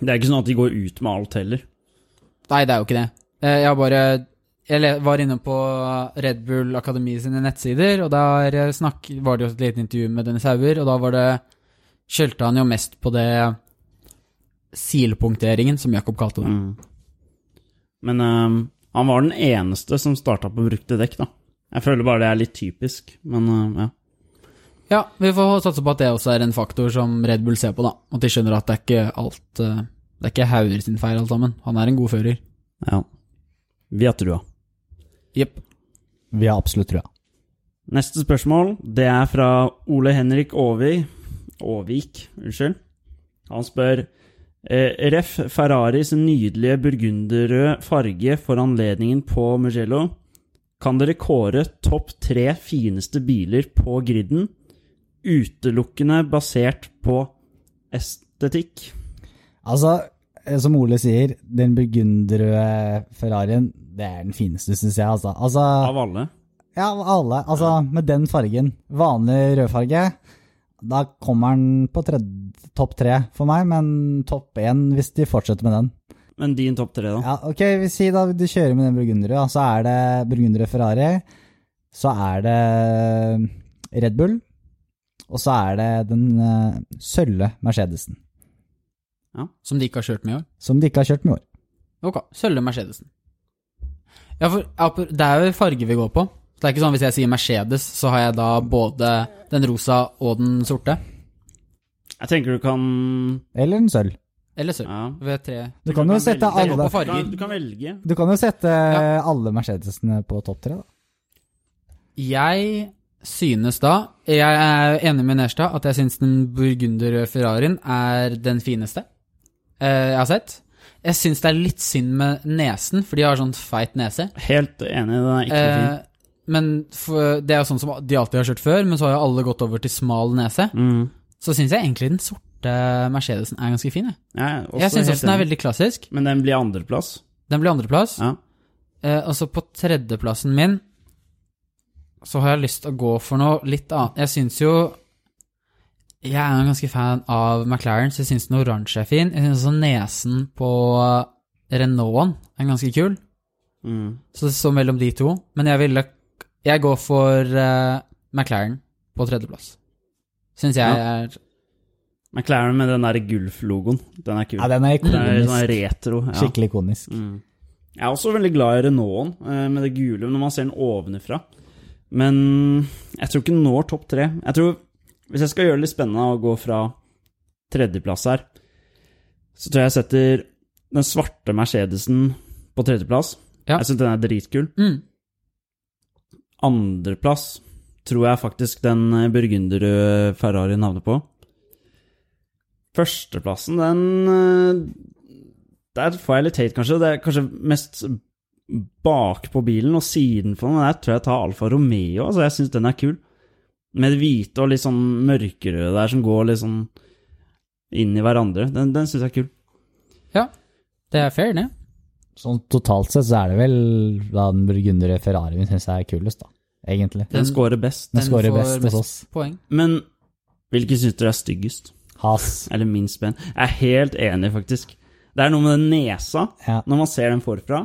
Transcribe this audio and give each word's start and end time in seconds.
Det 0.00 0.06
er 0.06 0.20
ikke 0.20 0.28
sånn 0.30 0.42
at 0.44 0.46
de 0.48 0.54
går 0.54 0.74
ut 0.74 1.00
med 1.02 1.10
alt 1.12 1.34
heller. 1.34 1.62
Nei, 2.50 2.60
det 2.66 2.74
er 2.74 2.78
jo 2.82 2.86
ikke 2.86 2.98
det. 3.00 3.08
Eh, 3.42 3.56
Jeg 3.64 3.76
bare 3.76 4.02
Jeg 4.70 5.00
var 5.02 5.18
inne 5.18 5.36
på 5.42 5.54
Red 6.22 6.44
Bull 6.46 6.76
Akademi 6.78 7.16
sine 7.18 7.40
nettsider, 7.42 8.04
og 8.04 8.10
der 8.12 8.70
snakk, 8.72 9.08
var 9.20 9.36
det 9.36 9.44
jo 9.44 9.50
et 9.50 9.60
lite 9.64 9.82
intervju 9.82 10.08
med 10.14 10.28
Dennis 10.28 10.46
Hauger, 10.46 10.78
og 10.78 10.86
da 10.86 10.96
var 11.02 11.10
det 11.16 11.24
Skjelte 12.10 12.46
han 12.48 12.58
jo 12.58 12.66
mest 12.66 12.96
på 13.00 13.12
det 13.14 13.28
silpunkteringen, 14.74 15.78
som 15.78 15.94
Jakob 15.94 16.18
kalte 16.18 16.42
det. 16.42 16.50
Mm. 16.50 16.74
Men 18.06 18.20
ehm, 18.20 18.58
han 18.92 19.06
var 19.06 19.22
den 19.22 19.32
eneste 19.32 19.98
som 19.98 20.16
starta 20.18 20.50
på 20.50 20.66
brukte 20.66 20.98
dekk, 20.98 21.16
da. 21.20 21.28
Jeg 21.70 21.84
føler 21.86 22.06
bare 22.06 22.22
det 22.24 22.28
er 22.30 22.40
litt 22.40 22.54
typisk, 22.56 23.12
men 23.22 23.46
uh, 23.46 23.82
ja. 23.84 23.88
Ja, 24.90 25.00
vi 25.22 25.30
får 25.30 25.60
satse 25.62 25.84
på 25.86 25.92
at 25.92 26.00
det 26.02 26.08
også 26.10 26.32
er 26.32 26.42
en 26.42 26.54
faktor 26.54 26.90
som 26.90 27.20
Red 27.26 27.44
Bull 27.46 27.58
ser 27.58 27.76
på, 27.76 27.84
da. 27.86 27.94
At 28.10 28.24
de 28.24 28.30
skjønner 28.32 28.56
at 28.56 28.66
det 28.66 28.74
er 28.74 28.82
ikke 28.82 29.04
alt 29.22 29.62
uh, 29.62 29.84
Det 30.18 30.26
er 30.26 30.34
ikke 30.34 30.48
Hauger 30.50 30.82
sin 30.82 30.98
feil, 30.98 31.20
alt 31.20 31.30
sammen. 31.30 31.54
Han 31.66 31.78
er 31.78 31.90
en 31.90 32.00
god 32.00 32.14
fører. 32.16 32.42
ja. 32.90 33.02
Vi 33.90 34.06
har 34.06 34.14
trua. 34.14 34.36
Jepp. 35.34 35.56
Vi 36.30 36.46
har 36.46 36.58
absolutt 36.58 36.92
trua. 36.92 37.02
Neste 37.90 38.22
spørsmål, 38.22 38.76
det 38.82 39.08
er 39.10 39.24
fra 39.26 39.48
Ole 39.90 40.12
Henrik 40.14 40.54
Aavik. 40.54 41.19
Aavik, 41.62 42.26
unnskyld. 42.40 42.76
Han 43.50 43.66
spør 43.66 44.04
eh, 44.04 44.94
Ref. 45.14 45.36
Ferraris 45.52 46.12
nydelige 46.16 46.78
burgunderrøde 46.84 47.76
farge 47.84 48.38
for 48.40 48.62
anledningen 48.62 49.22
på 49.26 49.52
Mugello. 49.62 50.06
Kan 50.80 51.00
dere 51.00 51.18
kåre 51.20 51.66
topp 51.84 52.14
tre 52.22 52.54
fineste 52.56 53.20
biler 53.20 53.68
på 53.76 53.98
griden, 54.06 54.46
utelukkende 55.20 56.22
basert 56.30 56.88
på 57.04 57.20
estetikk? 57.92 58.86
Altså, 59.68 59.98
eh, 60.46 60.56
som 60.62 60.78
Ole 60.80 60.96
sier, 61.00 61.36
den 61.44 61.76
burgunderrøde 61.76 63.04
Ferrarien, 63.12 63.68
det 63.74 64.06
er 64.06 64.22
den 64.24 64.36
fineste, 64.36 64.76
syns 64.78 64.96
jeg. 64.96 65.08
Altså. 65.08 65.34
altså 65.36 65.66
Av 65.90 66.04
alle? 66.06 66.28
Ja, 66.78 66.88
alle. 66.94 67.42
Altså, 67.44 67.80
med 67.82 68.06
den 68.08 68.26
fargen. 68.30 68.72
Vanlig 68.88 69.58
rødfarge. 69.58 70.04
Da 70.82 71.04
kommer 71.20 71.56
den 71.56 71.88
på 71.92 72.02
tredje- 72.04 72.70
topp 72.74 72.94
tre 72.96 73.18
for 73.36 73.46
meg, 73.46 73.66
men 73.68 74.22
topp 74.24 74.56
én 74.58 74.86
hvis 74.96 75.12
de 75.14 75.26
fortsetter 75.28 75.62
med 75.66 75.72
den. 75.76 75.90
Men 76.40 76.54
din 76.56 76.74
topp 76.76 76.94
tre, 76.96 77.10
da? 77.12 77.20
Ja, 77.20 77.34
ok, 77.50 77.60
vi 77.82 77.88
sier 77.92 78.12
da 78.16 78.22
du 78.32 78.44
kjører 78.48 78.74
med 78.74 78.86
den 78.88 78.96
burgunderrøde, 78.96 79.50
så 79.52 79.60
er 79.76 79.82
det 79.84 80.28
burgunderrød 80.30 80.68
Ferrari, 80.72 81.08
så 81.92 82.14
er 82.16 82.40
det 82.46 84.02
Red 84.02 84.16
Bull, 84.16 84.38
og 85.28 85.38
så 85.42 85.52
er 85.70 85.76
det 85.76 86.08
den 86.08 86.40
uh, 86.40 86.78
sølve 86.98 87.52
Mercedesen, 87.60 88.16
Som 89.62 89.78
de 89.78 89.84
ikke 89.86 90.00
har 90.00 90.08
kjørt 90.08 90.24
med 90.24 90.32
i 90.32 90.36
år. 90.38 90.44
som 90.58 90.80
de 90.80 90.86
ikke 90.88 91.00
har 91.04 91.10
kjørt 91.12 91.24
med 91.24 91.34
i 91.34 91.36
år. 91.36 91.44
Ok, 92.08 92.16
sølve 92.32 92.62
Mercedesen. 92.64 93.06
Ja, 94.40 94.48
for 94.48 95.04
det 95.04 95.20
er 95.20 95.44
jo 95.44 95.52
farge 95.52 95.84
vi 95.86 95.94
går 95.94 96.08
på. 96.08 96.24
Så 96.60 96.66
det 96.66 96.68
er 96.68 96.74
ikke 96.74 96.82
sånn 96.84 96.92
hvis 96.92 97.02
jeg 97.06 97.14
sier 97.16 97.28
Mercedes, 97.32 97.84
så 97.96 98.10
har 98.12 98.18
jeg 98.26 98.34
da 98.36 98.48
både 98.60 99.10
den 99.50 99.64
rosa 99.70 100.02
og 100.20 100.36
den 100.42 100.58
sorte. 100.68 100.98
Jeg 102.20 102.28
tenker 102.28 102.58
du 102.58 102.60
kan 102.60 102.82
Eller 103.56 103.80
en 103.80 103.88
sølv. 103.88 104.12
Eller 104.60 104.76
sølv. 104.76 104.90
Ja. 104.92 105.06
Ved 105.24 105.42
tre. 105.46 105.58
Du 105.88 105.94
kan 105.96 106.10
jo 106.12 106.18
sette 106.20 106.50
velge. 106.52 106.76
Alle 106.76 106.76
Du 106.90 107.12
kan, 107.14 107.30
du 107.30 107.36
kan 107.40 107.48
velge. 107.54 107.94
Du 108.04 108.14
kan 108.18 108.28
jo 108.28 108.36
sette 108.36 108.68
Ja. 108.68 109.22
alle 109.24 109.52
Mercedesene 109.56 110.20
på 110.28 110.42
topp 110.44 110.60
tre, 110.60 110.76
da. 110.76 110.84
Jeg 112.20 112.90
synes 113.24 113.78
da 113.80 113.94
Jeg 114.28 114.40
er 114.40 114.98
enig 115.08 115.24
med 115.24 115.36
Nerstad 115.40 115.74
at 115.76 115.84
jeg 115.88 115.94
synes 115.94 116.18
den 116.20 116.34
burgunderrøde 116.56 117.26
Ferrarien 117.28 117.78
er 117.84 118.36
den 118.36 118.60
fineste. 118.60 119.04
eh, 119.80 120.10
jeg 120.12 120.18
har 120.18 120.26
sett. 120.26 120.60
Jeg 121.02 121.14
syns 121.16 121.40
det 121.40 121.48
er 121.48 121.56
litt 121.56 121.80
synd 121.80 122.12
med 122.12 122.44
nesen, 122.44 123.02
for 123.02 123.16
de 123.16 123.22
har 123.24 123.36
sånn 123.36 123.54
feit 123.56 123.94
nese. 123.96 124.28
Helt 124.36 124.76
enig, 124.84 125.16
den 125.16 125.30
er 125.32 125.44
ikke 125.46 125.56
så 125.56 125.70
fin. 125.78 126.06
Men 126.50 126.70
for, 126.96 127.40
det 127.44 127.54
er 127.54 127.62
jo 127.62 127.70
sånn 127.70 127.80
som 127.82 127.94
de 128.02 128.18
alltid 128.18 128.40
har 128.40 128.48
kjørt 128.50 128.62
før, 128.64 128.84
men 128.88 128.98
så 128.98 129.06
har 129.06 129.16
jo 129.16 129.24
alle 129.28 129.46
gått 129.46 129.62
over 129.66 129.82
til 129.82 129.92
smal 129.92 130.34
nese. 130.34 130.66
Mm. 130.74 131.08
Så 131.40 131.54
syns 131.56 131.72
jeg 131.72 131.84
egentlig 131.84 132.12
den 132.12 132.22
sorte 132.22 132.76
Mercedesen 133.14 133.56
er 133.56 133.72
ganske 133.72 133.92
fin. 133.94 134.10
Jeg, 134.36 134.64
også 134.68 134.82
jeg 134.82 134.94
syns 134.96 135.12
også 135.14 135.26
den 135.26 135.34
er 135.34 135.42
veldig 135.44 135.58
klassisk. 135.62 136.08
Men 136.12 136.26
den 136.28 136.42
blir 136.44 136.58
andreplass. 136.58 137.14
Den 137.50 137.62
blir 137.62 137.72
andreplass. 137.72 138.18
Ja. 138.20 138.34
Eh, 139.00 139.22
og 139.24 139.36
så 139.38 139.48
på 139.48 139.62
tredjeplassen 139.72 140.52
min 140.56 140.80
så 142.26 142.42
har 142.44 142.54
jeg 142.54 142.66
lyst 142.66 142.82
til 142.84 142.92
å 142.92 142.98
gå 143.00 143.14
for 143.24 143.40
noe 143.40 143.62
litt 143.64 143.92
annet. 143.96 144.18
Jeg 144.20 144.32
syns 144.34 144.58
jo 144.60 144.72
Jeg 146.20 146.36
er 146.36 146.58
jo 146.58 146.68
ganske 146.68 146.88
fan 146.92 147.22
av 147.32 147.62
McLaren, 147.64 148.10
så 148.12 148.20
jeg 148.20 148.34
syns 148.34 148.50
den 148.50 148.58
oransje 148.60 149.00
er 149.00 149.08
fin. 149.08 149.30
Jeg 149.32 149.46
syns 149.46 149.62
også 149.62 149.78
nesen 149.78 150.42
på 150.52 150.70
Renaulten 151.70 152.34
er 152.60 152.68
ganske 152.68 152.90
kul. 152.92 153.14
Mm. 153.86 154.18
Så 154.36 154.50
det 154.50 154.56
står 154.58 154.74
mellom 154.76 154.98
de 155.00 155.08
to. 155.16 155.32
Men 155.56 155.70
jeg 155.70 155.80
ville 155.80 156.04
Jeg 156.66 156.82
går 156.84 156.96
for 157.00 157.46
uh, 157.56 158.00
McLaren 158.36 158.78
på 159.16 159.26
tredjeplass. 159.28 159.76
Syns 160.60 160.76
jeg 160.76 160.96
Ja. 160.96 161.22
er 161.24 161.28
McLaren 162.36 162.76
med 162.76 162.88
den 162.92 163.02
der 163.06 163.18
Gulf-logoen. 163.26 163.98
Den 164.22 164.36
er 164.38 164.44
kul. 164.44 164.60
Ja, 164.60 164.68
den 164.68 164.84
er 164.84 164.98
ikonisk. 164.98 165.14
Den 165.16 165.38
er 165.40 165.46
sånn 165.48 165.68
retro. 165.70 166.20
Ja. 166.26 166.34
Skikkelig 166.38 166.68
ikonisk. 166.70 167.08
Mm. 167.10 167.40
Jeg 167.96 168.04
er 168.06 168.12
også 168.12 168.32
veldig 168.36 168.52
glad 168.54 168.78
i 168.78 168.84
Renaulten, 168.86 169.32
eh, 169.50 169.68
med 169.68 169.82
det 169.82 169.94
gule, 169.96 170.28
når 170.30 170.38
man 170.38 170.50
ser 170.54 170.64
den 170.68 170.76
ovenifra. 170.76 171.40
Men 172.12 172.36
jeg 173.18 173.28
tror 173.30 173.42
ikke 173.42 173.54
den 173.54 173.64
når 173.64 173.88
topp 173.90 174.06
tre. 174.08 174.28
Jeg 174.44 174.54
tror, 174.54 174.76
Hvis 175.30 175.40
jeg 175.44 175.48
skal 175.52 175.64
gjøre 175.64 175.76
det 175.78 175.82
litt 175.84 175.94
spennende 175.94 176.22
å 176.26 176.38
gå 176.42 176.52
fra 176.58 176.78
tredjeplass 177.70 178.24
her, 178.26 178.40
så 179.54 179.70
tror 179.70 179.78
jeg 179.84 179.86
jeg 179.90 179.94
setter 180.04 180.40
den 180.92 181.06
svarte 181.06 181.54
Mercedesen 181.54 182.34
på 182.74 182.82
tredjeplass. 182.82 183.36
Ja. 183.68 183.76
Jeg 183.78 183.86
syns 183.86 183.98
den 184.00 184.10
er 184.10 184.18
dritkul. 184.18 184.66
mm, 184.76 185.02
Andreplass 186.66 187.60
tror 188.08 188.26
jeg 188.26 188.42
faktisk 188.42 188.82
den 188.84 189.08
eh, 189.16 189.28
burgunderrøde 189.32 190.34
Ferrarien 190.40 190.84
havner 190.84 191.04
på. 191.04 191.20
Førsteplassen, 192.96 193.78
den 193.78 194.02
eh, 194.34 194.80
Der 195.96 196.18
får 196.18 196.36
jeg 196.36 196.46
litt 196.46 196.60
hate, 196.62 196.76
kanskje. 196.76 196.98
Det 197.02 197.10
er 197.10 197.22
kanskje 197.24 197.46
mest 197.74 198.02
bakpå 199.04 199.62
bilen 199.66 199.96
og 199.98 200.04
siden 200.06 200.54
for 200.58 200.70
den. 200.70 200.82
Der 200.84 200.98
tror 201.02 201.16
jeg 201.16 201.24
tar 201.26 201.44
Alfa 201.44 201.70
Romeo. 201.72 202.28
Altså, 202.28 202.44
jeg 202.46 202.56
syns 202.56 202.72
den 202.76 202.86
er 202.86 202.98
kul. 202.98 203.16
Med 203.98 204.14
det 204.14 204.20
hvite 204.20 204.62
og 204.62 204.70
litt 204.70 204.84
sånn 204.84 205.00
mørkerøde 205.26 205.94
der 205.96 206.12
som 206.12 206.22
går 206.22 206.44
litt 206.46 206.60
sånn 206.62 206.84
inn 207.90 208.14
i 208.14 208.22
hverandre. 208.22 208.68
Den, 208.70 208.92
den 208.94 209.08
syns 209.10 209.24
jeg 209.24 209.32
er 209.32 209.36
kul. 209.40 209.48
Ja, 210.36 210.46
Det 211.10 211.24
er 211.24 211.32
fair, 211.34 211.52
det. 211.58 211.66
Sånn 212.40 212.62
totalt 212.72 213.12
sett 213.12 213.26
så 213.28 213.42
er 213.44 213.52
det 213.52 213.58
vel 213.60 213.74
da 214.32 214.46
den 214.54 214.64
burgundere 214.68 215.18
Ferrarien 215.20 215.68
syns 215.68 215.86
jeg 215.90 216.06
er 216.06 216.08
kulest, 216.08 216.40
da. 216.40 216.48
Egentlig. 216.88 217.26
Den, 217.28 217.42
Den- 217.42 217.50
scorer 217.52 217.76
best. 217.80 218.10
Den 218.12 218.20
Den 218.22 218.28
scorer 218.30 218.50
får 218.54 218.58
best 218.62 218.84
hos 218.88 218.94
oss. 219.02 219.12
Poeng. 219.34 219.58
Men 219.68 219.98
hvilken 220.72 220.96
syns 221.02 221.18
dere 221.20 221.34
er 221.34 221.36
styggest? 221.36 221.92
Has. 222.22 222.68
Eller 222.72 222.88
minst 222.88 223.18
spenn? 223.18 223.36
Jeg 223.52 223.62
er 223.66 223.74
helt 223.80 224.14
enig, 224.16 224.50
faktisk. 224.56 224.96
Det 225.36 225.44
er 225.46 225.52
noe 225.52 225.62
med 225.64 225.76
den 225.78 225.88
nesa. 225.92 226.48
Ja. 226.66 226.80
Når 226.88 226.96
man 227.04 227.06
ser 227.08 227.30
den 227.30 227.40
forfra, 227.44 227.84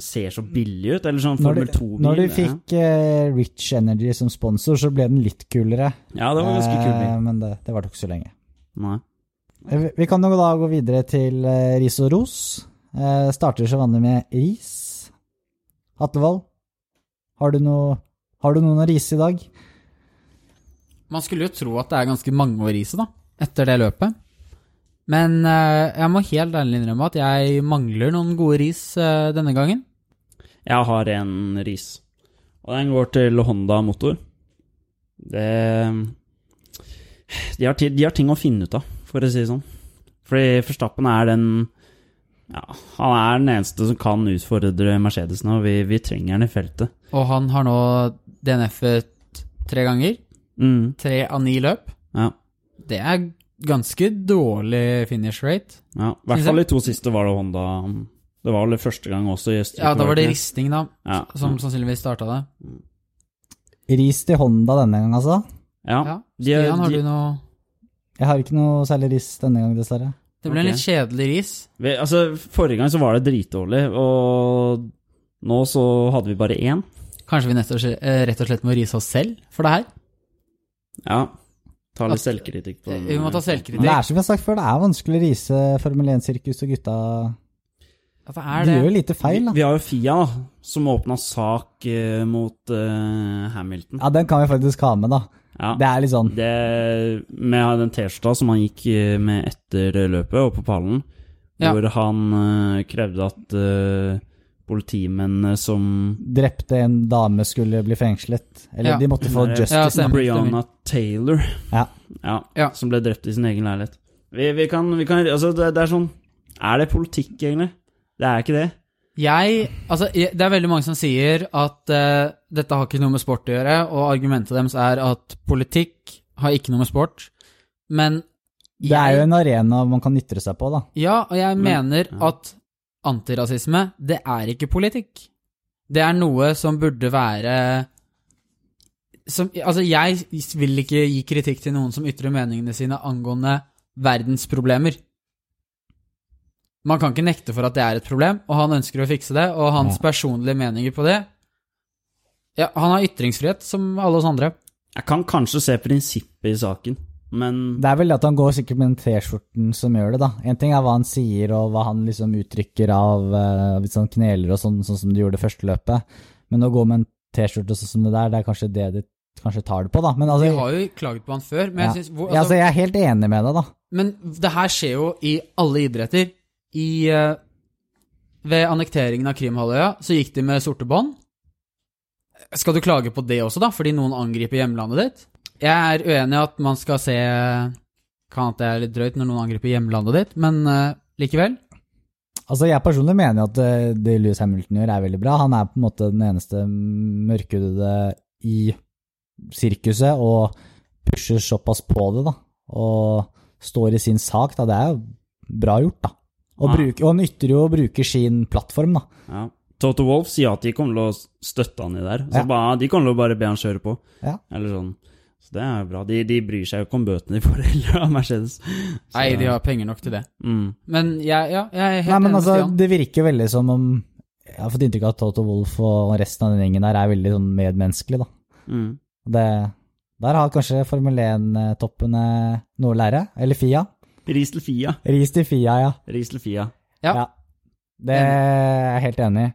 ser 0.00 0.32
så 0.34 0.42
billig 0.42 0.96
ut. 0.98 1.06
Eller 1.06 1.22
sånn 1.22 1.38
Formel 1.40 1.68
2-bil. 1.70 2.00
når 2.02 2.16
du 2.18 2.24
fikk 2.34 2.74
uh, 2.80 3.30
Rich 3.36 3.72
Energy 3.78 4.12
som 4.16 4.28
sponsor, 4.32 4.76
så 4.80 4.90
ble 4.92 5.06
den 5.12 5.22
litt 5.24 5.46
kulere. 5.52 5.92
Ja, 6.16 6.32
det 6.34 6.42
var 6.44 6.56
ganske 6.58 6.76
kul 6.80 6.92
bil. 6.92 7.08
Eh, 7.12 7.20
men 7.28 7.40
det, 7.44 7.52
det 7.64 7.74
varte 7.76 7.92
ikke 7.92 8.02
så 8.06 8.10
lenge. 8.10 8.32
Nei. 8.84 8.98
Eh, 9.70 9.78
Vi 9.84 9.90
vi 10.02 10.06
kan 10.10 10.24
jo 10.26 10.32
da 10.36 10.50
gå 10.60 10.68
videre 10.72 11.04
til 11.08 11.44
ris 11.80 12.00
og 12.04 12.10
ros. 12.16 12.34
Eh, 12.94 13.30
starter 13.34 13.66
så 13.66 13.78
vanlig 13.80 14.00
med 14.04 14.28
ris. 14.30 15.10
Hatlevold, 15.98 16.44
har 17.38 17.50
du 17.50 17.58
har 17.64 18.54
du 18.54 18.60
noen 18.60 18.82
å 18.82 18.86
rise 18.86 19.16
i 19.16 19.18
dag? 19.18 19.40
Man 21.10 21.22
skulle 21.22 21.48
jo 21.48 21.54
tro 21.54 21.78
at 21.80 21.90
det 21.90 21.98
er 21.98 22.10
ganske 22.10 22.34
mange 22.34 22.62
å 22.62 22.70
rise, 22.70 22.98
da, 22.98 23.08
etter 23.40 23.66
det 23.66 23.80
løpet. 23.82 24.14
Men 25.10 25.40
eh, 25.44 25.90
jeg 25.90 26.10
må 26.12 26.22
helt 26.22 26.54
ærlig 26.54 26.80
innrømme 26.80 27.08
at 27.10 27.18
jeg 27.18 27.64
mangler 27.66 28.14
noen 28.14 28.34
gode 28.38 28.60
ris 28.62 28.82
eh, 28.96 29.32
denne 29.34 29.54
gangen. 29.56 29.82
Jeg 30.64 30.88
har 30.88 31.10
en 31.18 31.58
ris, 31.66 31.88
og 32.62 32.76
den 32.78 32.94
går 32.94 33.10
til 33.18 33.42
Honda 33.44 33.82
Motor. 33.84 34.16
Det 35.18 35.50
de 37.58 37.66
har, 37.66 37.74
de 37.74 38.04
har 38.04 38.14
ting 38.14 38.30
å 38.30 38.38
finne 38.38 38.68
ut 38.68 38.76
av, 38.78 38.86
for 39.08 39.24
å 39.24 39.28
si 39.30 39.42
det 39.42 39.50
sånn. 39.50 39.64
Fordi 40.24 40.62
Forstappen 40.64 41.08
er 41.10 41.32
den 41.32 41.46
Ja, 42.52 42.64
han 42.98 43.14
er 43.16 43.38
den 43.40 43.48
eneste 43.54 43.86
som 43.88 43.96
kan 43.96 44.26
utfordre 44.28 44.98
Mercedes 45.00 45.40
nå. 45.46 45.60
vi, 45.64 45.78
vi 45.88 45.98
trenger 46.04 46.34
han 46.36 46.42
i 46.44 46.48
feltet. 46.52 46.90
Og 47.14 47.24
han 47.30 47.48
har 47.54 47.64
nå 47.64 47.76
DNF-et 48.44 49.44
tre 49.70 49.84
ganger. 49.86 50.18
Mm, 50.60 50.94
Tre 51.00 51.22
av 51.26 51.40
ni 51.42 51.56
løp. 51.64 51.90
ja. 52.14 52.30
Det 52.84 52.98
er 53.00 53.30
ganske 53.64 54.10
dårlig 54.28 55.06
finish 55.08 55.40
rate. 55.42 55.78
Ja, 55.96 56.10
I 56.12 56.26
hvert 56.28 56.42
fall 56.44 56.58
de 56.60 56.64
to 56.68 56.80
siste 56.84 57.10
var 57.14 57.24
det 57.24 57.32
Honda 57.32 57.62
Det 58.44 58.52
var 58.52 58.66
vel 58.66 58.74
det 58.76 58.80
første 58.82 59.08
gang 59.08 59.24
også 59.32 59.54
i 59.54 59.62
Ja, 59.80 59.94
da 59.96 60.04
var 60.04 60.14
det 60.18 60.26
risting, 60.28 60.68
da, 60.70 60.82
Ja, 61.08 61.22
som 61.34 61.56
sannsynligvis 61.58 62.02
starta 62.04 62.26
det. 62.28 62.40
Ris 63.88 64.20
til 64.28 64.36
Honda 64.40 64.76
denne 64.82 65.00
gang, 65.00 65.14
altså? 65.16 65.38
ja. 65.88 66.02
Ja. 66.04 66.18
Stian, 66.40 66.78
har 66.78 66.90
de, 66.92 66.96
du 67.00 67.02
noe 67.08 67.38
Jeg 68.18 68.26
har 68.28 68.38
ikke 68.42 68.54
noe 68.58 68.84
særlig 68.88 69.10
ris 69.16 69.30
denne 69.40 69.60
gang, 69.64 69.74
dessverre. 69.78 70.12
Det 70.44 70.52
ble 70.52 70.60
en 70.60 70.68
litt 70.68 70.82
kjedelig 70.82 71.28
ris. 71.30 71.52
vi, 71.80 71.94
altså, 71.96 72.24
forrige 72.36 72.82
gang 72.82 72.90
så 72.92 73.00
var 73.00 73.16
det 73.16 73.24
dritdårlig, 73.30 73.84
og 73.96 74.84
nå 75.44 75.60
så 75.68 75.84
hadde 76.12 76.32
vi 76.32 76.40
bare 76.40 76.58
én. 76.60 76.82
Kanskje 77.24 77.48
vi 77.48 77.94
eh, 77.94 78.24
rett 78.28 78.42
og 78.44 78.50
slett 78.50 78.66
må 78.66 78.76
rise 78.76 78.98
oss 78.98 79.08
selv 79.08 79.38
for 79.50 79.64
det 79.64 79.72
her? 79.78 79.86
Ja. 81.08 81.22
Ta 81.94 82.08
litt 82.10 82.18
At- 82.18 82.26
selvkritikk 82.26 82.82
på 82.84 82.90
den. 82.90 83.06
Vi 83.06 83.16
må 83.22 83.30
ta 83.32 83.40
Men 83.40 83.82
det 83.86 83.90
er 83.90 84.02
som 84.02 84.14
vi 84.14 84.20
har 84.20 84.28
sagt 84.28 84.44
før, 84.44 84.58
det 84.58 84.66
er 84.66 84.82
vanskelig 84.82 85.16
å 85.16 85.24
rise 85.24 85.62
Formel 85.80 86.12
1-sirkus 86.16 86.62
og 86.66 86.74
gutta 86.74 86.96
det 88.24 88.40
er 88.40 88.64
De 88.64 88.70
det. 88.70 88.74
gjør 88.78 88.86
jo 88.88 88.92
lite 88.94 89.14
feil, 89.14 89.44
da. 89.44 89.52
vi 89.52 89.60
har 89.60 89.74
jo 89.76 89.80
Fia, 89.84 90.14
da, 90.16 90.44
som 90.64 90.86
åpna 90.88 91.16
sak 91.20 91.84
eh, 91.84 92.22
mot 92.24 92.56
uh, 92.72 93.50
Hamilton. 93.52 94.00
Ja, 94.00 94.08
den 94.08 94.26
kan 94.26 94.40
vi 94.40 94.48
faktisk 94.48 94.80
ha 94.80 94.94
med, 94.96 95.12
da. 95.12 95.26
Ja. 95.58 95.74
Det 95.78 95.86
er 95.86 96.00
litt 96.02 96.10
sånn 96.10 96.30
Det 96.34 96.48
med 97.38 97.78
den 97.78 97.90
T-skjorta 97.94 98.32
som 98.34 98.48
han 98.50 98.58
gikk 98.64 98.86
eh, 98.90 99.18
med 99.22 99.46
etter 99.52 99.94
løpet, 100.10 100.38
og 100.40 100.54
på 100.56 100.64
pallen, 100.66 101.02
Ja. 101.62 101.70
hvor 101.72 101.86
han 101.94 102.22
uh, 102.34 102.82
krevde 102.90 103.26
at 103.30 103.54
uh, 103.54 104.18
politimennene 104.66 105.56
som 105.60 106.16
Drepte 106.18 106.80
en 106.82 106.96
dame 107.08 107.44
skulle 107.46 107.82
bli 107.86 107.94
fengslet. 107.94 108.66
Eller 108.76 108.90
Ja. 108.90 108.98
de 108.98 109.06
måtte 109.06 109.30
få 109.30 109.46
justice. 109.54 109.96
Ja, 110.02 110.08
Brianna 110.08 110.64
Taylor, 110.84 111.40
Ja. 111.72 111.86
ja, 112.22 112.44
Ja. 112.56 112.70
som 112.70 112.88
ble 112.90 113.00
drept 113.00 113.26
i 113.26 113.32
sin 113.32 113.44
egen 113.44 113.64
leilighet. 113.64 113.96
Vi, 114.32 114.52
vi 114.52 114.66
kan, 114.66 114.90
vi 114.98 115.04
kan 115.06 115.18
Altså, 115.26 115.54
det, 115.54 115.74
det 115.74 115.82
er 115.82 115.86
sånn 115.86 116.10
Er 116.60 116.78
det 116.78 116.90
politikk, 116.90 117.36
egentlig? 117.38 117.70
Det 118.18 118.26
er 118.26 118.42
ikke 118.42 118.52
det. 118.58 118.72
Jeg 119.20 119.68
Altså, 119.88 120.08
det 120.10 120.42
er 120.42 120.50
veldig 120.50 120.70
mange 120.70 120.86
som 120.86 120.96
sier 120.98 121.46
at 121.46 121.92
uh, 121.94 122.32
dette 122.50 122.74
har 122.74 122.88
ikke 122.88 123.00
noe 123.02 123.14
med 123.14 123.22
sport 123.22 123.46
å 123.46 123.54
gjøre, 123.54 123.76
og 123.92 124.08
argumentet 124.10 124.56
deres 124.56 124.74
er 124.74 125.02
at 125.04 125.36
politikk 125.46 126.16
har 126.42 126.56
ikke 126.56 126.72
noe 126.74 126.82
med 126.82 126.90
sport. 126.90 127.28
Men 127.94 128.22
Det 128.80 128.96
er 128.98 129.18
jo 129.18 129.22
en 129.28 129.36
arena 129.36 129.84
man 129.86 130.02
kan 130.02 130.16
ytre 130.18 130.42
seg 130.42 130.58
på, 130.58 130.70
da. 130.74 130.82
Ja, 130.98 131.20
og 131.28 131.36
jeg 131.38 131.56
Men- 131.56 131.64
mener 131.64 132.10
ja. 132.10 132.28
at 132.28 132.54
antirasisme, 133.04 133.92
det 134.00 134.20
er 134.24 134.50
ikke 134.50 134.66
politikk. 134.72 135.28
Det 135.86 136.02
er 136.02 136.12
noe 136.16 136.54
som 136.56 136.78
burde 136.80 137.10
være 137.12 137.86
som, 139.28 139.50
Altså, 139.54 139.80
jeg 139.86 140.26
vil 140.56 140.78
ikke 140.82 141.06
gi 141.08 141.22
kritikk 141.22 141.60
til 141.62 141.72
noen 141.72 141.92
som 141.92 142.04
ytrer 142.04 142.30
meningene 142.32 142.74
sine 142.74 142.98
angående 142.98 143.62
verdensproblemer. 143.96 144.96
Man 146.84 147.00
kan 147.00 147.14
ikke 147.14 147.24
nekte 147.24 147.54
for 147.56 147.64
at 147.64 147.76
det 147.76 147.82
er 147.84 147.98
et 147.98 148.08
problem, 148.08 148.42
og 148.48 148.58
han 148.58 148.76
ønsker 148.76 149.00
å 149.00 149.08
fikse 149.08 149.32
det, 149.36 149.46
og 149.56 149.72
hans 149.72 149.96
Ja. 149.96 150.02
personlige 150.10 150.56
meninger 150.56 150.92
på 150.92 151.04
det 151.06 151.26
Ja, 152.56 152.68
han 152.76 152.92
har 152.92 153.02
ytringsfrihet, 153.02 153.62
som 153.62 153.98
alle 153.98 154.16
oss 154.20 154.24
andre. 154.24 154.52
Jeg 154.94 155.04
kan 155.06 155.24
kanskje 155.24 155.60
se 155.60 155.76
prinsippet 155.78 156.52
i 156.52 156.54
saken, 156.54 156.96
men 157.32 157.80
Det 157.80 157.90
er 157.90 157.96
vel 157.96 158.12
at 158.12 158.22
han 158.22 158.36
går 158.36 158.52
sikkert 158.52 158.78
med 158.78 158.94
den 158.94 159.00
T-skjorten 159.02 159.74
som 159.74 159.92
gjør 159.92 160.12
det, 160.12 160.20
da. 160.20 160.30
En 160.44 160.56
ting 160.56 160.72
er 160.72 160.82
hva 160.82 160.92
han 160.92 161.02
sier 161.02 161.50
og 161.50 161.72
hva 161.72 161.84
han 161.88 162.04
liksom 162.06 162.30
uttrykker 162.30 162.92
av 162.94 163.26
uh, 163.34 163.80
hvis 163.80 163.96
han 163.96 164.06
kneler 164.06 164.52
og 164.52 164.60
sånn, 164.60 164.84
sånn 164.84 165.00
som 165.00 165.10
du 165.12 165.18
gjorde 165.20 165.34
det 165.34 165.42
første 165.42 165.66
løpet. 165.66 166.04
Men 166.50 166.62
å 166.62 166.70
gå 166.70 166.86
med 166.86 167.00
en 167.00 167.06
T-skjorte 167.34 167.74
sånn 167.74 167.90
som 167.90 168.04
det 168.04 168.12
der, 168.14 168.30
det 168.30 168.38
er 168.38 168.46
kanskje 168.46 168.70
det 168.70 168.92
de 168.94 169.02
kanskje 169.42 169.64
tar 169.66 169.88
det 169.88 169.90
på, 169.90 170.02
da. 170.04 170.14
Men 170.14 170.30
altså, 170.30 170.46
Vi 170.46 170.56
har 170.60 170.70
jo 170.70 170.88
klaget 170.94 171.26
på 171.26 171.34
han 171.34 171.42
før, 171.42 171.72
men 171.72 171.82
ja. 171.82 171.90
jeg 171.90 172.04
synes 172.04 172.14
hvor, 172.14 172.30
ja, 172.30 172.40
altså, 172.44 172.54
jeg 172.54 172.66
er 172.68 172.78
helt 172.78 172.96
enig 173.02 173.30
med 173.34 173.44
deg, 173.48 173.58
da. 173.58 173.64
Men 173.90 174.14
det 174.22 174.54
her 174.54 174.72
skjer 174.76 174.94
jo 174.94 175.10
i 175.26 175.34
alle 175.58 175.84
idretter. 175.88 176.30
I, 176.74 177.08
eh, 177.10 177.36
ved 178.44 178.66
annekteringen 178.68 179.30
av 179.30 179.36
Krimhalvøya 179.38 179.94
så 180.04 180.16
gikk 180.16 180.34
de 180.34 180.44
med 180.46 180.62
sorte 180.64 180.86
bånd. 180.88 181.14
Skal 182.54 182.74
du 182.76 182.82
klage 182.84 183.12
på 183.14 183.22
det 183.26 183.40
også, 183.44 183.62
da, 183.62 183.70
fordi 183.72 183.94
noen 183.94 184.14
angriper 184.16 184.60
hjemlandet 184.60 185.00
ditt? 185.00 185.26
Jeg 185.62 185.70
er 185.70 186.02
uenig 186.04 186.36
i 186.36 186.42
at 186.42 186.58
man 186.62 186.76
skal 186.76 186.98
se 187.00 187.14
Kan 188.34 188.50
at 188.50 188.58
det 188.58 188.66
er 188.66 188.80
litt 188.82 188.94
drøyt 188.96 189.16
når 189.16 189.28
noen 189.28 189.44
angriper 189.44 189.70
hjemlandet 189.70 190.16
ditt, 190.16 190.32
men 190.42 190.56
uh, 190.66 190.96
likevel. 191.22 191.52
Altså, 192.44 192.66
jeg 192.66 192.82
personlig 192.82 193.14
mener 193.16 193.46
at 193.46 193.58
eh, 193.62 193.92
det 193.94 194.16
Louis 194.20 194.40
Hamilton 194.42 194.80
gjør, 194.80 194.90
er 194.90 195.04
veldig 195.04 195.20
bra. 195.22 195.36
Han 195.44 195.54
er 195.54 195.68
på 195.68 195.78
en 195.78 195.84
måte 195.86 196.10
den 196.10 196.24
eneste 196.26 196.64
mørkhudede 196.66 197.92
i 198.44 198.74
sirkuset 199.54 200.20
og 200.20 200.56
pusher 201.06 201.40
såpass 201.40 201.84
på 201.86 202.10
det, 202.16 202.26
da. 202.26 202.34
Og 202.74 203.62
står 203.64 203.96
i 203.96 204.02
sin 204.02 204.20
sak, 204.20 204.58
da. 204.58 204.66
Det 204.68 204.76
er 204.76 204.90
jo 204.92 205.00
bra 205.62 205.78
gjort, 205.84 206.00
da. 206.04 206.12
Og, 206.58 206.68
Ja. 206.70 206.76
bruker, 206.76 207.02
og 207.04 207.08
han 207.16 207.24
ytter 207.26 207.48
jo 207.50 207.64
å 207.66 207.70
bruke 207.70 208.04
sin 208.06 208.46
plattform, 208.46 208.94
da. 208.94 209.00
Ja. 209.28 209.48
Toto 209.80 210.04
Wolff 210.06 210.28
sier 210.30 210.52
at 210.52 210.62
de 210.62 210.72
kommer 210.72 210.94
til 210.94 211.08
å 211.10 211.28
støtte 211.42 211.82
han 211.82 211.96
i 211.96 212.00
der. 212.00 212.18
Så 212.30 212.34
Ja. 212.38 212.44
bare, 212.44 212.76
de 212.78 212.88
kommer 212.88 213.06
til 213.10 213.14
å 213.14 213.16
bare 213.18 213.34
be 213.36 213.46
han 213.46 213.56
kjøre 213.56 213.80
på. 213.82 213.98
Ja. 214.22 214.38
Eller 214.52 214.68
sånn. 214.68 214.94
Så 215.44 215.52
det 215.52 215.60
er 215.62 215.84
bra. 215.84 216.04
De, 216.04 216.22
de 216.24 216.40
bryr 216.40 216.64
seg 216.64 216.78
jo 216.80 216.84
ikke 216.86 216.94
om 216.94 217.04
bøtene 217.04 217.36
de 217.36 217.40
får 217.44 217.62
heller 217.68 218.02
av 218.02 218.10
Mercedes. 218.14 218.60
Så, 218.62 219.14
Nei, 219.18 219.34
de 219.36 219.44
har 219.50 219.58
penger 219.60 219.84
nok 219.86 220.00
til 220.00 220.12
det. 220.12 220.24
mm. 220.42 220.74
Men 220.86 221.10
jeg, 221.20 221.50
ja, 221.52 221.68
jeg 221.72 221.82
er 221.82 222.02
helt 222.02 222.08
Nei, 222.08 222.18
men 222.18 222.30
enig 222.30 222.32
med 222.32 222.40
altså, 222.40 222.54
Stian. 222.62 222.76
det 222.76 222.88
virker 222.90 223.14
jo 223.20 223.24
veldig 223.28 223.48
som 223.50 223.70
om 223.70 224.04
Jeg 224.46 224.56
har 224.62 224.70
fått 224.70 224.82
inntrykk 224.86 225.02
av 225.02 225.08
at 225.08 225.18
Toto 225.18 225.42
Wolff 225.44 225.80
og 225.80 226.18
resten 226.20 226.46
av 226.46 226.52
den 226.56 226.60
gjengen 226.72 226.82
der 226.82 226.94
er 226.96 227.08
veldig 227.08 227.30
sånn 227.34 227.54
medmenneskelig, 227.58 228.18
da. 228.20 228.26
Mm. 228.68 228.98
Det, 229.26 229.72
der 230.22 230.34
har 230.38 230.50
kanskje 230.50 230.86
Formel 230.86 231.16
1-toppene 231.16 232.62
noe 232.78 232.92
å 232.94 232.96
lære. 232.96 233.28
Eller 233.36 233.54
Fia. 233.58 233.86
Ris 234.28 234.52
til 234.54 234.64
Fia. 234.64 234.94
Ris 235.04 235.34
til 235.34 235.44
Fia, 235.48 235.78
ja. 235.82 235.90
Ris 236.08 236.32
til 236.32 236.40
Fia. 236.40 236.68
Ja. 237.04 237.14
Ja. 237.14 237.24
Det 238.04 238.14
er 238.18 238.94
jeg 238.94 239.02
helt 239.08 239.20
enig 239.26 239.48
i. 239.48 239.54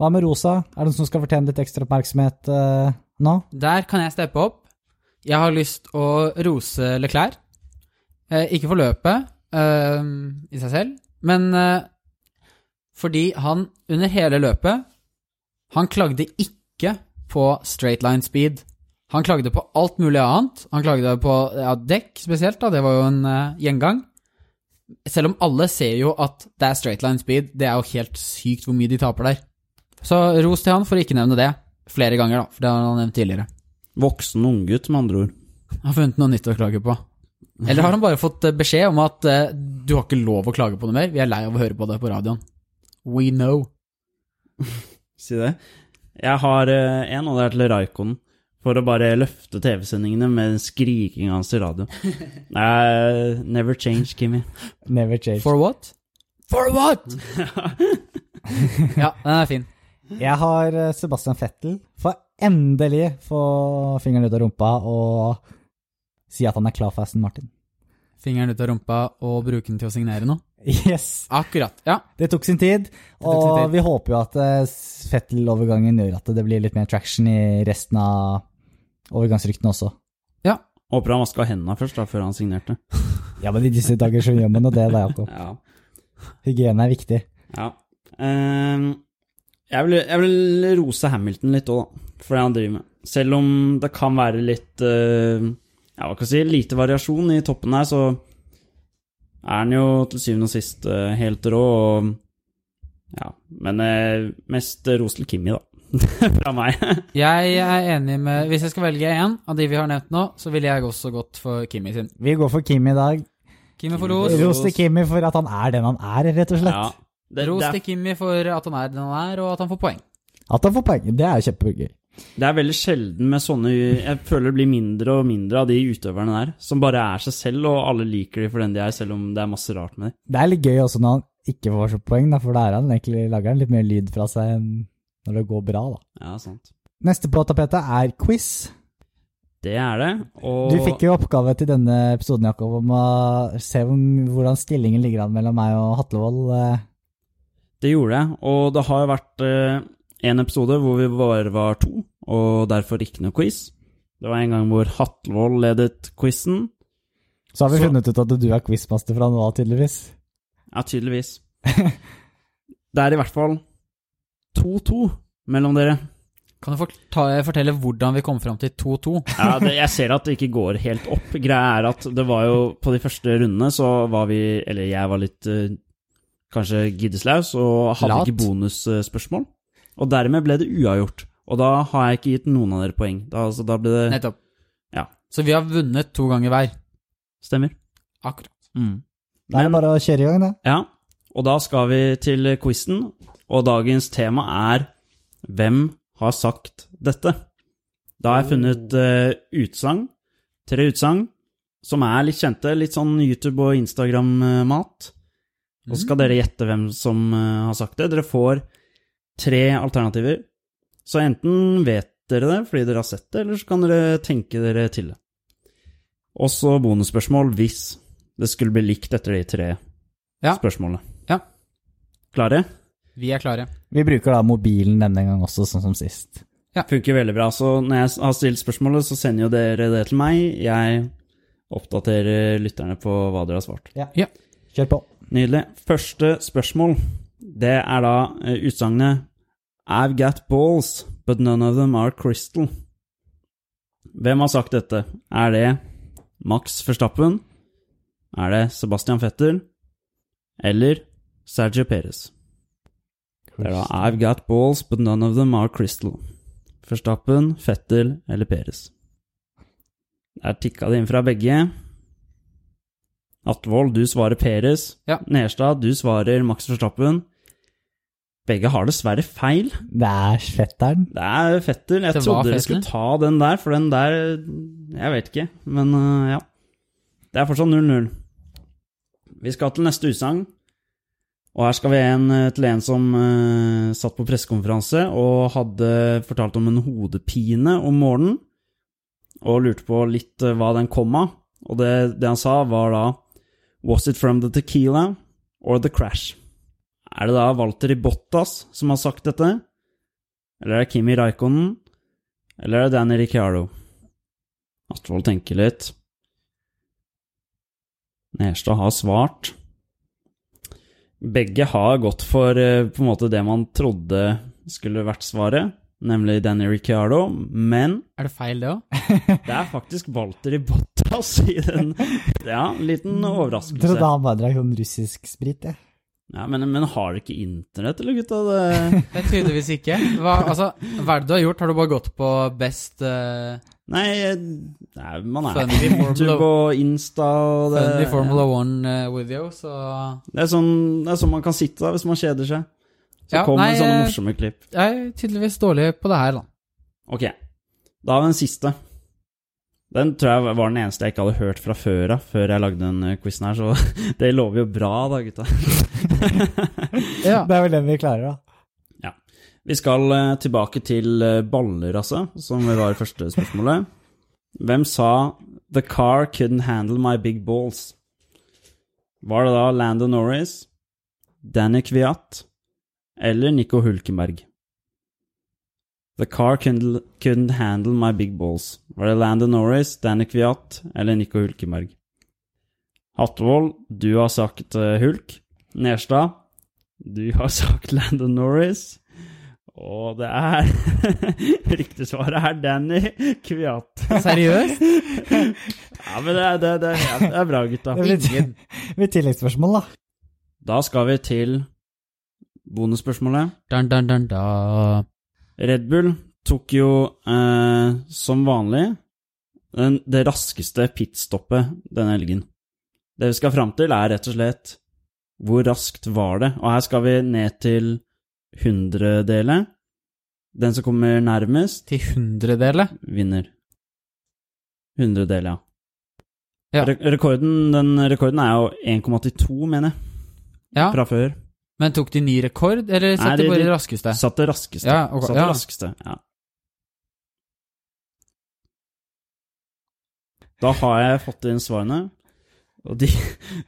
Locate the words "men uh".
275.64-276.28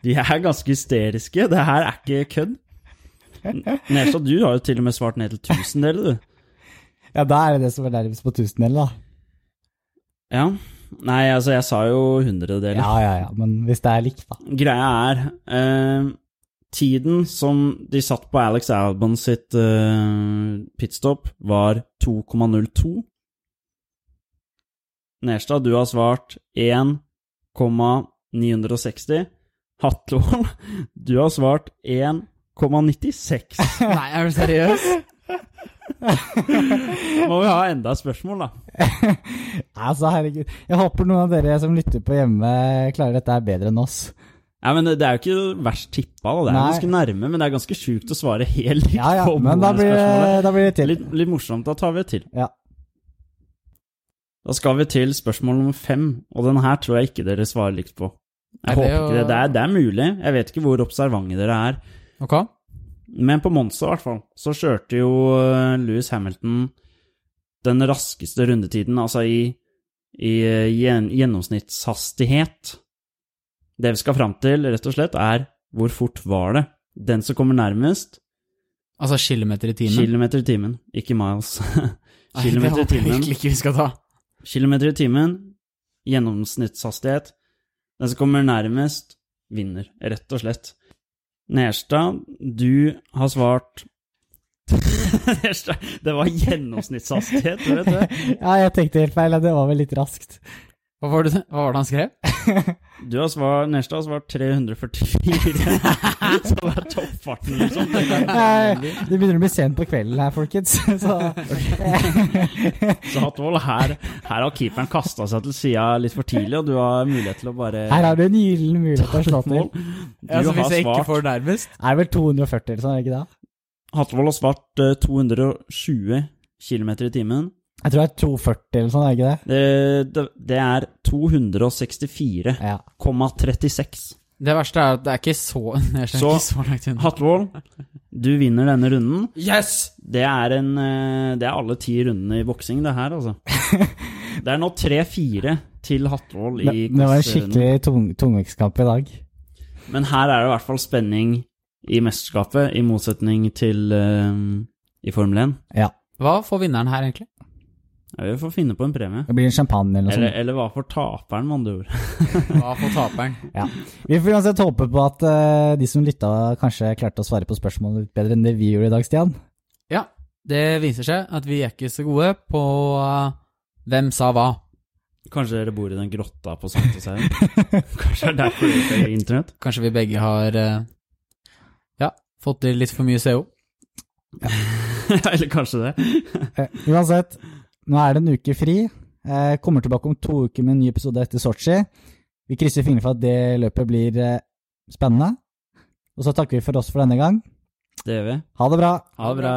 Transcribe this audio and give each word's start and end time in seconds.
de 0.03 0.15
er 0.15 0.41
ganske 0.45 0.71
hysteriske. 0.73 1.49
Det 1.51 1.65
her 1.69 1.83
er 1.91 1.99
ikke 1.99 2.25
kødd. 2.37 2.57
Nedstad, 3.55 4.25
du 4.27 4.37
har 4.45 4.57
jo 4.57 4.61
til 4.65 4.81
og 4.81 4.85
med 4.89 4.97
svart 4.97 5.19
ned 5.21 5.29
til 5.35 5.43
tusendeler, 5.51 6.03
du. 6.03 6.15
Ja, 7.17 7.25
da 7.25 7.37
er 7.47 7.57
det 7.57 7.67
det 7.67 7.73
som 7.73 7.87
er 7.89 7.95
nærmest 7.95 8.25
på 8.25 8.33
tusendel, 8.37 8.75
da. 8.77 8.87
Ja. 10.35 10.47
Nei, 11.07 11.23
altså, 11.33 11.51
jeg 11.57 11.65
sa 11.67 11.79
jo 11.89 12.01
hundredeler. 12.25 12.79
Ja, 12.79 12.93
ja, 13.03 13.15
ja, 13.25 13.29
men 13.37 13.51
hvis 13.67 13.83
det 13.85 13.93
er 13.93 14.05
likt, 14.05 14.25
da. 14.31 14.37
Greia 14.63 14.89
er 15.11 15.17
eh, 15.59 16.03
Tiden 16.77 17.25
som 17.31 17.57
de 17.89 18.01
satt 18.05 18.25
på 18.31 18.39
Alex 18.43 18.71
Albon 18.75 19.17
sitt 19.19 19.55
eh, 19.57 20.61
pitstop, 20.79 21.29
var 21.41 21.75
2,02. 22.05 23.03
Nerstad, 25.27 25.65
du 25.65 25.75
har 25.75 25.87
svart 25.89 26.37
1,960. 26.53 29.27
Hatlevold, 29.83 30.47
du 31.07 31.19
har 31.21 31.29
svart 31.33 31.71
1,96. 32.57 33.59
Nei, 33.97 34.09
er 34.17 34.25
du 34.25 34.33
seriøs? 34.37 34.85
Må 37.31 37.37
vi 37.43 37.49
ha 37.51 37.59
enda 37.71 37.93
et 37.95 38.01
spørsmål, 38.01 38.47
da. 38.47 38.49
Altså, 39.87 40.09
herregud. 40.13 40.49
Jeg 40.69 40.79
håper 40.81 41.07
noen 41.09 41.23
av 41.27 41.33
dere 41.35 41.59
som 41.63 41.75
lytter 41.77 42.01
på 42.05 42.17
hjemme, 42.17 42.51
klarer 42.97 43.19
dette 43.19 43.35
her 43.37 43.45
bedre 43.47 43.71
enn 43.73 43.81
oss. 43.83 43.97
Ja, 44.65 44.73
men 44.75 44.89
Det 44.89 45.05
er 45.05 45.17
jo 45.17 45.21
ikke 45.21 45.65
verst 45.67 45.91
tippa, 45.95 46.33
da. 46.33 46.39
det 46.43 46.51
er 46.51 46.55
Nei. 46.57 46.63
ganske 46.73 46.91
nærme, 46.91 47.29
men 47.31 47.37
det 47.39 47.47
er 47.47 47.55
ganske 47.55 47.77
sjukt 47.79 48.11
å 48.11 48.17
svare 48.19 48.47
helt 48.49 48.87
likt 48.89 48.97
Ja, 48.99 49.11
ja, 49.21 49.25
på 49.29 49.37
men 49.45 49.61
da 49.63 49.71
blir, 49.77 49.93
det, 49.93 50.39
da 50.47 50.51
blir 50.55 50.65
det 50.71 50.75
til. 50.79 50.89
Litt, 50.95 51.03
litt 51.23 51.31
morsomt, 51.31 51.67
da 51.69 51.75
tar 51.79 51.93
vi 51.95 52.03
et 52.03 52.11
til. 52.17 52.25
Ja. 52.35 52.49
Da 54.47 54.55
skal 54.57 54.79
vi 54.81 54.87
til 54.91 55.13
spørsmål 55.15 55.61
nummer 55.61 55.77
fem, 55.77 56.07
og 56.35 56.49
den 56.49 56.59
her 56.65 56.81
tror 56.83 56.99
jeg 57.01 57.13
ikke 57.13 57.27
dere 57.29 57.47
svarer 57.47 57.77
likt 57.77 57.95
på. 57.99 58.07
Jeg 58.65 58.73
det 58.73 58.77
håper 58.81 58.95
jo- 58.97 59.05
ikke 59.05 59.19
det. 59.21 59.27
Det 59.29 59.37
er, 59.37 59.53
det 59.55 59.63
er 59.63 59.71
mulig. 59.77 60.09
Jeg 60.25 60.35
vet 60.39 60.51
ikke 60.55 60.65
hvor 60.65 60.83
observante 60.87 61.37
dere 61.39 61.57
er. 61.69 61.79
Ok. 62.25 62.35
Men 63.17 63.41
på 63.41 63.53
Monza, 63.55 63.87
i 63.87 63.93
hvert 63.95 64.03
fall, 64.03 64.21
så 64.37 64.55
kjørte 64.57 64.99
jo 64.99 65.11
Louis 65.37 65.87
Lewis 65.87 66.11
Hamilton 66.15 66.67
den 67.67 67.83
raskeste 67.89 68.47
rundetiden, 68.47 68.99
altså 68.99 69.25
i, 69.27 69.41
i 70.19 70.35
eh, 70.47 70.77
gjennomsnittshastighet. 71.11 72.77
Det 73.77 73.93
vi 73.93 74.01
skal 74.01 74.17
fram 74.17 74.37
til, 74.43 74.69
rett 74.71 74.87
og 74.89 74.95
slett, 74.97 75.17
er 75.19 75.49
hvor 75.77 75.93
fort 75.93 76.23
var 76.29 76.57
det? 76.57 76.65
Den 76.97 77.25
som 77.27 77.37
kommer 77.39 77.59
nærmest, 77.59 78.21
Altså 78.97 79.19
kilometer 79.21 79.69
i 79.69 79.75
timen? 79.77 79.93
kilometer 79.93 80.41
i 80.41 80.45
timen, 80.49 80.79
ikke 80.95 81.15
miles. 81.15 81.59
Kilometer 82.43 82.81
i 82.81 82.87
timen. 82.89 83.11
virkelig 83.11 83.35
ikke 83.37 83.51
vi 83.53 83.59
skal 83.59 83.75
ta. 83.77 83.91
Kilometer 84.45 84.89
i 84.89 84.95
timen, 84.97 85.35
gjennomsnittshastighet. 86.09 87.33
Den 88.01 88.09
som 88.09 88.19
kommer 88.19 88.45
nærmest, 88.45 89.19
vinner, 89.53 89.91
rett 90.01 90.33
og 90.33 90.41
slett. 90.41 90.73
Nerstad, 91.49 92.23
du 92.41 92.97
har 93.15 93.29
svart 93.31 93.85
det 96.03 96.13
var 96.13 96.27
gjennomsnittshastighet, 96.27 97.61
du 97.63 97.75
vet 97.77 97.87
det? 97.95 98.07
Ja, 98.41 98.57
jeg 98.65 98.73
tenkte 98.75 99.05
helt 99.05 99.15
feil. 99.15 99.37
Det 99.43 99.53
var 99.55 99.69
vel 99.71 99.79
litt 99.79 99.93
raskt. 99.95 100.41
Hva 100.99 101.13
var 101.13 101.29
det, 101.29 101.43
hva 101.53 101.67
var 101.69 101.77
det 101.77 101.83
han 101.83 101.89
skrev? 101.91 102.75
Du 103.05 103.19
har 103.21 103.29
svar, 103.29 103.67
neste 103.69 103.93
har 103.93 104.03
svart 104.07 104.25
344. 104.33 105.65
Så 106.49 106.55
det 106.57 106.71
er 106.71 106.87
toppfarten, 106.95 107.59
liksom. 107.61 107.91
Eh, 107.93 108.81
Det 108.81 109.19
begynner 109.19 109.37
å 109.37 109.43
bli 109.43 109.51
sent 109.53 109.77
på 109.77 109.85
kvelden 109.91 110.21
her, 110.23 110.33
folkens. 110.33 110.73
Så 111.05 111.17
Så 113.13 113.21
Hatvold, 113.21 113.59
her, 113.67 113.97
her 114.31 114.45
har 114.47 114.55
keeperen 114.57 114.89
kasta 114.91 115.27
seg 115.29 115.45
til 115.45 115.57
sida 115.57 115.85
litt 116.01 116.17
for 116.17 116.25
tidlig, 116.29 116.57
og 116.63 116.71
du 116.71 116.75
har 116.81 117.05
mulighet 117.09 117.43
til 117.43 117.53
å 117.53 117.57
bare 117.59 117.85
her 117.93 118.09
har 118.09 118.17
du 118.19 118.25
en 118.27 118.39
gyllen 118.41 118.81
mulighet 118.87 119.13
til 119.13 119.21
å 119.21 119.27
slå 119.29 119.43
til. 119.45 119.53
mål. 119.53 119.69
Du 120.23 120.51
har 120.57 120.73
svart 120.73 121.07
får 121.11 121.27
nærmest. 121.29 121.77
Er 121.77 121.93
det 121.93 122.01
vel 122.05 122.11
240 122.17 122.73
eller 122.73 122.83
sånn, 122.87 122.97
er 122.97 123.03
det 123.03 123.07
ikke 123.07 123.19
det? 123.21 123.27
Hatvold 123.97 124.31
har 124.33 124.37
svart 124.41 124.83
eh, 124.83 124.97
220 125.05 126.25
km 126.67 126.91
i 126.97 127.13
timen. 127.15 127.51
Jeg 127.85 127.93
tror 127.93 128.01
det 128.01 128.07
er 128.09 128.15
240 128.23 128.79
eller 128.81 128.93
sånn, 128.93 129.03
er 129.05 129.09
det 129.09 129.17
ikke 129.17 129.31
det? 129.31 129.41
Det, 129.53 130.13
det, 130.17 130.23
det 130.53 130.59
er 130.63 130.87
264,36. 131.07 132.57
Ja. 132.63 132.79
Det 134.37 134.53
verste 134.53 134.81
er 134.83 134.97
at 134.99 135.05
det 135.05 135.13
er 135.15 135.21
ikke 135.23 135.33
så 135.39 135.61
Det 135.95 136.03
er 136.03 136.11
Så- 136.13 136.33
ikke 136.35 136.45
så 136.45 136.65
langt 136.67 136.89
unna. 136.91 137.01
Hatvold, 137.07 137.47
du 138.17 138.31
vinner 138.41 138.65
denne 138.69 138.91
runden. 138.93 139.29
Yes! 139.37 139.93
Det 140.01 140.23
er, 140.25 140.53
en, 140.59 140.73
eh, 140.79 141.37
det 141.41 141.47
er 141.49 141.57
alle 141.57 141.77
ti 141.81 141.97
rundene 142.05 142.41
i 142.43 142.45
boksing, 142.49 142.83
det 142.85 142.95
her, 142.97 143.11
altså. 143.17 143.35
Det 144.45 144.53
er 144.53 144.59
nå 144.61 144.69
3-4 144.77 145.55
til 145.87 146.09
Hatvold 146.13 146.59
Det, 146.61 146.75
i 146.77 146.83
det 146.93 147.07
var 147.09 147.17
en 147.17 147.25
skikkelig 147.25 147.79
tung, 147.87 148.03
tungvektskamp 148.21 148.81
i 148.83 148.85
dag. 148.85 149.13
Men 149.95 150.05
her 150.11 150.29
er 150.29 150.43
det 150.43 150.49
i 150.49 150.53
hvert 150.53 150.67
fall 150.67 150.81
spenning 150.83 151.31
i 151.89 152.01
mesterskapet, 152.05 152.75
i 152.77 152.83
motsetning 152.85 153.47
til 153.57 153.93
eh, 153.97 154.37
i 155.09 155.15
Formel 155.17 155.39
1. 155.47 155.55
Ja. 155.81 155.89
Hva 156.21 156.39
får 156.45 156.61
vinneren 156.67 156.89
her, 156.93 157.07
egentlig? 157.09 157.29
Ja, 158.15 158.25
vi 158.25 158.37
får 158.39 158.53
finne 158.55 158.75
på 158.79 158.85
en 158.87 158.93
premie. 158.95 159.25
Det 159.27 159.35
blir 159.35 159.49
en 159.49 159.55
champagne 159.55 159.99
eller 159.99 160.07
noe 160.07 160.15
Eller, 160.15 160.29
sånt. 160.31 160.41
eller 160.41 160.57
hva 160.57 160.67
for 160.73 160.87
taperen, 160.89 161.49
med 161.49 161.55
andre 161.57 161.73
ord. 161.81 161.89
Hva 162.63 162.75
for 162.79 162.95
taperen? 162.95 163.35
Ja. 163.55 163.65
Vi 164.07 164.21
får 164.23 164.37
uansett 164.37 164.63
håpe 164.63 164.87
på 164.93 165.01
at 165.03 165.25
uh, 165.27 165.73
de 165.81 165.89
som 165.91 166.05
lytta, 166.07 166.31
kanskje 166.61 166.93
klarte 167.01 167.25
å 167.25 167.27
svare 167.27 167.49
på 167.49 167.59
spørsmålet 167.59 168.07
litt 168.07 168.15
bedre 168.17 168.37
enn 168.39 168.47
det 168.47 168.55
vi 168.61 168.71
gjorde 168.73 168.93
i 168.93 168.95
dag, 168.95 169.07
Stian. 169.09 169.35
Ja, 169.93 170.05
det 170.47 170.63
viser 170.85 171.09
seg 171.09 171.35
at 171.35 171.49
vi 171.51 171.59
er 171.67 171.75
ikke 171.75 171.91
så 171.93 172.07
gode 172.07 172.31
på 172.47 172.63
uh, 173.03 173.35
hvem 173.91 174.13
sa 174.15 174.31
hva. 174.37 174.47
Kanskje 175.35 175.59
dere 175.59 175.75
bor 175.75 175.91
i 175.91 175.99
den 175.99 176.13
grotta 176.13 176.55
på 176.63 176.71
Sankthanshaugen? 176.71 177.27
Kanskje 178.05 178.31
det 178.31 178.33
er 178.33 178.41
derfor 178.45 178.71
dere 178.71 178.85
ikke 178.85 179.01
har 179.03 179.13
internett? 179.19 179.53
Kanskje 179.67 179.85
vi 179.89 179.95
begge 179.99 180.23
har 180.23 180.61
uh, 180.63 180.87
ja, 182.07 182.15
fått 182.43 182.63
til 182.63 182.79
litt 182.79 182.95
for 182.95 183.09
mye 183.09 183.19
CO. 183.19 183.43
eller 185.17 185.49
kanskje 185.49 185.79
det. 185.83 185.93
Uansett, 186.91 187.39
nå 187.87 187.99
er 188.03 188.17
det 188.17 188.23
en 188.23 188.35
uke 188.35 188.55
fri. 188.59 188.77
Jeg 189.27 189.61
kommer 189.63 189.83
tilbake 189.83 190.09
om 190.11 190.17
to 190.19 190.47
uker 190.47 190.63
med 190.67 190.73
en 190.75 190.81
ny 190.83 190.89
episode 190.91 191.23
etter 191.23 191.43
Sotsji. 191.43 191.77
Vi 192.47 192.59
krysser 192.59 192.87
fingrene 192.87 193.03
for 193.05 193.15
at 193.15 193.23
det 193.23 193.61
løpet 193.63 193.89
blir 193.91 194.19
eh, 194.23 194.43
spennende. 194.91 195.37
Og 196.19 196.27
så 196.27 196.35
takker 196.35 196.59
vi 196.59 196.65
for 196.67 196.79
oss 196.81 196.91
for 196.91 197.03
denne 197.03 197.19
gang. 197.19 197.43
Det 198.03 198.19
gjør 198.19 198.27
vi. 198.31 198.37
Ha 198.59 198.65
det 198.73 198.79
bra. 198.83 198.93
Ha 199.19 199.27
det 199.35 199.39
bra. 199.43 199.55